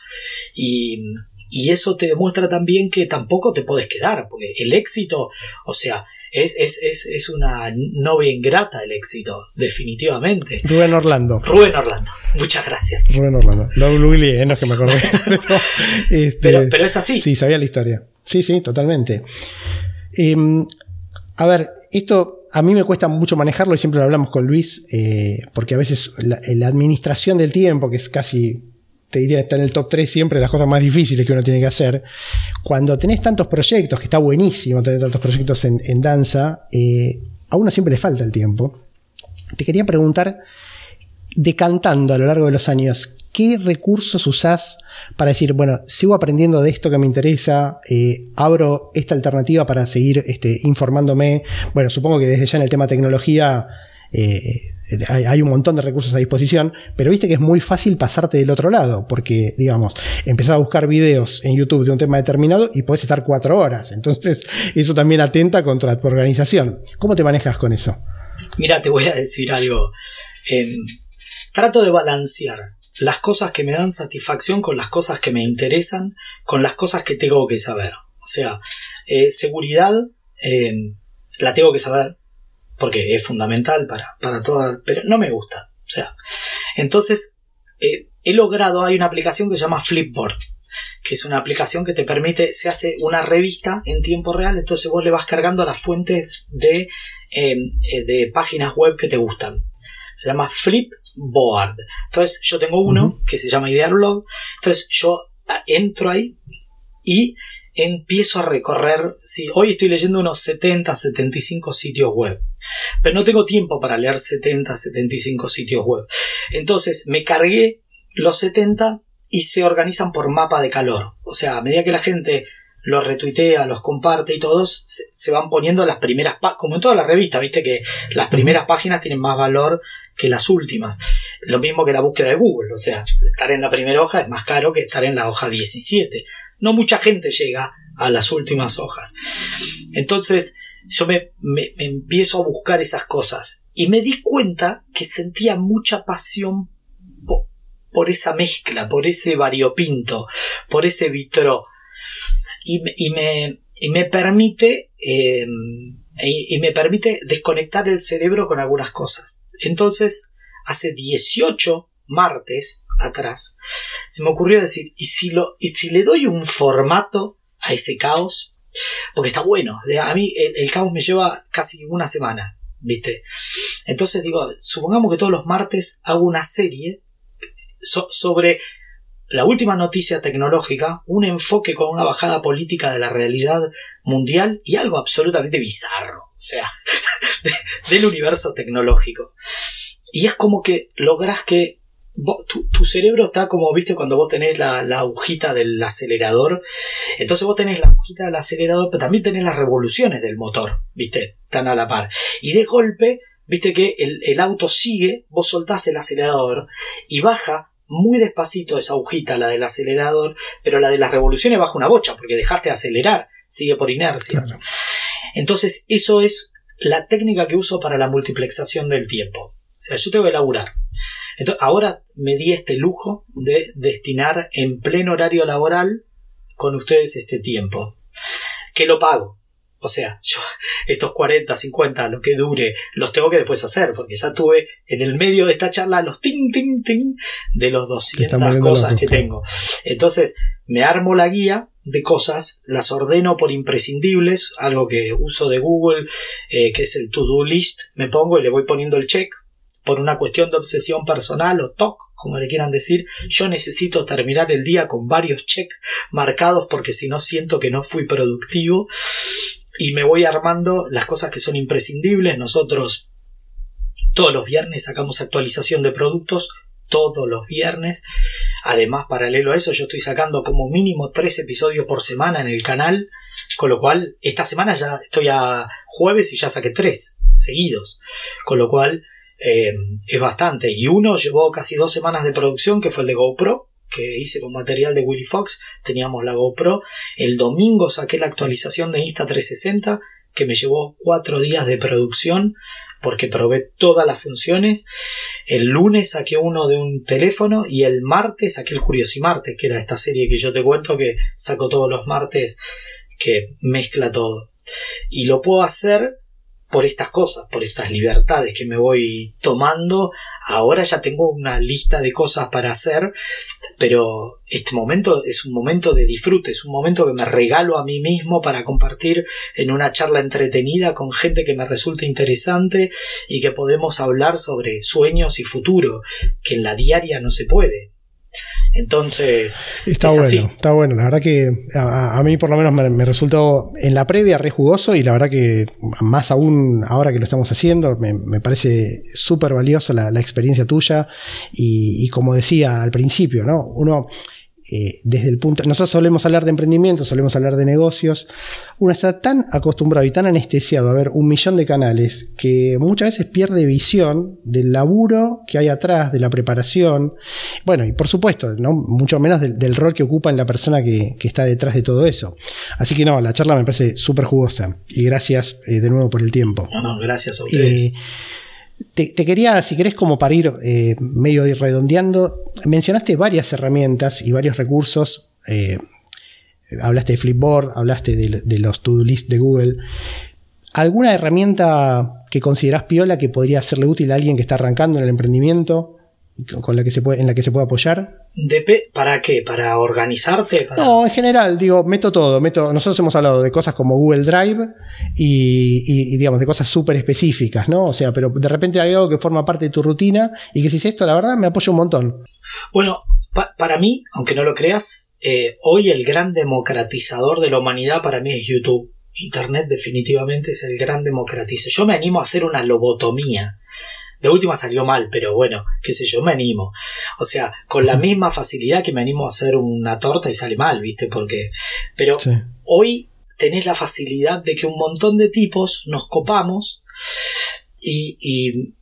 [0.54, 1.02] Y,
[1.50, 5.30] y eso te demuestra también que tampoco te puedes quedar, porque el éxito,
[5.66, 10.60] o sea, es, es, es, es una novia ingrata el éxito, definitivamente.
[10.64, 11.40] Rubén Orlando.
[11.40, 13.04] Rubén Orlando, muchas gracias.
[13.14, 13.68] Rubén Orlando.
[13.74, 14.94] Lo googleé, no es que me acordé.
[16.10, 17.20] Este, pero, pero, es así.
[17.20, 18.02] Sí, sabía la historia.
[18.24, 19.22] Sí, sí, totalmente.
[20.12, 20.66] Em,
[21.36, 24.86] a ver, esto a mí me cuesta mucho manejarlo y siempre lo hablamos con Luis,
[24.92, 28.70] eh, porque a veces la, la, administración del tiempo, que es casi
[29.10, 31.58] te diría, está en el top 3 siempre las cosas más difíciles que uno tiene
[31.58, 32.02] que hacer.
[32.62, 37.70] Cuando tenés tantos proyectos, que está buenísimo tener tantos proyectos en, danza, eh, a uno
[37.70, 38.78] siempre le falta el tiempo.
[39.56, 40.38] Te quería preguntar,
[41.34, 44.78] decantando a lo largo de los años, ¿qué recursos usás
[45.16, 49.86] para decir, bueno, sigo aprendiendo de esto que me interesa, eh, abro esta alternativa para
[49.86, 51.42] seguir este, informándome?
[51.74, 53.66] Bueno, supongo que desde ya en el tema tecnología...
[54.12, 54.74] Eh,
[55.08, 58.50] hay, un montón de recursos a disposición, pero viste que es muy fácil pasarte del
[58.50, 59.94] otro lado, porque, digamos,
[60.26, 63.92] empezás a buscar videos en YouTube de un tema determinado y podés estar cuatro horas.
[63.92, 64.42] Entonces,
[64.74, 66.82] eso también atenta contra tu organización.
[66.98, 67.96] ¿Cómo te manejas con eso?
[68.56, 69.92] Mira, te voy a decir algo.
[70.50, 70.84] Em,
[71.52, 76.14] trato de balancear las cosas que me dan satisfacción con las cosas que me interesan,
[76.44, 77.92] con las cosas que tengo que saber.
[78.22, 78.60] O sea,
[79.06, 79.94] eh, seguridad
[80.42, 80.96] em,
[81.38, 82.18] la tengo que saber,
[82.80, 85.70] porque es fundamental para, para toda, pero no me gusta.
[85.84, 86.16] O sea,
[86.76, 87.36] entonces
[87.78, 90.38] eh, he logrado, hay una aplicación que se llama Flipboard,
[91.04, 94.90] que es una aplicación que te permite, se hace una revista en tiempo real, entonces
[94.90, 96.88] vos le vas cargando las fuentes de,
[97.30, 99.62] em, eh, de páginas web que te gustan.
[100.14, 101.76] Se llama Flipboard.
[102.10, 104.24] Entonces yo tengo uno que se llama Idealblog.
[104.58, 105.18] Entonces yo
[105.48, 106.38] ah, entro ahí
[107.04, 107.36] y
[107.74, 112.42] empiezo a recorrer, si hoy estoy leyendo unos 70, 75 sitios web,
[113.02, 116.04] pero no tengo tiempo para leer 70, 75 sitios web.
[116.52, 117.82] Entonces me cargué
[118.14, 121.14] los 70 y se organizan por mapa de calor.
[121.22, 122.46] O sea, a medida que la gente
[122.82, 126.96] los retuitea, los comparte y todos se, van poniendo las primeras páginas, como en todas
[126.96, 127.82] las revistas, viste que
[128.12, 129.82] las primeras páginas tienen más valor
[130.16, 130.98] que las últimas.
[131.42, 134.28] Lo mismo que la búsqueda de Google, o sea, estar en la primera hoja es
[134.28, 136.24] más caro que estar en la hoja 17
[136.60, 139.14] no mucha gente llega a las últimas hojas.
[139.92, 140.54] Entonces
[140.90, 141.32] yo me,
[141.78, 146.68] empiezo a buscar esas cosas y me di cuenta que sentía mucha pasión
[147.92, 150.26] por, esa mezcla, por ese variopinto,
[150.68, 151.64] por ese vitro.
[152.64, 159.44] Y, me, me, permite em, y, me permite desconectar el cerebro con algunas cosas.
[159.60, 160.30] Entonces,
[160.66, 163.56] hace 18 martes atrás,
[164.08, 167.96] se me ocurrió decir, ¿y si, lo, y si le doy un formato a ese
[167.96, 168.56] caos?
[169.14, 173.22] Porque está bueno, a mí el, caos me lleva casi una semana, ¿viste?
[173.86, 177.02] Entonces digo, supongamos que todos los martes hago una serie
[177.80, 178.60] sobre
[179.28, 183.60] la última noticia tecnológica, un enfoque con una bajada política de la realidad
[184.02, 186.68] mundial y algo absolutamente bizarro, o sea,
[187.90, 189.34] del universo tecnológico.
[190.12, 191.79] Y es como que logras que
[192.46, 196.62] tu, cerebro está como, viste, cuando vos tenés la, agujita del acelerador.
[197.18, 201.38] Entonces vos tenés la agujita del acelerador, pero también tenés las revoluciones del motor, viste,
[201.44, 202.08] están a la par.
[202.40, 206.66] Y de golpe, viste que el, auto sigue, vos soltás el acelerador
[207.08, 211.76] y baja muy despacito esa agujita, la del acelerador, pero la de las revoluciones baja
[211.76, 214.44] una bocha, porque dejaste de acelerar, sigue por inercia.
[215.34, 219.40] Entonces, eso es la técnica que uso para la multiplexación del tiempo.
[219.40, 220.74] O sea, yo tengo que elaborar
[221.40, 226.04] entonces, ahora me di este lujo de destinar en pleno horario laboral
[226.54, 227.96] con ustedes este tiempo.
[228.74, 229.38] Que lo pago.
[229.78, 230.38] O sea, yo
[230.86, 235.00] estos 40, 50, lo que dure, los tengo que después hacer, porque ya tuve en
[235.00, 237.16] el medio de esta charla los ting, ting, ting
[237.54, 239.42] de los 200 cosas que tengo.
[239.84, 240.36] Entonces,
[240.66, 246.06] me armo la guía de cosas, las ordeno por imprescindibles, algo que uso de Google,
[246.50, 249.32] eh, que es el to-do list, me pongo y le voy poniendo el check,
[249.84, 254.52] por una cuestión de obsesión personal o TOC, como le quieran decir, yo necesito terminar
[254.52, 255.76] el día con varios checks
[256.10, 258.88] marcados porque si no siento que no fui productivo
[259.78, 262.36] y me voy armando las cosas que son imprescindibles.
[262.36, 263.08] Nosotros
[264.12, 266.50] todos los viernes sacamos actualización de productos,
[266.88, 268.02] todos los viernes.
[268.64, 272.62] Además, paralelo a eso, yo estoy sacando como mínimo tres episodios por semana en el
[272.62, 273.08] canal,
[273.56, 277.98] con lo cual esta semana ya estoy a jueves y ya saqué tres seguidos.
[278.44, 279.04] Con lo cual
[279.40, 279.72] eh,
[280.06, 280.70] es bastante.
[280.70, 284.40] Y uno llevó casi dos semanas de producción, que fue el de GoPro, que hice
[284.40, 285.60] con material de Willy Fox.
[285.84, 286.82] Teníamos la GoPro.
[287.16, 290.00] El domingo saqué la actualización de Insta360,
[290.34, 292.54] que me llevó cuatro días de producción
[293.02, 294.84] porque probé todas las funciones.
[295.46, 299.78] El lunes saqué uno de un teléfono y el martes saqué el Curiosimarte, que era
[299.78, 302.58] esta serie que yo te cuento que saco todos los martes
[303.18, 304.50] que mezcla todo.
[305.08, 306.20] Y lo puedo hacer
[306.70, 310.12] por estas cosas, por estas libertades que me voy tomando.
[310.46, 313.12] Ahora ya tengo una lista de cosas para hacer,
[313.78, 317.84] pero este momento es un momento de disfrute, es un momento que me regalo a
[317.84, 322.90] mí mismo para compartir en una charla entretenida con gente que me resulta interesante
[323.28, 326.00] y que podemos hablar sobre sueños y futuro,
[326.42, 327.89] que en la diaria no se puede.
[328.72, 330.94] Entonces, está bueno, está bueno.
[330.94, 334.94] La verdad que a, mí por lo menos me, resultó en la previa re jugoso
[334.94, 335.66] y la verdad que
[336.00, 341.08] más aún ahora que lo estamos haciendo, me, parece súper valiosa la, experiencia tuya
[341.52, 343.64] y, y, como decía al principio, ¿no?
[343.74, 344.06] Uno
[344.72, 345.64] eh, desde el punto.
[345.64, 348.28] Nosotros solemos hablar de emprendimiento, solemos hablar de negocios.
[348.78, 353.16] Uno está tan acostumbrado y tan anestesiado a ver un millón de canales que muchas
[353.16, 357.14] veces pierde visión del laburo que hay atrás, de la preparación.
[357.64, 358.72] Bueno, y por supuesto, ¿no?
[358.72, 362.36] mucho menos del, rol que ocupa en la persona que, está detrás de todo eso.
[362.78, 364.78] Así que no, la charla me parece súper jugosa.
[364.88, 366.68] Y gracias eh, de nuevo por el tiempo.
[366.82, 367.86] No, gracias a ustedes.
[367.86, 367.92] Eh,
[368.94, 374.56] te, quería, si querés, como para ir eh, medio redondeando, mencionaste varias herramientas y varios
[374.56, 375.30] recursos.
[375.46, 375.78] Eh,
[376.80, 379.76] hablaste de Flipboard, hablaste de, los to-do list de Google.
[380.72, 385.04] ¿Alguna herramienta que considerás piola que podría serle útil a alguien que está arrancando en
[385.04, 385.96] el emprendimiento?
[386.60, 388.26] Con la que se puede, en la que se puede apoyar?
[388.92, 389.42] ¿Para qué?
[389.44, 390.68] ¿Para organizarte?
[390.76, 392.40] No, en general, digo, meto todo.
[392.40, 394.68] Meto, nosotros hemos hablado de cosas como Google Drive
[395.16, 397.86] y, digamos, de cosas súper específicas, ¿no?
[397.86, 400.70] O sea, pero de repente hay algo que forma parte de tu rutina y que
[400.70, 402.24] si es esto, la verdad, me apoya un montón.
[402.72, 402.98] Bueno,
[403.56, 408.20] para mí, aunque no lo creas, eh, hoy el gran democratizador de la humanidad para
[408.20, 408.92] mí es YouTube.
[409.12, 411.72] Internet definitivamente es el gran democratizador.
[411.72, 413.59] Yo me animo a hacer una lobotomía
[414.20, 416.72] de última salió mal, pero bueno, qué sé yo, me animo.
[417.18, 420.56] O sea, con la misma facilidad que me animo a hacer una torta y sale
[420.56, 421.08] mal, ¿viste?
[421.08, 421.50] Porque.
[421.96, 422.18] Pero
[422.64, 426.82] hoy tenés la facilidad de que un montón de tipos nos copamos
[427.80, 428.74] y, y,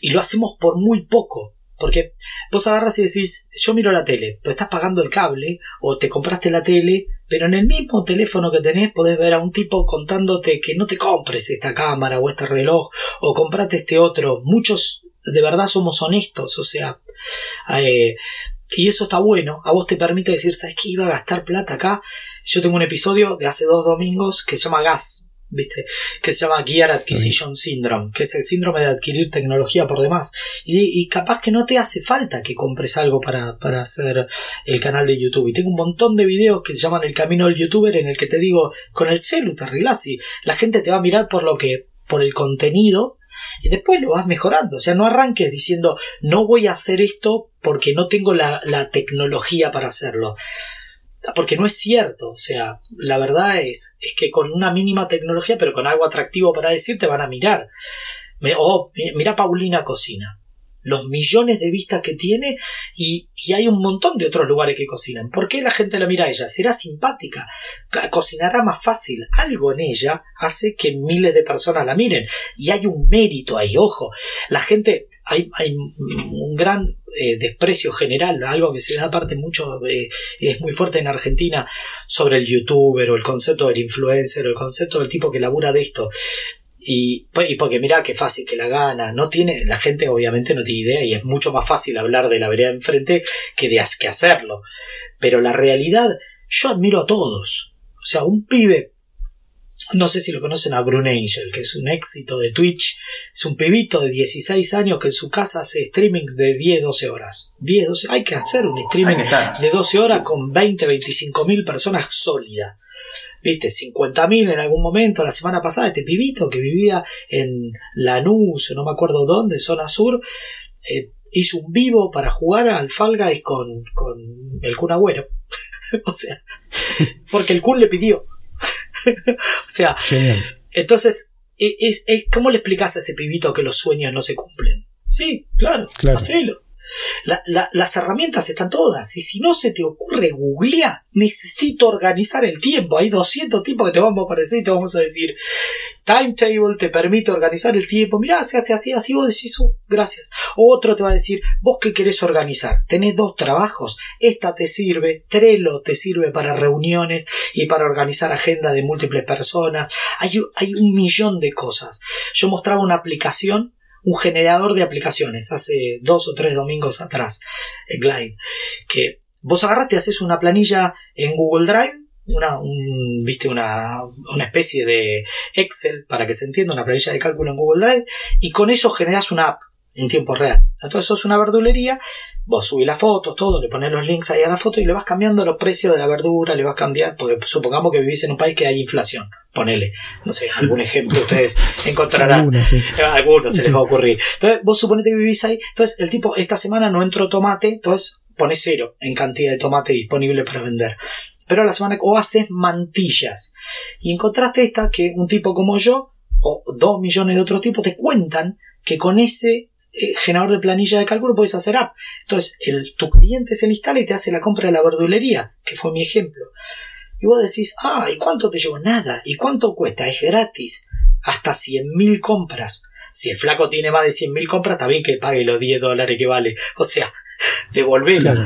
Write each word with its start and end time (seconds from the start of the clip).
y 0.00 0.10
lo 0.10 0.20
hacemos 0.20 0.56
por 0.58 0.78
muy 0.78 1.06
poco. 1.06 1.54
Porque 1.78 2.14
vos 2.50 2.66
agarras 2.66 2.98
y 2.98 3.02
decís, 3.02 3.48
yo 3.54 3.74
miro 3.74 3.92
la 3.92 4.02
tele, 4.02 4.38
pero 4.42 4.52
estás 4.52 4.68
pagando 4.68 5.02
el 5.02 5.10
cable 5.10 5.58
o 5.82 5.98
te 5.98 6.08
compraste 6.08 6.50
la 6.50 6.62
tele, 6.62 7.06
pero 7.28 7.46
en 7.46 7.54
el 7.54 7.66
mismo 7.66 8.04
teléfono 8.04 8.50
que 8.50 8.60
tenés 8.60 8.92
podés 8.92 9.18
ver 9.18 9.34
a 9.34 9.40
un 9.40 9.50
tipo 9.50 9.84
contándote 9.84 10.60
que 10.60 10.74
no 10.76 10.86
te 10.86 10.96
compres 10.96 11.50
esta 11.50 11.74
cámara 11.74 12.20
o 12.20 12.30
este 12.30 12.46
reloj 12.46 12.90
o 13.20 13.34
comprate 13.34 13.76
este 13.78 13.98
otro. 13.98 14.40
Muchos 14.44 15.02
de 15.22 15.42
verdad 15.42 15.66
somos 15.66 16.02
honestos, 16.02 16.58
o 16.58 16.64
sea, 16.64 17.00
eh, 17.78 18.14
y 18.76 18.88
eso 18.88 19.04
está 19.04 19.18
bueno, 19.18 19.60
a 19.64 19.72
vos 19.72 19.86
te 19.86 19.96
permite 19.96 20.32
decir, 20.32 20.54
¿sabes 20.54 20.76
qué? 20.80 20.88
Iba 20.90 21.06
a 21.06 21.10
gastar 21.10 21.44
plata 21.44 21.74
acá. 21.74 22.02
Yo 22.44 22.60
tengo 22.60 22.76
un 22.76 22.82
episodio 22.82 23.36
de 23.36 23.46
hace 23.46 23.64
dos 23.64 23.84
domingos 23.84 24.44
que 24.44 24.56
se 24.56 24.64
llama 24.64 24.82
Gas, 24.82 25.25
¿viste? 25.48 25.84
Que 26.22 26.32
se 26.32 26.40
llama 26.40 26.64
Gear 26.64 26.90
Acquisition 26.90 27.54
Syndrome, 27.54 28.10
que 28.12 28.24
es 28.24 28.34
el 28.34 28.44
síndrome 28.44 28.80
de 28.80 28.86
adquirir 28.86 29.30
tecnología 29.30 29.86
por 29.86 30.00
demás. 30.00 30.32
Y, 30.64 31.06
capaz 31.08 31.40
que 31.40 31.50
no 31.50 31.64
te 31.64 31.78
hace 31.78 32.02
falta 32.02 32.42
que 32.42 32.54
compres 32.54 32.96
algo 32.96 33.20
para, 33.20 33.58
para, 33.58 33.80
hacer 33.80 34.26
el 34.64 34.80
canal 34.80 35.06
de 35.06 35.20
YouTube. 35.20 35.48
Y 35.48 35.52
tengo 35.52 35.70
un 35.70 35.76
montón 35.76 36.16
de 36.16 36.26
videos 36.26 36.62
que 36.62 36.74
se 36.74 36.80
llaman 36.80 37.04
El 37.04 37.14
Camino 37.14 37.46
del 37.46 37.56
YouTuber 37.56 37.96
en 37.96 38.08
el 38.08 38.16
que 38.16 38.26
te 38.26 38.38
digo, 38.38 38.72
con 38.92 39.08
el 39.08 39.20
celu 39.20 39.54
te 39.54 39.64
arreglás 39.64 40.06
y 40.06 40.18
la 40.44 40.56
gente 40.56 40.82
te 40.82 40.90
va 40.90 40.96
a 40.96 41.02
mirar 41.02 41.28
por 41.28 41.42
lo 41.42 41.56
que, 41.56 41.88
por 42.08 42.22
el 42.22 42.34
contenido 42.34 43.18
y 43.62 43.68
después 43.68 44.00
lo 44.00 44.10
vas 44.10 44.26
mejorando. 44.26 44.78
O 44.78 44.80
sea, 44.80 44.94
no 44.94 45.06
arranques 45.06 45.50
diciendo 45.50 45.98
no 46.20 46.46
voy 46.46 46.66
a 46.66 46.72
hacer 46.72 47.00
esto 47.00 47.50
porque 47.60 47.94
no 47.94 48.08
tengo 48.08 48.34
la, 48.34 48.60
la 48.64 48.90
tecnología 48.90 49.70
para 49.70 49.88
hacerlo 49.88 50.34
porque 51.34 51.56
no 51.56 51.66
es 51.66 51.76
cierto, 51.78 52.30
o 52.30 52.38
sea, 52.38 52.80
la 52.96 53.18
verdad 53.18 53.60
es, 53.60 53.96
es 54.00 54.14
que 54.16 54.30
con 54.30 54.52
una 54.52 54.72
mínima 54.72 55.08
tecnología, 55.08 55.56
pero 55.58 55.72
con 55.72 55.86
algo 55.86 56.04
atractivo 56.04 56.52
para 56.52 56.70
decir, 56.70 56.98
te 56.98 57.06
van 57.06 57.20
a 57.20 57.28
mirar. 57.28 57.68
Me, 58.40 58.52
oh, 58.56 58.90
mira 59.14 59.34
Paulina 59.34 59.82
Cocina, 59.82 60.40
los 60.82 61.08
millones 61.08 61.58
de 61.58 61.70
vistas 61.70 62.00
que 62.00 62.14
tiene 62.14 62.58
y, 62.94 63.28
y, 63.34 63.52
hay 63.54 63.66
un 63.66 63.80
montón 63.80 64.18
de 64.18 64.26
otros 64.26 64.46
lugares 64.46 64.76
que 64.76 64.86
cocinan. 64.86 65.30
¿Por 65.30 65.48
qué 65.48 65.60
la 65.60 65.70
gente 65.72 65.98
la 65.98 66.06
mira 66.06 66.26
a 66.26 66.28
ella? 66.28 66.46
Será 66.46 66.72
simpática, 66.72 67.44
cocinará 68.10 68.62
más 68.62 68.82
fácil. 68.82 69.18
Algo 69.38 69.72
en 69.72 69.80
ella 69.80 70.22
hace 70.38 70.76
que 70.76 70.96
miles 70.96 71.34
de 71.34 71.42
personas 71.42 71.84
la 71.86 71.96
miren 71.96 72.26
y 72.56 72.70
hay 72.70 72.86
un 72.86 73.08
mérito 73.08 73.58
ahí, 73.58 73.76
ojo. 73.76 74.10
La 74.48 74.60
gente, 74.60 75.08
hay, 75.26 75.50
hay 75.54 75.74
un 75.74 76.54
gran 76.54 76.86
eh, 77.20 77.36
desprecio 77.38 77.92
general, 77.92 78.42
algo 78.44 78.72
que 78.72 78.80
se 78.80 78.94
da 78.94 79.06
aparte 79.06 79.34
mucho, 79.36 79.84
eh, 79.84 80.08
es 80.38 80.60
muy 80.60 80.72
fuerte 80.72 81.00
en 81.00 81.08
Argentina, 81.08 81.68
sobre 82.06 82.38
el 82.38 82.46
youtuber 82.46 83.10
o 83.10 83.16
el 83.16 83.22
concepto 83.22 83.66
del 83.66 83.78
influencer 83.78 84.46
o 84.46 84.50
el 84.50 84.54
concepto 84.54 85.00
del 85.00 85.08
tipo 85.08 85.32
que 85.32 85.40
labura 85.40 85.72
de 85.72 85.80
esto. 85.80 86.08
Y, 86.78 87.28
pues, 87.32 87.50
y 87.50 87.56
porque 87.56 87.80
mira 87.80 88.04
qué 88.04 88.14
fácil 88.14 88.46
que 88.46 88.54
la 88.54 88.68
gana, 88.68 89.12
no 89.12 89.28
tiene, 89.28 89.64
la 89.64 89.76
gente 89.76 90.08
obviamente 90.08 90.54
no 90.54 90.62
tiene 90.62 90.80
idea 90.80 91.04
y 91.04 91.14
es 91.14 91.24
mucho 91.24 91.52
más 91.52 91.66
fácil 91.66 91.98
hablar 91.98 92.28
de 92.28 92.38
la 92.38 92.48
vereda 92.48 92.70
enfrente 92.70 93.24
que 93.56 93.68
de 93.68 93.82
que 93.98 94.08
hacerlo. 94.08 94.60
Pero 95.18 95.40
la 95.40 95.52
realidad, 95.52 96.08
yo 96.48 96.68
admiro 96.68 97.00
a 97.00 97.06
todos. 97.06 97.74
O 97.96 98.04
sea, 98.04 98.22
un 98.22 98.46
pibe 98.46 98.92
no 99.94 100.08
sé 100.08 100.20
si 100.20 100.32
lo 100.32 100.40
conocen 100.40 100.74
a 100.74 100.80
Brune 100.80 101.10
Angel, 101.10 101.50
que 101.52 101.60
es 101.60 101.76
un 101.76 101.88
éxito 101.88 102.38
de 102.38 102.50
Twitch. 102.50 102.98
Es 103.32 103.44
un 103.44 103.56
pibito 103.56 104.00
de 104.00 104.10
16 104.10 104.74
años 104.74 104.98
que 105.00 105.08
en 105.08 105.12
su 105.12 105.30
casa 105.30 105.60
hace 105.60 105.82
streaming 105.82 106.26
de 106.36 106.56
10-12 106.58 107.10
horas. 107.10 107.52
10, 107.58 107.88
12, 107.88 108.06
hay 108.10 108.24
que 108.24 108.34
hacer 108.34 108.66
un 108.66 108.78
streaming 108.78 109.16
de 109.60 109.70
12 109.70 109.98
horas 109.98 110.22
con 110.24 110.52
20, 110.52 110.86
25 110.86 111.44
mil 111.44 111.64
personas 111.64 112.08
sólidas. 112.10 112.76
Viste, 113.42 113.70
50 113.70 114.26
mil 114.26 114.50
en 114.50 114.58
algún 114.58 114.82
momento. 114.82 115.22
La 115.22 115.30
semana 115.30 115.60
pasada, 115.60 115.88
este 115.88 116.02
pibito 116.02 116.48
que 116.48 116.58
vivía 116.58 117.04
en 117.28 117.70
Lanús, 117.94 118.72
no 118.74 118.84
me 118.84 118.90
acuerdo 118.90 119.24
dónde, 119.24 119.60
zona 119.60 119.86
sur, 119.86 120.20
eh, 120.90 121.12
hizo 121.30 121.58
un 121.58 121.72
vivo 121.72 122.10
para 122.10 122.30
jugar 122.30 122.68
al 122.68 122.90
Fall 122.90 123.16
Guys 123.16 123.42
con, 123.42 123.84
con 123.94 124.18
el 124.62 124.76
Kun 124.76 124.90
Agüero. 124.90 125.28
o 126.06 126.12
sea, 126.12 126.42
porque 127.30 127.52
el 127.52 127.60
Kun 127.60 127.78
le 127.78 127.86
pidió. 127.86 128.26
o 129.06 129.68
sea, 129.68 129.96
entonces, 130.72 131.32
e, 131.58 131.74
es, 131.80 132.04
¿cómo 132.32 132.50
le 132.50 132.58
explicas 132.58 132.96
a 132.96 133.00
ese 133.00 133.14
pibito 133.14 133.52
que 133.52 133.62
los 133.62 133.76
sueños 133.76 134.12
no 134.12 134.22
se 134.22 134.34
cumplen? 134.34 134.86
Sí, 135.08 135.48
claro, 135.56 135.88
hacelo. 136.12 136.62
Las 137.72 137.96
herramientas 137.96 138.48
están 138.48 138.70
todas. 138.70 139.16
Y 139.16 139.20
si 139.20 139.40
no 139.40 139.54
se 139.54 139.72
te 139.72 139.82
ocurre 139.84 140.30
googlear, 140.30 141.02
necesito 141.12 141.88
organizar 141.88 142.44
el 142.44 142.58
tiempo. 142.58 142.98
Hay 142.98 143.08
200 143.08 143.62
tipos 143.62 143.86
que 143.86 143.94
te 143.94 144.00
vamos 144.00 144.22
a 144.22 144.24
aparecer 144.24 144.60
y 144.60 144.64
te 144.64 144.70
vamos 144.70 144.94
a 144.96 145.00
decir, 145.00 145.34
timetable 146.04 146.76
te 146.78 146.88
permite 146.88 147.30
organizar 147.30 147.76
el 147.76 147.86
tiempo. 147.86 148.18
Mirá, 148.18 148.44
se 148.44 148.58
hace 148.58 148.72
así, 148.74 148.92
así 148.92 149.14
vos 149.14 149.26
decís, 149.26 149.58
uh, 149.58 149.72
gracias. 149.88 150.30
Otro 150.56 150.94
te 150.94 151.02
va 151.02 151.10
a 151.10 151.14
decir, 151.14 151.40
vos 151.60 151.78
qué 151.80 151.92
querés 151.92 152.22
organizar. 152.22 152.84
Tenés 152.86 153.16
dos 153.16 153.34
trabajos. 153.34 153.96
Esta 154.20 154.54
te 154.54 154.66
sirve, 154.66 155.24
Trello 155.28 155.80
te 155.82 155.94
sirve 155.94 156.30
para 156.30 156.54
reuniones 156.54 157.26
y 157.54 157.66
para 157.66 157.86
organizar 157.86 158.32
agenda 158.32 158.72
de 158.72 158.82
múltiples 158.82 159.24
personas. 159.24 159.88
Hay, 160.18 160.32
hay 160.56 160.74
un 160.74 160.94
millón 160.94 161.40
de 161.40 161.52
cosas. 161.52 162.00
Yo 162.34 162.48
mostraba 162.48 162.82
una 162.82 162.96
aplicación 162.96 163.75
un 164.06 164.16
generador 164.16 164.74
de 164.74 164.82
aplicaciones 164.82 165.50
hace 165.50 165.98
dos 166.00 166.28
o 166.28 166.34
tres 166.34 166.54
domingos 166.54 167.00
atrás, 167.00 167.40
eh, 167.88 167.98
Glide, 167.98 168.36
que 168.88 169.20
vos 169.40 169.64
agarraste, 169.64 169.96
haces 169.96 170.20
una 170.20 170.38
planilla 170.38 170.94
en 171.16 171.34
Google 171.34 171.66
Drive, 171.66 171.94
una, 172.26 172.60
viste 173.24 173.48
una, 173.48 173.98
una 174.32 174.44
especie 174.44 174.86
de 174.86 175.24
Excel 175.54 176.04
para 176.08 176.24
que 176.24 176.34
se 176.34 176.44
entienda, 176.44 176.72
una 176.72 176.84
planilla 176.84 177.12
de 177.12 177.18
cálculo 177.18 177.50
en 177.50 177.56
Google 177.56 177.84
Drive, 177.84 178.04
y 178.40 178.50
con 178.52 178.70
eso 178.70 178.90
generas 178.90 179.32
una 179.32 179.48
app 179.48 179.60
en 179.94 180.08
tiempo 180.08 180.36
real. 180.36 180.60
Entonces 180.80 181.06
sos 181.06 181.24
una 181.24 181.36
verdulería, 181.36 181.98
vos 182.44 182.64
subís 182.64 182.86
las 182.86 183.00
fotos, 183.00 183.34
todo, 183.34 183.60
le 183.60 183.68
pones 183.68 183.90
los 183.90 184.06
links 184.06 184.30
ahí 184.30 184.42
a 184.42 184.48
la 184.48 184.56
foto 184.56 184.80
y 184.80 184.84
le 184.84 184.92
vas 184.92 185.04
cambiando 185.04 185.44
los 185.44 185.56
precios 185.56 185.92
de 185.92 185.98
la 185.98 186.06
verdura, 186.06 186.54
le 186.54 186.62
vas 186.62 186.76
cambiando, 186.76 187.16
porque 187.18 187.44
supongamos 187.44 187.90
que 187.90 188.00
vivís 188.00 188.22
en 188.22 188.30
un 188.30 188.36
país 188.36 188.54
que 188.54 188.68
hay 188.68 188.80
inflación, 188.80 189.28
ponele, 189.56 189.92
no 190.24 190.32
sé, 190.32 190.48
algún 190.54 190.80
ejemplo 190.80 191.18
ustedes 191.18 191.56
encontrarán, 191.86 192.40
algunos, 192.40 192.68
algunos 193.12 193.54
se 193.54 193.62
les 193.62 193.74
va 193.74 193.78
a 193.78 193.82
ocurrir. 193.82 194.18
Entonces 194.34 194.60
vos 194.62 194.78
suponete 194.78 195.10
que 195.10 195.16
vivís 195.16 195.42
ahí, 195.44 195.58
entonces 195.70 195.98
el 195.98 196.10
tipo, 196.10 196.36
esta 196.36 196.56
semana 196.56 196.90
no 196.90 197.02
entró 197.02 197.28
tomate, 197.28 197.68
entonces 197.68 198.20
pone 198.36 198.54
cero 198.54 198.96
en 199.00 199.14
cantidad 199.14 199.50
de 199.50 199.58
tomate 199.58 199.94
disponible 199.94 200.44
para 200.44 200.62
vender. 200.62 200.96
Pero 201.48 201.64
la 201.64 201.72
semana 201.72 201.96
o 202.00 202.18
haces 202.18 202.46
mantillas 202.50 203.54
y 203.98 204.12
encontraste 204.12 204.62
esta 204.62 204.90
que 204.90 205.12
un 205.16 205.26
tipo 205.26 205.54
como 205.54 205.78
yo 205.78 206.12
o 206.40 206.62
dos 206.78 207.00
millones 207.00 207.36
de 207.36 207.42
otros 207.42 207.60
tipos 207.60 207.82
te 207.82 207.96
cuentan 207.96 208.58
que 208.84 208.98
con 208.98 209.18
ese 209.18 209.70
eh, 209.92 210.14
generador 210.18 210.52
de 210.52 210.58
planilla 210.58 210.98
de 210.98 211.06
cálculo 211.06 211.34
puedes 211.34 211.54
hacer 211.54 211.76
app. 211.76 211.94
Entonces, 212.22 212.56
el, 212.60 212.94
tu 212.96 213.08
cliente 213.08 213.54
se 213.54 213.66
le 213.66 213.72
instala 213.72 214.00
y 214.00 214.04
te 214.04 214.12
hace 214.12 214.30
la 214.30 214.40
compra 214.40 214.66
de 214.66 214.72
la 214.72 214.82
verdulería, 214.82 215.56
que 215.64 215.74
fue 215.74 215.90
mi 215.92 216.02
ejemplo. 216.02 216.44
Y 217.18 217.26
vos 217.26 217.40
decís, 217.40 217.74
ah, 217.82 218.06
¿y 218.12 218.16
cuánto 218.16 218.50
te 218.50 218.58
llevo? 218.58 218.78
Nada. 218.78 219.22
¿Y 219.24 219.36
cuánto 219.36 219.74
cuesta? 219.74 220.06
Es 220.06 220.20
gratis. 220.20 220.86
Hasta 221.22 221.52
100.000 221.52 222.20
compras. 222.20 222.82
Si 223.12 223.30
el 223.30 223.38
flaco 223.38 223.68
tiene 223.68 223.90
más 223.90 224.04
de 224.04 224.10
100.000 224.10 224.46
compras, 224.46 224.74
está 224.74 224.86
bien 224.86 225.02
que 225.02 225.16
pague 225.16 225.44
los 225.44 225.58
10 225.58 225.80
dólares 225.80 226.16
que 226.18 226.26
vale. 226.26 226.54
O 226.76 226.84
sea, 226.84 227.12
devolverlo. 227.72 228.44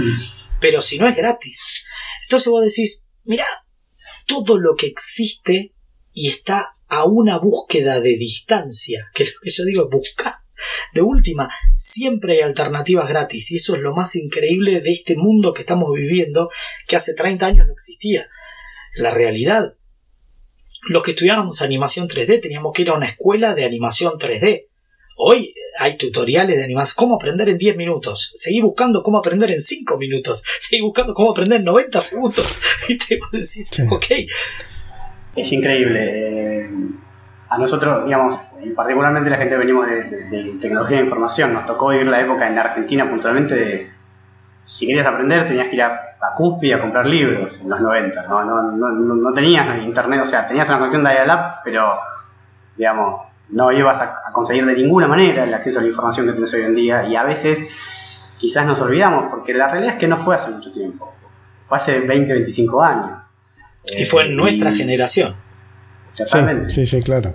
Pero 0.60 0.82
si 0.82 0.98
no 0.98 1.08
es 1.08 1.16
gratis. 1.16 1.84
Entonces 2.24 2.48
vos 2.48 2.64
decís, 2.64 3.06
mira, 3.24 3.44
todo 4.26 4.58
lo 4.58 4.76
que 4.76 4.86
existe 4.86 5.74
y 6.12 6.28
está 6.28 6.76
a 6.86 7.04
una 7.04 7.38
búsqueda 7.38 8.00
de 8.00 8.16
distancia, 8.16 9.10
que 9.14 9.24
lo 9.24 9.30
que 9.42 9.50
yo 9.50 9.64
digo 9.64 9.84
es 9.84 9.90
buscar 9.90 10.34
de 10.92 11.00
última, 11.00 11.48
siempre 11.74 12.34
hay 12.34 12.40
alternativas 12.42 13.08
gratis 13.08 13.50
y 13.50 13.56
eso 13.56 13.76
es 13.76 13.80
lo 13.80 13.94
más 13.94 14.14
increíble 14.16 14.80
de 14.80 14.90
este 14.90 15.16
mundo 15.16 15.54
que 15.54 15.62
estamos 15.62 15.90
viviendo 15.94 16.50
que 16.86 16.96
hace 16.96 17.14
30 17.14 17.46
años 17.46 17.66
no 17.66 17.72
existía. 17.72 18.28
La 18.94 19.10
realidad. 19.10 19.76
Los 20.88 21.02
que 21.02 21.12
estudiábamos 21.12 21.62
animación 21.62 22.08
3D 22.08 22.40
teníamos 22.40 22.72
que 22.72 22.82
ir 22.82 22.90
a 22.90 22.94
una 22.94 23.06
escuela 23.06 23.54
de 23.54 23.64
animación 23.64 24.14
3D. 24.14 24.66
Hoy 25.16 25.52
hay 25.80 25.98
tutoriales 25.98 26.56
de 26.56 26.64
animación. 26.64 26.94
¿Cómo 26.96 27.16
aprender 27.16 27.48
en 27.50 27.58
10 27.58 27.76
minutos? 27.76 28.32
Seguí 28.34 28.60
buscando 28.62 29.02
cómo 29.02 29.18
aprender 29.18 29.50
en 29.50 29.60
5 29.60 29.98
minutos. 29.98 30.42
Seguí 30.58 30.80
buscando 30.80 31.12
cómo 31.12 31.30
aprender 31.32 31.58
en 31.58 31.64
90 31.64 32.00
segundos. 32.00 32.60
Y 32.88 32.96
te 32.98 33.18
decís, 33.32 33.70
ok. 33.90 34.06
Es 35.36 35.52
increíble. 35.52 36.00
Eh, 36.62 36.70
a 37.50 37.58
nosotros, 37.58 38.04
digamos, 38.04 38.38
y 38.62 38.70
particularmente 38.70 39.28
la 39.28 39.36
gente 39.36 39.54
que 39.54 39.58
venimos 39.58 39.86
de, 39.86 40.56
tecnología 40.60 40.98
de 40.98 41.04
información, 41.04 41.52
nos 41.52 41.66
tocó 41.66 41.88
vivir 41.88 42.06
la 42.06 42.20
época 42.20 42.48
en 42.48 42.58
Argentina 42.58 43.10
puntualmente 43.10 43.54
de 43.54 43.90
si 44.70 44.86
querías 44.86 45.06
aprender 45.06 45.48
tenías 45.48 45.68
que 45.68 45.74
ir 45.74 45.82
a, 45.82 46.16
a 46.20 46.34
Cuspi 46.36 46.72
a 46.72 46.80
comprar 46.80 47.04
libros 47.04 47.60
en 47.60 47.68
los 47.68 47.80
90, 47.80 48.22
¿no? 48.28 48.44
No, 48.44 48.62
no, 48.70 48.90
no, 48.92 49.34
tenías 49.34 49.82
internet, 49.82 50.20
o 50.22 50.24
sea, 50.24 50.46
tenías 50.46 50.68
una 50.68 50.78
conexión 50.78 51.02
de 51.02 51.10
dial-up, 51.10 51.56
pero 51.64 51.98
digamos, 52.76 53.22
no 53.48 53.72
ibas 53.72 54.00
a, 54.00 54.30
conseguir 54.32 54.64
de 54.64 54.74
ninguna 54.74 55.08
manera 55.08 55.42
el 55.42 55.52
acceso 55.52 55.80
a 55.80 55.82
la 55.82 55.88
información 55.88 56.26
que 56.26 56.32
tienes 56.32 56.54
hoy 56.54 56.62
en 56.62 56.74
día 56.76 57.04
y 57.04 57.16
a 57.16 57.24
veces 57.24 57.58
quizás 58.38 58.64
nos 58.64 58.80
olvidamos, 58.80 59.24
porque 59.28 59.52
la 59.52 59.68
realidad 59.68 59.94
es 59.94 60.00
que 60.00 60.06
no 60.06 60.24
fue 60.24 60.36
hace 60.36 60.50
mucho 60.50 60.70
tiempo, 60.72 61.12
fue 61.68 61.76
hace 61.76 61.98
20, 61.98 62.32
25 62.32 62.82
años. 62.82 63.10
Y 63.84 64.04
fue 64.04 64.26
en 64.26 64.36
nuestra 64.36 64.72
generación. 64.72 65.34
Totalmente. 66.16 66.70
sí, 66.70 66.86
sí, 66.86 67.02
claro. 67.02 67.34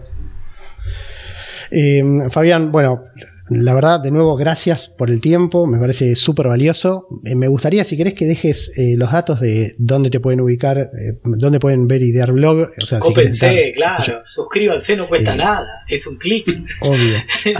Eh, 1.70 2.02
Fabián, 2.32 2.72
bueno, 2.72 3.04
la 3.50 3.76
verdad, 3.76 4.00
de 4.00 4.10
nuevo, 4.10 4.36
gracias 4.36 4.90
por 4.90 5.12
el 5.12 5.22
tiempo, 5.22 5.68
me 5.68 5.78
parece 5.78 6.16
súper 6.16 6.48
valioso. 6.48 7.08
Eh, 7.24 7.36
me 7.36 7.48
gustaría, 7.48 7.86
si 7.86 7.96
querés, 7.96 8.16
que 8.16 8.26
dejes 8.26 8.72
eh, 8.76 8.96
los 8.98 9.12
datos 9.12 9.40
de 9.40 9.76
dónde 9.78 10.10
te 10.10 10.20
pueden 10.20 10.42
ubicar, 10.42 10.90
dónde 11.24 11.60
pueden 11.60 11.88
ver 11.88 12.02
Idear 12.02 12.32
Blog. 12.32 12.72
O 12.82 12.86
sea, 12.86 13.00
claro, 13.74 14.22
suscríbanse, 14.24 14.96
no 14.96 15.08
cuesta 15.08 15.36
nada, 15.36 15.84
es 15.88 16.08
un 16.08 16.18
clic. 16.18 16.48
Obvio. 16.82 17.18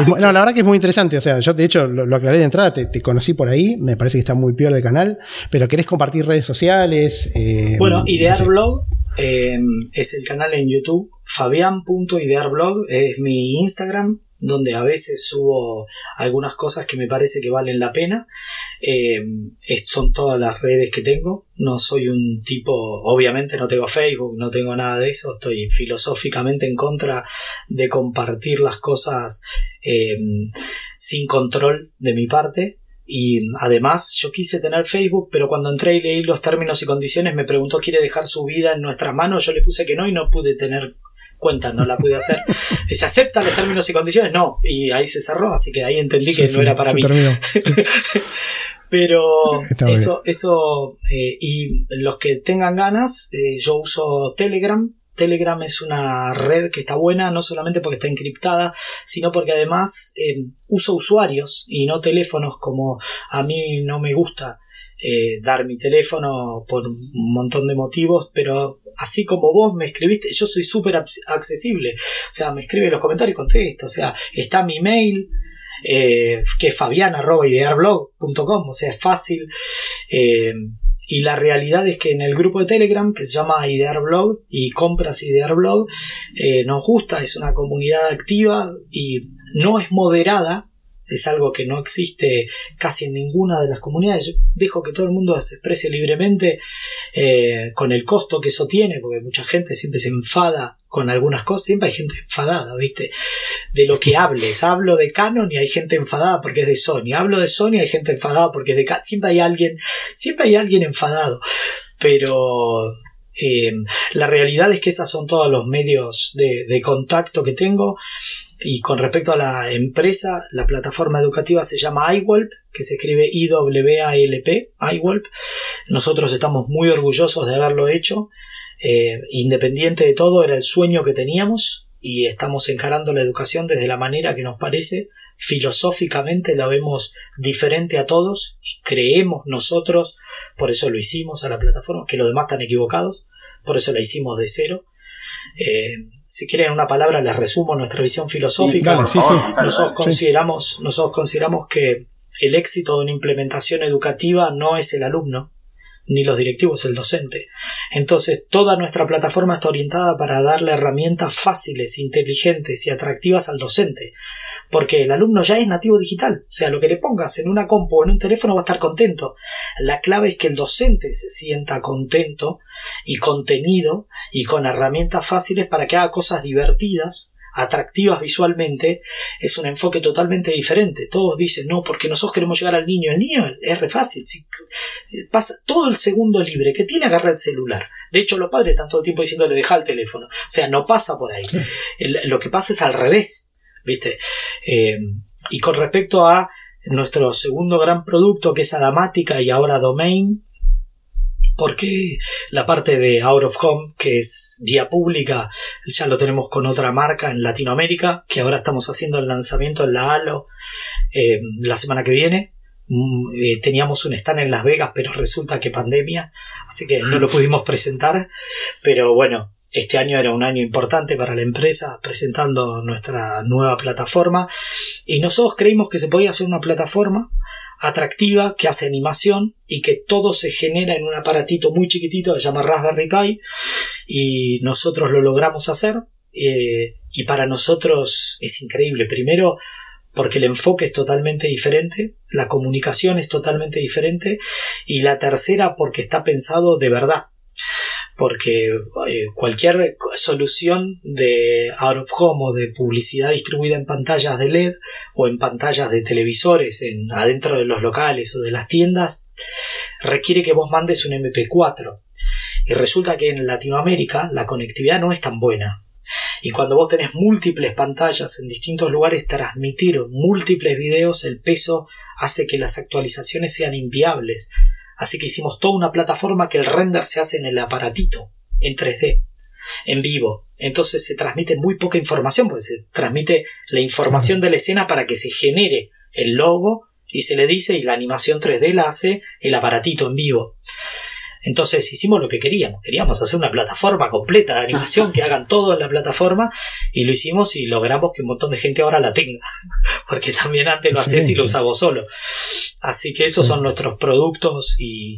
no, 0.20 0.32
la 0.32 0.40
verdad 0.40 0.54
que 0.54 0.62
es 0.62 0.66
muy 0.66 0.78
interesante, 0.78 1.18
o 1.18 1.22
sea, 1.22 1.40
yo 1.40 1.54
de 1.54 1.64
hecho 1.66 1.86
lo, 1.86 2.16
aclaré 2.16 2.40
de 2.40 2.46
entrada, 2.46 2.74
te, 2.74 3.02
conocí 3.02 3.34
por 3.34 3.50
ahí, 3.50 3.78
me 3.78 3.96
parece 3.96 4.18
que 4.18 4.22
está 4.22 4.34
muy 4.34 4.54
peor 4.54 4.74
el 4.74 4.82
canal, 4.82 5.20
pero 5.52 5.68
querés 5.68 5.86
compartir 5.86 6.26
redes 6.26 6.46
sociales. 6.46 7.32
bueno, 7.78 8.04
Idear 8.08 8.44
Blog 8.44 8.86
es 9.18 10.14
el 10.14 10.26
canal 10.26 10.54
en 10.54 10.68
YouTube 10.68 11.12
fabian.idearblog 11.26 12.86
es 12.88 13.20
mi 13.20 13.60
Instagram, 13.62 14.22
donde 14.40 14.74
a 14.74 14.84
veces 14.84 15.28
subo 15.28 15.88
algunas 16.18 16.56
cosas 16.56 16.86
que 16.86 16.98
me 16.98 17.08
parece 17.08 17.40
que 17.42 17.50
valen 17.50 17.80
la 17.80 17.92
pena. 17.92 18.28
Eh, 18.82 19.18
son 19.88 20.12
todas 20.12 20.40
las 20.40 20.62
redes 20.62 20.92
que 20.94 21.02
tengo. 21.02 21.48
No 21.56 21.78
soy 21.78 22.08
un 22.08 22.42
tipo, 22.44 22.74
obviamente 23.04 23.58
no 23.58 23.68
tengo 23.68 23.88
Facebook, 23.88 24.36
no 24.38 24.50
tengo 24.50 24.76
nada 24.76 25.00
de 25.00 25.10
eso. 25.10 25.34
Estoy 25.34 25.70
filosóficamente 25.70 26.68
en 26.68 26.76
contra 26.76 27.24
de 27.70 27.88
compartir 27.90 28.60
las 28.60 28.78
cosas 28.78 29.42
eh, 29.82 30.18
sin 30.98 31.26
control 31.28 31.94
de 31.98 32.14
mi 32.14 32.28
parte. 32.28 32.80
Y 33.08 33.42
además 33.62 34.18
yo 34.20 34.32
quise 34.32 34.60
tener 34.60 34.86
Facebook, 34.86 35.30
pero 35.32 35.48
cuando 35.48 35.70
entré 35.70 35.96
y 35.96 36.02
leí 36.02 36.24
los 36.24 36.42
términos 36.42 36.82
y 36.82 36.86
condiciones 36.88 37.36
me 37.36 37.46
preguntó 37.46 37.78
quiere 37.78 38.02
dejar 38.02 38.26
su 38.26 38.44
vida 38.46 38.74
en 38.74 38.82
nuestras 38.82 39.14
manos, 39.14 39.46
yo 39.46 39.54
le 39.54 39.62
puse 39.62 39.86
que 39.86 39.96
no 39.96 40.08
y 40.08 40.12
no 40.12 40.28
pude 40.32 40.56
tener 40.56 40.96
cuenta, 41.46 41.72
no 41.74 41.86
la 41.86 41.96
pude 41.96 42.16
hacer. 42.16 42.40
¿Se 42.90 43.06
aceptan 43.06 43.46
los 43.46 43.54
términos 43.54 43.88
y 43.88 43.94
condiciones? 43.94 44.32
No, 44.34 44.58
y 44.64 44.90
ahí 44.90 45.08
se 45.08 45.22
cerró, 45.22 45.54
así 45.54 45.72
que 45.72 45.84
ahí 45.84 46.00
entendí 46.00 46.34
que 46.34 46.48
no 46.48 46.60
era 46.60 46.76
para 46.76 46.92
mí. 46.92 47.04
Pero 48.90 49.62
eso, 49.88 50.22
eso, 50.26 50.98
eh, 51.12 51.38
y 51.40 51.86
los 51.90 52.18
que 52.18 52.38
tengan 52.38 52.76
ganas, 52.76 53.30
eh, 53.32 53.60
yo 53.60 53.78
uso 53.78 54.34
Telegram. 54.36 54.92
Telegram 55.14 55.62
es 55.62 55.82
una 55.82 56.34
red 56.34 56.72
que 56.72 56.80
está 56.80 56.96
buena, 56.96 57.30
no 57.30 57.44
solamente 57.44 57.80
porque 57.80 57.98
está 57.98 58.08
encriptada, 58.08 58.74
sino 59.06 59.32
porque 59.32 59.52
además 59.52 60.12
eh, 60.16 60.48
uso 60.68 60.96
usuarios 60.96 61.66
y 61.68 61.86
no 61.86 62.00
teléfonos 62.00 62.56
como 62.60 63.00
a 63.30 63.44
mí 63.44 63.84
no 63.84 64.00
me 64.00 64.14
gusta 64.14 64.60
dar 65.44 65.66
mi 65.66 65.78
teléfono 65.78 66.66
por 66.68 66.88
un 66.88 67.12
montón 67.14 67.68
de 67.68 67.76
motivos, 67.76 68.30
pero 68.34 68.80
así 68.98 69.26
como 69.26 69.54
vos 69.54 69.74
me 69.74 69.86
escribiste, 69.86 70.30
yo 70.32 70.46
soy 70.46 70.64
súper 70.64 70.96
accesible. 70.96 71.94
O 71.94 72.34
sea, 72.34 72.52
me 72.54 72.62
escribe 72.62 72.86
en 72.86 72.92
los 72.94 73.02
comentarios 73.02 73.34
y 73.34 73.36
contesto. 73.36 73.86
O 73.86 73.90
sea, 73.90 74.14
está 74.34 74.66
mi 74.66 74.80
mail, 74.80 75.30
eh, 75.84 76.42
que 76.60 76.68
es 76.68 76.76
fabiana.idearblog.com, 76.76 78.70
o 78.70 78.74
sea, 78.74 78.90
es 78.90 79.00
fácil. 79.00 79.48
Eh, 80.10 80.54
y 81.08 81.22
la 81.22 81.36
realidad 81.36 81.88
es 81.88 81.98
que 81.98 82.12
en 82.12 82.22
el 82.22 82.34
grupo 82.34 82.60
de 82.60 82.66
Telegram, 82.66 83.14
que 83.14 83.26
se 83.26 83.34
llama 83.34 83.68
Idear 83.68 84.02
Blog 84.02 84.40
y 84.50 84.72
compras 84.72 85.22
Idear 85.22 85.56
Blog, 85.56 85.88
eh, 86.36 86.66
nos 86.66 86.86
gusta, 86.86 87.22
es 87.22 87.36
una 87.36 87.54
comunidad 87.54 88.08
activa 88.08 88.72
y 88.90 89.30
no 89.54 89.80
es 89.80 89.88
moderada, 89.92 90.72
es 91.08 91.28
algo 91.28 91.52
que 91.52 91.66
no 91.66 91.80
existe 91.80 92.48
casi 92.78 93.06
en 93.06 93.14
ninguna 93.14 93.62
de 93.62 93.70
las 93.70 93.80
comunidades. 93.80 94.28
Yo 94.28 94.34
dejo 94.54 94.82
que 94.82 94.92
todo 94.92 95.06
el 95.06 95.12
mundo 95.12 95.40
se 95.42 95.56
exprese 95.56 95.90
libremente 95.90 96.60
eh, 97.14 97.72
con 97.74 97.92
el 97.92 98.04
costo 98.04 98.42
que 98.42 98.50
eso 98.50 98.68
tiene, 98.68 99.00
porque 99.02 99.22
mucha 99.22 99.44
gente 99.44 99.76
siempre 99.76 100.00
se 100.00 100.10
enfada 100.10 100.80
con 100.88 101.10
algunas 101.10 101.44
cosas, 101.44 101.66
siempre 101.66 101.90
hay 101.90 101.96
gente 101.96 102.16
enfadada, 102.24 102.76
¿viste? 102.78 103.12
De 103.74 103.86
lo 103.86 104.00
que 104.00 104.16
hables. 104.16 104.64
Hablo 104.64 104.96
de 104.96 105.12
Canon 105.12 105.52
y 105.52 105.58
hay 105.58 105.68
gente 105.68 105.98
enfadada 105.98 106.42
porque 106.42 106.62
es 106.62 106.68
de 106.68 106.76
Sony. 106.76 107.14
Hablo 107.14 107.40
de 107.40 107.48
Sony 107.48 107.74
y 107.74 107.80
hay 107.80 107.88
gente 107.88 108.14
enfadada 108.14 108.52
porque 108.52 108.72
es 108.72 108.78
de 108.78 108.86
Canon. 108.86 109.04
Siempre 109.04 109.32
hay 109.32 109.40
alguien, 109.40 109.78
siempre 110.16 110.48
hay 110.48 110.56
alguien 110.56 110.84
enfadado. 110.84 111.40
Pero 112.00 112.94
eh, 113.42 113.74
la 114.14 114.28
realidad 114.28 114.72
es 114.72 114.80
que 114.80 114.92
esos 114.92 115.10
son 115.10 115.28
todos 115.28 115.52
los 115.52 115.68
medios 115.68 116.32
de 116.34 116.82
contacto 116.82 117.44
que 117.44 117.52
tengo. 117.52 117.98
Y 118.60 118.80
con 118.80 118.98
respecto 118.98 119.34
a 119.34 119.38
la 119.38 119.72
empresa, 119.72 120.42
la 120.52 120.66
plataforma 120.66 121.20
educativa 121.20 121.66
se 121.66 121.78
llama 121.78 122.14
iWalp, 122.16 122.50
que 122.72 122.84
se 122.84 122.96
escribe 122.96 123.28
I-W-A-L-P, 123.32 124.74
iWalp. 124.94 125.26
Nosotros 125.90 126.32
estamos 126.34 126.68
muy 126.70 126.90
orgullosos 126.90 127.48
de 127.48 127.56
haberlo 127.56 127.90
hecho. 127.90 128.30
Eh, 128.82 129.22
independiente 129.32 130.06
de 130.06 130.14
todo, 130.14 130.44
era 130.44 130.56
el 130.56 130.64
sueño 130.64 131.04
que 131.04 131.14
teníamos 131.14 131.88
y 132.00 132.28
estamos 132.28 132.70
encarando 132.70 133.14
la 133.14 133.22
educación 133.22 133.68
desde 133.68 133.88
la 133.88 133.98
manera 133.98 134.36
que 134.36 134.44
nos 134.44 134.58
parece. 134.60 135.10
Filosóficamente 135.38 136.56
la 136.56 136.68
vemos 136.68 137.14
diferente 137.38 137.98
a 137.98 138.06
todos 138.06 138.58
y 138.62 138.82
creemos 138.84 139.42
nosotros, 139.46 140.16
por 140.56 140.72
eso 140.72 140.90
lo 140.90 140.98
hicimos 140.98 141.44
a 141.44 141.50
la 141.50 141.60
plataforma, 141.60 142.06
que 142.08 142.16
los 142.16 142.28
demás 142.28 142.46
están 142.46 142.62
equivocados, 142.62 143.26
por 143.66 143.76
eso 143.76 143.92
la 143.92 144.00
hicimos 144.00 144.38
de 144.40 144.48
cero. 144.48 144.86
Eh, 145.58 146.15
si 146.28 146.48
quieren 146.48 146.72
una 146.72 146.88
palabra, 146.88 147.22
les 147.22 147.36
resumo 147.36 147.76
nuestra 147.76 148.02
visión 148.02 148.30
filosófica. 148.30 148.96
nosotros, 148.96 149.94
consideramos, 149.94 150.80
nosotros 150.82 151.14
consideramos 151.14 151.68
que 151.68 152.08
el 152.42 152.56
éxito 152.56 152.98
de 152.98 153.04
una 153.04 153.12
implementación 153.12 153.84
educativa 153.84 154.52
no 154.52 154.78
es 154.78 154.94
el 154.94 155.04
alumno, 155.04 155.54
ni 156.08 156.24
los 156.24 156.38
directivos, 156.38 156.86
el 156.86 156.94
docente. 156.94 157.48
Entonces, 157.92 158.46
toda 158.50 158.78
nuestra 158.78 159.06
plataforma 159.06 159.56
está 159.56 159.70
orientada 159.70 160.18
para 160.18 160.42
darle 160.42 160.74
herramientas 160.74 161.34
fáciles, 161.34 161.98
inteligentes 161.98 162.86
y 162.86 162.90
atractivas 162.90 163.50
al 163.50 163.58
docente. 163.58 164.14
Porque 164.70 165.04
el 165.04 165.12
alumno 165.12 165.44
ya 165.44 165.58
es 165.58 165.68
nativo 165.68 165.98
digital. 165.98 166.46
O 166.50 166.54
sea, 166.54 166.70
lo 166.70 166.80
que 166.80 166.88
le 166.88 166.98
pongas 166.98 167.38
en 167.38 167.48
una 167.48 167.68
compu 167.68 167.98
o 167.98 168.04
en 168.04 168.12
un 168.12 168.20
teléfono 168.20 168.56
va 168.56 168.62
a 168.62 168.64
estar 168.64 168.80
contento. 168.80 169.36
La 169.80 170.02
clave 170.02 170.30
es 170.30 170.38
que 170.38 170.48
el 170.48 170.56
docente 170.56 171.14
se 171.14 171.30
sienta 171.30 171.82
contento 171.82 172.60
y 173.04 173.18
contenido 173.18 174.08
y 174.32 174.44
con 174.44 174.66
herramientas 174.66 175.26
fáciles 175.26 175.68
para 175.68 175.88
que 175.88 175.98
haga 175.98 176.12
cosas 176.12 176.44
divertidas 176.44 177.34
atractivas 177.56 178.20
visualmente, 178.20 179.02
es 179.40 179.58
un 179.58 179.66
enfoque 179.66 180.02
totalmente 180.02 180.52
diferente. 180.52 181.08
Todos 181.10 181.38
dicen, 181.38 181.68
no, 181.68 181.82
porque 181.84 182.10
nosotros 182.10 182.34
queremos 182.34 182.60
llegar 182.60 182.76
al 182.76 182.86
niño. 182.86 183.12
El 183.14 183.20
niño 183.20 183.46
es 183.62 183.80
re 183.80 183.90
fácil. 183.90 184.28
Si 184.28 184.46
pasa 185.32 185.56
todo 185.66 185.90
el 185.90 185.96
segundo 185.96 186.44
libre 186.44 186.74
que 186.76 186.84
tiene 186.84 187.06
agarrar 187.06 187.32
el 187.32 187.38
celular. 187.38 187.84
De 188.12 188.20
hecho, 188.20 188.38
los 188.38 188.50
padres 188.50 188.72
están 188.72 188.90
todo 188.90 189.02
el 189.02 189.06
tiempo 189.06 189.22
diciéndole, 189.22 189.56
deja 189.56 189.78
el 189.78 189.84
teléfono. 189.84 190.26
O 190.26 190.52
sea, 190.52 190.68
no 190.68 190.86
pasa 190.86 191.18
por 191.18 191.32
ahí. 191.32 191.46
lo 192.26 192.40
que 192.40 192.50
pasa 192.50 192.74
es 192.74 192.82
al 192.82 192.94
revés. 192.94 193.50
¿Viste? 193.86 194.18
Eh, 194.68 194.98
y 195.50 195.60
con 195.60 195.76
respecto 195.76 196.26
a 196.26 196.50
nuestro 196.88 197.34
segundo 197.34 197.80
gran 197.80 198.04
producto, 198.04 198.54
que 198.54 198.64
es 198.64 198.74
Adamática 198.74 199.42
y 199.42 199.50
ahora 199.50 199.80
Domain, 199.80 200.46
porque 201.56 202.18
la 202.52 202.66
parte 202.66 203.00
de 203.00 203.22
Out 203.22 203.44
of 203.44 203.64
Home, 203.64 203.94
que 203.98 204.18
es 204.18 204.62
vía 204.64 204.90
pública, 204.90 205.50
ya 205.86 206.08
lo 206.08 206.18
tenemos 206.18 206.50
con 206.50 206.66
otra 206.66 206.92
marca 206.92 207.32
en 207.32 207.42
Latinoamérica, 207.42 208.26
que 208.28 208.42
ahora 208.42 208.58
estamos 208.58 208.90
haciendo 208.90 209.20
el 209.20 209.28
lanzamiento 209.28 209.84
en 209.84 209.94
la 209.94 210.14
Halo 210.14 210.48
eh, 211.14 211.42
la 211.60 211.78
semana 211.78 212.04
que 212.04 212.12
viene. 212.12 212.54
Mm, 212.88 213.34
eh, 213.36 213.60
teníamos 213.62 214.06
un 214.06 214.14
stand 214.14 214.40
en 214.40 214.52
Las 214.52 214.64
Vegas, 214.64 214.92
pero 214.94 215.12
resulta 215.14 215.60
que 215.60 215.72
pandemia, 215.72 216.32
así 216.68 216.86
que 216.86 217.00
no 217.00 217.20
lo 217.20 217.28
pudimos 217.28 217.64
presentar. 217.64 218.30
Pero 218.84 219.14
bueno, 219.14 219.56
este 219.76 219.98
año 219.98 220.18
era 220.18 220.34
un 220.34 220.42
año 220.42 220.62
importante 220.62 221.18
para 221.18 221.36
la 221.36 221.42
empresa 221.42 222.00
presentando 222.02 222.82
nuestra 222.82 223.44
nueva 223.44 223.76
plataforma 223.76 224.48
y 225.06 225.20
nosotros 225.20 225.56
creímos 225.58 225.90
que 225.90 226.00
se 226.00 226.08
podía 226.08 226.30
hacer 226.30 226.48
una 226.48 226.60
plataforma 226.60 227.30
atractiva 227.88 228.56
que 228.58 228.68
hace 228.68 228.86
animación 228.86 229.56
y 229.68 229.82
que 229.82 229.96
todo 230.08 230.34
se 230.34 230.52
genera 230.52 230.96
en 230.96 231.04
un 231.04 231.14
aparatito 231.14 231.72
muy 231.72 231.88
chiquitito 231.88 232.34
que 232.34 232.40
se 232.40 232.46
llama 232.46 232.64
Raspberry 232.64 233.08
Pi 233.08 233.40
y 234.08 234.60
nosotros 234.62 235.12
lo 235.12 235.22
logramos 235.22 235.70
hacer 235.70 235.96
eh, 236.34 236.96
y 237.14 237.24
para 237.24 237.46
nosotros 237.46 238.38
es 238.42 238.62
increíble. 238.62 239.06
Primero 239.06 239.58
porque 240.14 240.38
el 240.38 240.46
enfoque 240.46 240.86
es 240.86 240.92
totalmente 240.92 241.48
diferente, 241.48 242.16
la 242.30 242.48
comunicación 242.48 243.20
es 243.20 243.28
totalmente 243.28 243.80
diferente 243.80 244.40
y 244.86 245.02
la 245.02 245.20
tercera 245.20 245.76
porque 245.76 246.02
está 246.02 246.24
pensado 246.24 246.78
de 246.78 246.90
verdad 246.90 247.26
porque 248.16 248.68
eh, 248.68 249.26
cualquier 249.34 249.98
solución 250.16 251.02
de 251.04 251.72
out 251.78 251.98
of 251.98 252.10
home 252.18 252.46
o 252.46 252.54
de 252.54 252.72
publicidad 252.76 253.32
distribuida 253.32 253.76
en 253.76 253.86
pantallas 253.86 254.40
de 254.40 254.50
LED 254.50 254.74
o 255.14 255.28
en 255.28 255.38
pantallas 255.38 255.92
de 255.92 256.02
televisores 256.02 256.82
en, 256.82 257.12
adentro 257.12 257.58
de 257.58 257.66
los 257.66 257.82
locales 257.82 258.36
o 258.36 258.42
de 258.42 258.52
las 258.52 258.68
tiendas 258.68 259.26
requiere 260.02 260.44
que 260.44 260.54
vos 260.54 260.70
mandes 260.72 261.06
un 261.06 261.12
MP4 261.14 262.00
y 262.66 262.74
resulta 262.74 263.18
que 263.18 263.30
en 263.30 263.46
Latinoamérica 263.46 264.30
la 264.32 264.46
conectividad 264.46 265.00
no 265.00 265.12
es 265.12 265.22
tan 265.22 265.40
buena. 265.40 265.84
Y 266.42 266.52
cuando 266.52 266.76
vos 266.76 266.90
tenés 266.90 267.10
múltiples 267.14 267.76
pantallas 267.76 268.40
en 268.40 268.48
distintos 268.48 268.92
lugares 268.92 269.28
transmitir 269.28 270.00
múltiples 270.10 270.78
videos 270.78 271.26
el 271.26 271.42
peso 271.42 271.88
hace 272.18 272.48
que 272.48 272.58
las 272.58 272.78
actualizaciones 272.78 273.54
sean 273.54 273.74
inviables 273.74 274.50
Así 274.98 275.18
que 275.18 275.28
hicimos 275.28 275.60
toda 275.60 275.76
una 275.76 275.92
plataforma 275.92 276.48
que 276.50 276.58
el 276.58 276.66
render 276.66 277.06
se 277.06 277.20
hace 277.20 277.38
en 277.38 277.46
el 277.46 277.58
aparatito, 277.60 278.32
en 278.60 278.76
3D, 278.76 279.24
en 279.86 280.02
vivo. 280.02 280.46
Entonces 280.58 281.06
se 281.06 281.16
transmite 281.16 281.58
muy 281.58 281.78
poca 281.78 281.98
información, 281.98 282.48
porque 282.48 282.62
se 282.62 282.86
transmite 282.92 283.46
la 283.70 283.82
información 283.82 284.40
de 284.40 284.50
la 284.50 284.56
escena 284.56 284.88
para 284.88 285.06
que 285.06 285.16
se 285.16 285.30
genere 285.30 285.90
el 286.14 286.34
logo 286.34 286.88
y 287.08 287.24
se 287.24 287.36
le 287.36 287.48
dice 287.48 287.78
y 287.78 287.84
la 287.84 287.94
animación 287.94 288.42
3D 288.42 288.74
la 288.74 288.84
hace 288.84 289.22
el 289.40 289.54
aparatito 289.54 290.08
en 290.08 290.16
vivo. 290.16 290.56
Entonces 291.46 291.94
hicimos 291.94 292.20
lo 292.20 292.28
que 292.28 292.40
queríamos. 292.40 292.82
Queríamos 292.84 293.22
hacer 293.22 293.38
una 293.38 293.52
plataforma 293.52 294.10
completa 294.10 294.56
de 294.56 294.62
animación 294.62 295.12
que 295.12 295.22
hagan 295.22 295.48
todo 295.48 295.74
en 295.74 295.80
la 295.80 295.88
plataforma 295.88 296.50
y 296.92 297.06
lo 297.06 297.12
hicimos 297.12 297.56
y 297.56 297.68
logramos 297.68 298.12
que 298.14 298.24
un 298.24 298.30
montón 298.30 298.50
de 298.50 298.58
gente 298.58 298.82
ahora 298.82 299.00
la 299.00 299.14
tenga. 299.14 299.46
Porque 300.10 300.34
también 300.34 300.68
antes 300.68 300.92
lo 300.92 301.00
hacés 301.00 301.30
y 301.30 301.36
lo 301.36 301.44
usaba 301.44 301.72
solo. 301.74 302.04
Así 302.82 303.14
que 303.14 303.26
esos 303.26 303.46
son 303.46 303.62
nuestros 303.62 304.00
productos 304.00 304.76
y, 304.80 305.18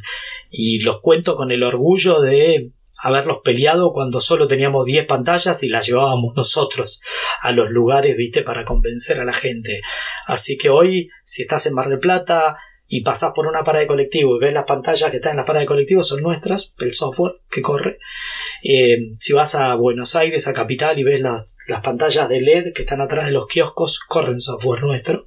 y 0.52 0.82
los 0.82 1.00
cuento 1.02 1.36
con 1.36 1.52
el 1.52 1.64
orgullo 1.64 2.20
de 2.20 2.72
haberlos 3.00 3.38
peleado 3.44 3.92
cuando 3.94 4.20
solo 4.20 4.48
teníamos 4.48 4.86
10 4.86 5.06
pantallas 5.06 5.64
y 5.64 5.70
las 5.70 5.86
llevábamos 5.88 6.34
nosotros 6.36 7.02
a 7.42 7.52
los 7.52 7.70
lugares, 7.70 8.18
viste, 8.18 8.42
para 8.42 8.66
convencer 8.66 9.20
a 9.20 9.26
la 9.26 9.34
gente. 9.34 9.82
Así 10.26 10.58
que 10.58 10.70
hoy, 10.70 11.10
si 11.24 11.44
estás 11.44 11.66
en 11.68 11.74
Mar 11.76 11.88
del 11.90 12.00
Plata, 12.00 12.58
y 12.88 13.02
pasás 13.02 13.34
por 13.36 13.48
una 13.48 13.64
parada 13.64 13.82
de 13.82 13.88
colectivo 13.88 14.36
y 14.36 14.40
ves 14.40 14.54
las 14.54 14.64
pantallas 14.64 15.12
que 15.12 15.18
están 15.18 15.32
en 15.32 15.38
la 15.38 15.46
parada 15.46 15.62
de 15.62 15.68
colectivo 15.68 16.04
son 16.04 16.22
nuestras, 16.22 16.74
el 16.80 16.94
software 16.94 17.42
que 17.50 17.62
corre. 17.62 18.00
Eh, 18.64 19.14
si 19.16 19.34
vas 19.34 19.56
a 19.56 19.76
Buenos 19.76 20.16
Aires, 20.16 20.48
a 20.48 20.54
Capital, 20.54 20.98
y 20.98 21.04
ves 21.04 21.20
las, 21.20 21.58
pantallas 21.84 22.30
de 22.30 22.42
LED 22.42 22.74
que 22.74 22.84
están 22.84 23.02
atrás 23.02 23.26
de 23.26 23.32
los 23.32 23.48
kioscos, 23.48 24.00
corren 24.00 24.40
software 24.40 24.82
nuestro. 24.84 25.26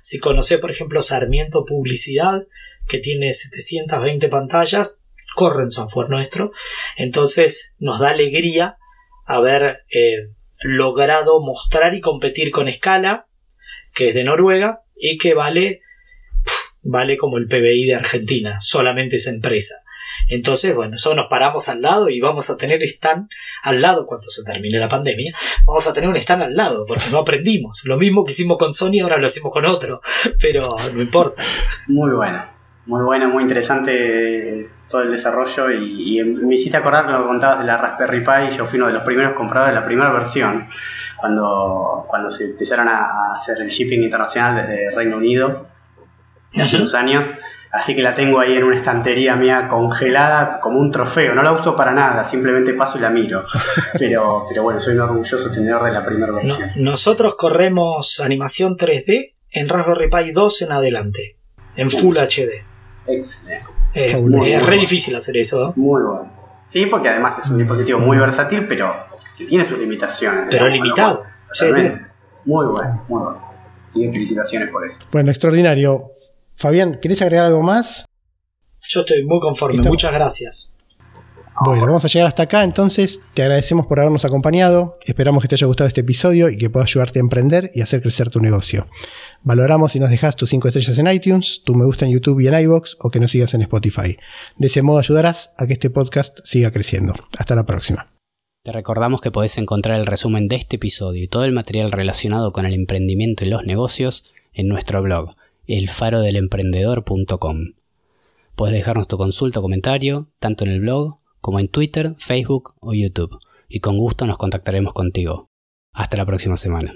Si 0.00 0.18
conoces, 0.18 0.58
por 0.58 0.70
ejemplo, 0.70 1.02
Sarmiento 1.02 1.64
Publicidad, 1.66 2.46
que 2.88 2.98
tiene 2.98 3.34
720 3.34 4.28
pantallas, 4.28 4.98
corren 5.34 5.70
software 5.70 6.08
nuestro. 6.08 6.52
Entonces 6.96 7.74
nos 7.78 8.00
da 8.00 8.10
alegría 8.10 8.78
haber 9.26 9.84
eh, 9.90 10.30
logrado 10.62 11.42
mostrar 11.42 11.94
y 11.94 12.00
competir 12.00 12.50
con 12.50 12.72
Scala, 12.72 13.26
que 13.94 14.08
es 14.08 14.14
de 14.14 14.24
Noruega, 14.24 14.82
y 14.96 15.18
que 15.18 15.34
vale 15.34 15.82
vale 16.82 17.16
como 17.16 17.38
el 17.38 17.46
PBI 17.46 17.86
de 17.86 17.94
Argentina, 17.94 18.60
solamente 18.60 19.16
esa 19.16 19.30
empresa. 19.30 19.76
Entonces, 20.28 20.74
bueno, 20.74 20.92
nosotros 20.92 21.16
nos 21.16 21.30
paramos 21.30 21.68
al 21.68 21.82
lado 21.82 22.08
y 22.08 22.20
vamos 22.20 22.50
a 22.50 22.56
tener 22.56 22.82
stand 22.82 23.28
al 23.62 23.80
lado 23.80 24.06
cuando 24.06 24.28
se 24.28 24.44
termine 24.44 24.78
la 24.78 24.88
pandemia. 24.88 25.32
Vamos 25.64 25.86
a 25.86 25.92
tener 25.92 26.08
un 26.08 26.16
stand 26.16 26.42
al 26.42 26.54
lado 26.54 26.84
porque 26.86 27.06
no 27.10 27.18
aprendimos. 27.18 27.82
Lo 27.86 27.96
mismo 27.96 28.24
que 28.24 28.32
hicimos 28.32 28.58
con 28.58 28.72
Sony, 28.72 29.00
ahora 29.02 29.18
lo 29.18 29.26
hacemos 29.26 29.52
con 29.52 29.64
otro, 29.66 30.00
pero 30.40 30.68
no 30.94 31.02
importa. 31.02 31.42
Muy 31.88 32.12
bueno, 32.12 32.44
muy 32.86 33.02
bueno, 33.04 33.28
muy 33.28 33.42
interesante 33.42 34.68
todo 34.88 35.02
el 35.02 35.12
desarrollo 35.12 35.70
y, 35.70 36.22
me 36.22 36.54
hiciste 36.54 36.76
acordar 36.76 37.08
lo 37.10 37.22
que 37.22 37.28
contabas 37.28 37.60
de 37.60 37.64
la 37.64 37.78
Raspberry 37.78 38.20
Pi. 38.20 38.56
Yo 38.56 38.66
fui 38.66 38.78
uno 38.78 38.88
de 38.88 38.94
los 38.94 39.04
primeros 39.04 39.34
compradores 39.34 39.74
de 39.74 39.80
la 39.80 39.86
primera 39.86 40.12
versión 40.12 40.68
cuando, 41.16 42.04
cuando 42.08 42.30
se 42.30 42.44
empezaron 42.44 42.88
a 42.88 43.34
hacer 43.36 43.60
el 43.60 43.68
shipping 43.68 44.02
internacional 44.02 44.66
desde 44.66 44.94
Reino 44.94 45.16
Unido 45.16 45.71
hace 46.60 46.76
unos 46.76 46.94
años. 46.94 47.26
Así 47.72 47.96
que 47.96 48.02
la 48.02 48.14
tengo 48.14 48.38
ahí 48.38 48.54
en 48.54 48.64
una 48.64 48.76
estantería 48.76 49.34
mía 49.34 49.66
congelada 49.66 50.60
como 50.60 50.78
un 50.78 50.90
trofeo. 50.90 51.34
No 51.34 51.42
la 51.42 51.52
uso 51.52 51.74
para 51.74 51.92
nada, 51.94 52.28
simplemente 52.28 52.74
paso 52.74 52.98
y 52.98 53.00
la 53.00 53.08
miro. 53.08 53.46
Pero, 53.98 54.44
pero 54.48 54.62
bueno, 54.62 54.78
soy 54.78 54.94
un 54.94 55.00
orgulloso 55.00 55.50
tenedor 55.50 55.84
de 55.84 55.92
la 55.92 56.04
primera 56.04 56.32
versión. 56.32 56.70
nosotros 56.76 57.34
corremos 57.36 58.20
animación 58.20 58.76
3D 58.76 59.34
en 59.50 59.68
Raspberry 59.68 60.10
Pi 60.10 60.32
2 60.32 60.62
en 60.62 60.72
adelante, 60.72 61.36
en 61.76 61.90
Full 61.90 62.16
HD. 62.16 62.64
Excelente. 63.06 63.66
es 63.94 64.66
re 64.66 64.76
difícil 64.76 65.16
hacer 65.16 65.36
eso. 65.38 65.70
¿eh? 65.70 65.72
Muy 65.76 66.02
bueno. 66.02 66.30
Sí, 66.68 66.86
porque 66.86 67.08
además 67.10 67.38
es 67.38 67.46
un 67.50 67.58
dispositivo 67.58 67.98
muy 67.98 68.16
versátil, 68.16 68.66
pero 68.66 68.94
que 69.36 69.44
tiene 69.44 69.64
sus 69.64 69.78
limitaciones. 69.78 70.46
Pero 70.50 70.68
limitado. 70.68 71.24
sí, 71.52 71.72
sí. 71.72 71.90
Muy 72.44 72.66
bueno, 72.66 73.04
muy 73.08 73.22
bueno. 73.22 73.52
Y 73.94 74.08
felicitaciones 74.08 74.70
por 74.70 74.86
eso. 74.86 75.04
Bueno, 75.12 75.30
extraordinario. 75.30 76.12
Fabián, 76.54 76.98
¿querés 77.00 77.22
agregar 77.22 77.46
algo 77.46 77.62
más? 77.62 78.04
Yo 78.88 79.00
estoy 79.00 79.24
muy 79.24 79.40
conforme, 79.40 79.80
muchas 79.88 80.12
gracias. 80.12 80.72
Bueno, 81.64 81.86
vamos 81.86 82.04
a 82.04 82.08
llegar 82.08 82.26
hasta 82.26 82.44
acá, 82.44 82.64
entonces 82.64 83.20
te 83.34 83.42
agradecemos 83.42 83.86
por 83.86 84.00
habernos 84.00 84.24
acompañado, 84.24 84.98
esperamos 85.04 85.42
que 85.42 85.48
te 85.48 85.54
haya 85.54 85.66
gustado 85.66 85.86
este 85.86 86.00
episodio 86.00 86.48
y 86.48 86.56
que 86.56 86.70
pueda 86.70 86.84
ayudarte 86.84 87.18
a 87.18 87.20
emprender 87.20 87.70
y 87.74 87.82
hacer 87.82 88.00
crecer 88.00 88.30
tu 88.30 88.40
negocio. 88.40 88.88
Valoramos 89.42 89.92
si 89.92 90.00
nos 90.00 90.10
dejas 90.10 90.34
tus 90.34 90.48
5 90.50 90.68
estrellas 90.68 90.98
en 90.98 91.08
iTunes, 91.08 91.62
tu 91.64 91.74
me 91.74 91.84
gusta 91.84 92.06
en 92.06 92.12
YouTube 92.12 92.40
y 92.40 92.48
en 92.48 92.54
iBox 92.54 92.96
o 93.00 93.10
que 93.10 93.20
nos 93.20 93.30
sigas 93.30 93.54
en 93.54 93.62
Spotify. 93.62 94.16
De 94.56 94.66
ese 94.66 94.82
modo 94.82 94.98
ayudarás 94.98 95.52
a 95.58 95.66
que 95.66 95.74
este 95.74 95.90
podcast 95.90 96.38
siga 96.42 96.72
creciendo. 96.72 97.14
Hasta 97.38 97.54
la 97.54 97.66
próxima. 97.66 98.12
Te 98.64 98.72
recordamos 98.72 99.20
que 99.20 99.30
podés 99.30 99.58
encontrar 99.58 99.98
el 99.98 100.06
resumen 100.06 100.48
de 100.48 100.56
este 100.56 100.76
episodio 100.76 101.22
y 101.22 101.28
todo 101.28 101.44
el 101.44 101.52
material 101.52 101.92
relacionado 101.92 102.52
con 102.52 102.64
el 102.64 102.74
emprendimiento 102.74 103.44
y 103.44 103.48
los 103.48 103.64
negocios 103.64 104.32
en 104.52 104.68
nuestro 104.68 105.02
blog, 105.02 105.34
elfarodelemprendedor.com. 105.78 107.74
Puedes 108.54 108.74
dejarnos 108.74 109.08
tu 109.08 109.16
consulta 109.16 109.60
o 109.60 109.62
comentario, 109.62 110.28
tanto 110.38 110.64
en 110.64 110.70
el 110.70 110.80
blog 110.80 111.16
como 111.40 111.60
en 111.60 111.68
Twitter, 111.68 112.14
Facebook 112.18 112.74
o 112.80 112.94
YouTube, 112.94 113.38
y 113.68 113.80
con 113.80 113.96
gusto 113.98 114.26
nos 114.26 114.38
contactaremos 114.38 114.92
contigo. 114.92 115.48
Hasta 115.94 116.16
la 116.16 116.26
próxima 116.26 116.56
semana. 116.56 116.94